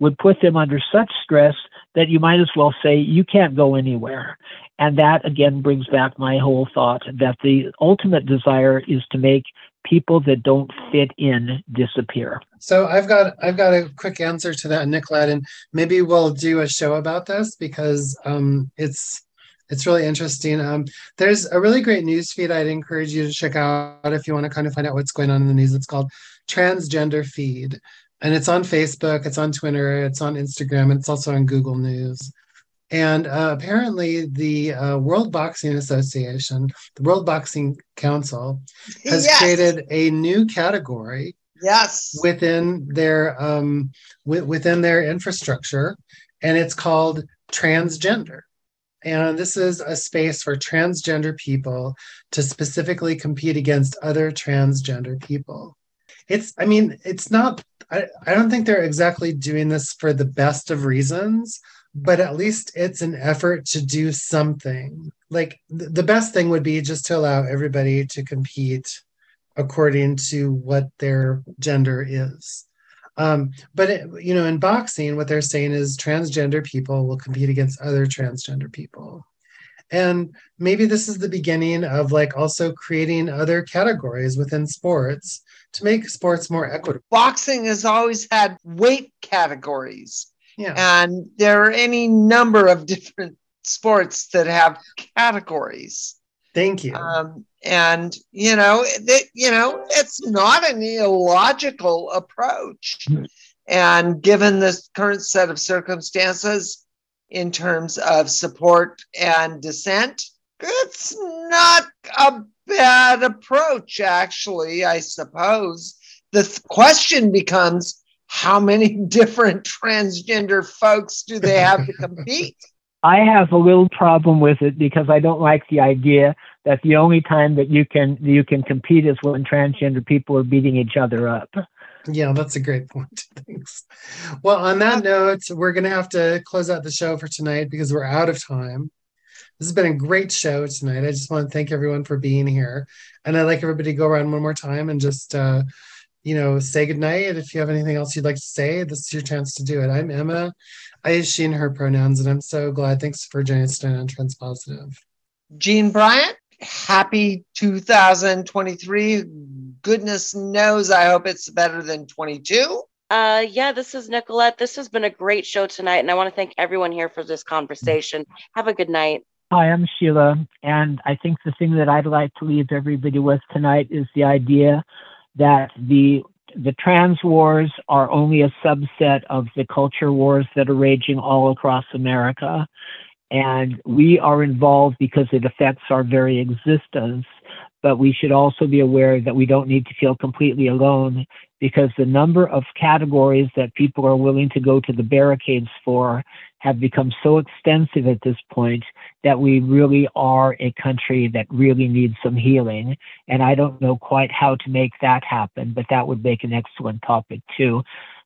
would 0.00 0.18
put 0.18 0.40
them 0.40 0.56
under 0.56 0.80
such 0.92 1.12
stress 1.22 1.54
that 1.94 2.08
you 2.08 2.18
might 2.18 2.40
as 2.40 2.50
well 2.56 2.74
say 2.82 2.96
you 2.96 3.24
can't 3.24 3.56
go 3.56 3.74
anywhere. 3.74 4.38
And 4.78 4.98
that 4.98 5.24
again 5.24 5.62
brings 5.62 5.86
back 5.86 6.18
my 6.18 6.38
whole 6.38 6.68
thought 6.74 7.02
that 7.18 7.36
the 7.42 7.72
ultimate 7.80 8.26
desire 8.26 8.82
is 8.88 9.02
to 9.12 9.18
make 9.18 9.44
people 9.84 10.18
that 10.20 10.42
don't 10.42 10.70
fit 10.90 11.10
in 11.18 11.62
disappear. 11.72 12.40
So 12.58 12.86
I've 12.86 13.06
got 13.06 13.34
I've 13.42 13.56
got 13.56 13.74
a 13.74 13.90
quick 13.96 14.20
answer 14.20 14.54
to 14.54 14.68
that, 14.68 14.88
Nicolette, 14.88 15.28
and 15.28 15.44
maybe 15.72 16.02
we'll 16.02 16.30
do 16.30 16.60
a 16.60 16.68
show 16.68 16.94
about 16.94 17.26
this 17.26 17.54
because 17.54 18.18
um, 18.24 18.70
it's 18.76 19.22
it's 19.70 19.86
really 19.86 20.06
interesting. 20.06 20.60
Um, 20.60 20.86
there's 21.18 21.46
a 21.50 21.60
really 21.60 21.80
great 21.80 22.04
news 22.04 22.32
feed 22.32 22.50
I'd 22.50 22.66
encourage 22.66 23.12
you 23.12 23.26
to 23.26 23.32
check 23.32 23.56
out 23.56 23.98
if 24.04 24.26
you 24.26 24.34
want 24.34 24.44
to 24.44 24.50
kind 24.50 24.66
of 24.66 24.74
find 24.74 24.86
out 24.86 24.94
what's 24.94 25.12
going 25.12 25.30
on 25.30 25.42
in 25.42 25.48
the 25.48 25.54
news. 25.54 25.74
It's 25.74 25.86
called 25.86 26.10
Transgender 26.48 27.24
Feed, 27.24 27.80
and 28.24 28.34
it's 28.34 28.48
on 28.48 28.62
Facebook, 28.64 29.26
it's 29.26 29.38
on 29.38 29.52
Twitter, 29.52 30.02
it's 30.04 30.20
on 30.22 30.34
Instagram, 30.34 30.92
it's 30.96 31.08
also 31.08 31.34
on 31.34 31.44
Google 31.46 31.76
News. 31.76 32.32
And 32.90 33.26
uh, 33.26 33.54
apparently, 33.56 34.26
the 34.26 34.72
uh, 34.74 34.98
World 34.98 35.30
Boxing 35.30 35.74
Association, 35.76 36.70
the 36.96 37.02
World 37.02 37.26
Boxing 37.26 37.76
Council, 37.96 38.60
has 39.04 39.24
Yes. 39.26 39.38
created 39.38 39.84
a 39.90 40.10
new 40.10 40.46
category 40.46 41.36
Yes. 41.62 42.18
within 42.22 42.88
their 42.88 43.40
um, 43.40 43.90
wi- 44.24 44.44
within 44.44 44.80
their 44.80 45.04
infrastructure, 45.04 45.96
and 46.42 46.56
it's 46.56 46.74
called 46.74 47.24
transgender. 47.52 48.40
And 49.04 49.38
this 49.38 49.56
is 49.58 49.80
a 49.80 49.96
space 49.96 50.42
for 50.42 50.56
transgender 50.56 51.36
people 51.36 51.94
to 52.32 52.42
specifically 52.42 53.16
compete 53.16 53.56
against 53.58 53.98
other 54.02 54.30
transgender 54.32 55.22
people. 55.22 55.76
It's, 56.26 56.54
I 56.58 56.64
mean, 56.64 56.96
it's 57.04 57.30
not, 57.30 57.62
I, 57.94 58.08
I 58.26 58.34
don't 58.34 58.50
think 58.50 58.66
they're 58.66 58.82
exactly 58.82 59.32
doing 59.32 59.68
this 59.68 59.92
for 59.92 60.12
the 60.12 60.24
best 60.24 60.70
of 60.70 60.84
reasons, 60.84 61.60
but 61.94 62.20
at 62.20 62.36
least 62.36 62.72
it's 62.74 63.02
an 63.02 63.14
effort 63.14 63.66
to 63.66 63.84
do 63.84 64.10
something. 64.12 65.12
Like 65.30 65.60
th- 65.70 65.90
the 65.92 66.02
best 66.02 66.34
thing 66.34 66.50
would 66.50 66.62
be 66.62 66.80
just 66.80 67.06
to 67.06 67.16
allow 67.16 67.44
everybody 67.44 68.06
to 68.06 68.24
compete 68.24 69.00
according 69.56 70.16
to 70.16 70.52
what 70.52 70.88
their 70.98 71.42
gender 71.60 72.04
is. 72.06 72.66
Um, 73.16 73.52
but 73.74 73.90
it, 73.90 74.08
you 74.20 74.34
know, 74.34 74.46
in 74.46 74.58
boxing, 74.58 75.14
what 75.16 75.28
they're 75.28 75.40
saying 75.40 75.70
is 75.70 75.96
transgender 75.96 76.64
people 76.64 77.06
will 77.06 77.16
compete 77.16 77.48
against 77.48 77.80
other 77.80 78.06
transgender 78.06 78.72
people, 78.72 79.24
and 79.92 80.34
maybe 80.58 80.86
this 80.86 81.08
is 81.08 81.18
the 81.18 81.28
beginning 81.28 81.84
of 81.84 82.10
like 82.10 82.36
also 82.36 82.72
creating 82.72 83.28
other 83.28 83.62
categories 83.62 84.36
within 84.36 84.66
sports 84.66 85.43
to 85.74 85.84
make 85.84 86.08
sports 86.08 86.50
more 86.50 86.70
equitable. 86.70 87.04
Boxing 87.10 87.66
has 87.66 87.84
always 87.84 88.26
had 88.30 88.56
weight 88.64 89.12
categories, 89.20 90.26
Yeah, 90.56 90.74
and 90.76 91.26
there 91.36 91.64
are 91.64 91.70
any 91.70 92.08
number 92.08 92.66
of 92.66 92.86
different 92.86 93.36
sports 93.62 94.28
that 94.28 94.46
have 94.46 94.78
categories. 95.16 96.16
thank 96.54 96.84
you. 96.84 96.94
Um, 96.94 97.44
and 97.64 98.14
you 98.30 98.56
know, 98.56 98.84
that 98.84 99.22
you 99.34 99.50
know, 99.50 99.84
it's 99.90 100.24
not 100.26 100.68
an 100.70 100.82
illogical 100.82 102.10
approach. 102.10 103.06
And 103.66 104.20
given 104.22 104.60
this 104.60 104.90
current 104.94 105.24
set 105.24 105.48
of 105.50 105.58
circumstances 105.58 106.84
in 107.30 107.50
terms 107.50 107.96
of 107.96 108.28
support 108.30 109.00
and 109.18 109.62
dissent, 109.62 110.22
it's 110.60 111.16
not 111.18 111.86
a 112.18 112.42
bad 112.76 113.22
approach, 113.22 114.00
actually, 114.00 114.84
I 114.84 115.00
suppose. 115.00 115.96
The 116.32 116.42
th- 116.42 116.62
question 116.64 117.32
becomes 117.32 118.02
how 118.26 118.60
many 118.60 118.94
different 119.08 119.64
transgender 119.64 120.66
folks 120.66 121.22
do 121.22 121.38
they 121.38 121.58
have 121.58 121.86
to 121.86 121.92
compete? 121.92 122.56
I 123.02 123.18
have 123.18 123.52
a 123.52 123.58
little 123.58 123.88
problem 123.90 124.40
with 124.40 124.62
it 124.62 124.78
because 124.78 125.10
I 125.10 125.20
don't 125.20 125.40
like 125.40 125.68
the 125.68 125.80
idea 125.80 126.34
that 126.64 126.80
the 126.82 126.96
only 126.96 127.20
time 127.20 127.54
that 127.56 127.68
you 127.68 127.84
can 127.84 128.16
you 128.18 128.42
can 128.42 128.62
compete 128.62 129.06
is 129.06 129.18
when 129.20 129.44
transgender 129.44 130.04
people 130.04 130.38
are 130.38 130.42
beating 130.42 130.76
each 130.76 130.96
other 130.96 131.28
up. 131.28 131.50
Yeah, 132.06 132.32
that's 132.32 132.56
a 132.56 132.60
great 132.60 132.88
point. 132.88 133.24
Thanks. 133.46 133.84
Well, 134.42 134.56
on 134.56 134.78
that 134.78 135.04
note, 135.04 135.42
we're 135.50 135.72
going 135.72 135.84
to 135.84 135.90
have 135.90 136.08
to 136.10 136.42
close 136.44 136.70
out 136.70 136.82
the 136.82 136.90
show 136.90 137.16
for 137.16 137.28
tonight 137.28 137.70
because 137.70 137.92
we're 137.92 138.04
out 138.04 138.28
of 138.28 138.44
time. 138.44 138.90
This 139.58 139.68
has 139.68 139.74
been 139.74 139.86
a 139.86 139.94
great 139.94 140.32
show 140.32 140.66
tonight. 140.66 141.04
I 141.04 141.10
just 141.10 141.30
want 141.30 141.48
to 141.48 141.52
thank 141.52 141.70
everyone 141.70 142.04
for 142.04 142.16
being 142.16 142.46
here. 142.46 142.86
And 143.24 143.36
I'd 143.36 143.42
like 143.42 143.62
everybody 143.62 143.92
to 143.92 143.96
go 143.96 144.06
around 144.06 144.30
one 144.30 144.42
more 144.42 144.54
time 144.54 144.90
and 144.90 145.00
just, 145.00 145.34
uh, 145.34 145.62
you 146.24 146.34
know, 146.34 146.58
say 146.58 146.86
goodnight. 146.86 147.28
And 147.28 147.38
if 147.38 147.54
you 147.54 147.60
have 147.60 147.70
anything 147.70 147.96
else 147.96 148.16
you'd 148.16 148.24
like 148.24 148.34
to 148.36 148.40
say, 148.40 148.82
this 148.82 149.00
is 149.00 149.12
your 149.12 149.22
chance 149.22 149.54
to 149.54 149.64
do 149.64 149.80
it. 149.82 149.88
I'm 149.88 150.10
Emma. 150.10 150.52
I 151.04 151.12
use 151.12 151.32
she 151.32 151.44
and 151.44 151.54
her 151.54 151.70
pronouns, 151.70 152.18
and 152.18 152.28
I'm 152.28 152.40
so 152.40 152.72
glad. 152.72 153.00
Thanks 153.00 153.26
for 153.26 153.42
joining 153.42 153.64
us 153.64 153.78
tonight 153.78 153.98
on 153.98 154.08
Transpositive. 154.08 154.96
Jean 155.58 155.90
Bryant, 155.90 156.36
happy 156.60 157.44
2023. 157.54 159.24
Goodness 159.82 160.34
knows, 160.34 160.90
I 160.90 161.04
hope 161.06 161.26
it's 161.26 161.50
better 161.50 161.82
than 161.82 162.06
22. 162.06 162.82
Uh, 163.10 163.44
yeah, 163.48 163.72
this 163.72 163.94
is 163.94 164.08
Nicolette. 164.08 164.56
This 164.56 164.76
has 164.76 164.88
been 164.88 165.04
a 165.04 165.10
great 165.10 165.44
show 165.44 165.66
tonight, 165.66 165.98
and 165.98 166.10
I 166.10 166.14
want 166.14 166.30
to 166.30 166.34
thank 166.34 166.54
everyone 166.56 166.90
here 166.90 167.10
for 167.10 167.22
this 167.22 167.42
conversation. 167.42 168.24
Have 168.54 168.66
a 168.66 168.74
good 168.74 168.88
night. 168.88 169.24
Hi, 169.56 169.70
I'm 169.70 169.86
Sheila, 170.00 170.34
and 170.64 171.00
I 171.04 171.14
think 171.14 171.38
the 171.44 171.52
thing 171.60 171.76
that 171.76 171.88
I'd 171.88 172.06
like 172.06 172.34
to 172.40 172.44
leave 172.44 172.72
everybody 172.72 173.20
with 173.20 173.38
tonight 173.52 173.86
is 173.88 174.04
the 174.16 174.24
idea 174.24 174.82
that 175.36 175.70
the 175.78 176.24
the 176.56 176.72
trans 176.72 177.22
wars 177.22 177.72
are 177.88 178.10
only 178.10 178.42
a 178.42 178.52
subset 178.64 179.20
of 179.30 179.46
the 179.54 179.64
culture 179.72 180.10
wars 180.10 180.44
that 180.56 180.68
are 180.68 180.74
raging 180.74 181.20
all 181.20 181.52
across 181.52 181.84
America. 181.94 182.66
And 183.30 183.80
we 183.86 184.18
are 184.18 184.42
involved 184.42 184.96
because 184.98 185.28
it 185.30 185.44
affects 185.44 185.84
our 185.88 186.02
very 186.02 186.40
existence. 186.40 187.24
But 187.80 187.98
we 187.98 188.12
should 188.12 188.32
also 188.32 188.66
be 188.66 188.80
aware 188.80 189.20
that 189.20 189.36
we 189.36 189.46
don't 189.46 189.68
need 189.68 189.86
to 189.86 189.94
feel 190.00 190.16
completely 190.16 190.66
alone 190.66 191.26
because 191.60 191.90
the 191.96 192.06
number 192.06 192.48
of 192.48 192.64
categories 192.80 193.48
that 193.54 193.74
people 193.74 194.04
are 194.04 194.16
willing 194.16 194.48
to 194.50 194.60
go 194.60 194.80
to 194.80 194.92
the 194.92 195.02
barricades 195.02 195.68
for 195.84 196.24
have 196.64 196.80
become 196.80 197.12
so 197.22 197.36
extensive 197.36 198.06
at 198.06 198.18
this 198.24 198.38
point 198.50 198.82
that 199.22 199.38
we 199.38 199.60
really 199.60 200.08
are 200.16 200.56
a 200.60 200.72
country 200.82 201.28
that 201.28 201.46
really 201.50 201.86
needs 201.86 202.14
some 202.22 202.34
healing. 202.34 202.96
And 203.28 203.42
I 203.42 203.54
don't 203.54 203.78
know 203.82 203.96
quite 203.98 204.32
how 204.32 204.56
to 204.56 204.70
make 204.70 204.92
that 205.02 205.22
happen, 205.24 205.74
but 205.74 205.84
that 205.90 206.08
would 206.08 206.24
make 206.24 206.42
an 206.42 206.54
excellent 206.54 207.02
topic 207.06 207.42
too. 207.54 207.82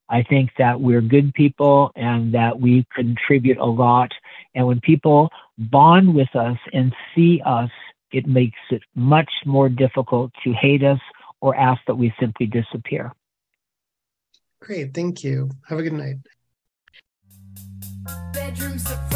I 0.09 0.22
think 0.22 0.51
that 0.57 0.80
we're 0.80 1.01
good 1.01 1.34
people 1.34 1.91
and 1.97 2.32
that 2.32 2.61
we 2.61 2.86
contribute 2.95 3.59
a 3.59 3.66
lot. 3.66 4.12
And 4.55 4.68
when 4.68 4.80
people 4.80 5.30
bond 5.59 6.14
with 6.14 6.34
us 6.36 6.59
and 6.72 6.95
see 7.16 7.43
us, 7.45 7.70
it 8.12 8.28
makes 8.28 8.61
it 8.70 8.82
much 8.95 9.30
more 9.47 9.68
difficult 9.68 10.30
to 10.45 10.53
hate 10.53 10.84
us 10.84 11.01
or 11.41 11.57
ask 11.57 11.80
that 11.89 11.97
we 11.97 12.14
simply 12.20 12.47
disappear. 12.47 13.12
Great. 14.61 14.95
Thank 14.95 15.24
you. 15.24 15.51
Have 15.68 15.80
a 15.80 15.82
good 15.82 15.93
night. 15.93 16.16
Bedroom 18.49 18.78
surprise. 18.78 19.07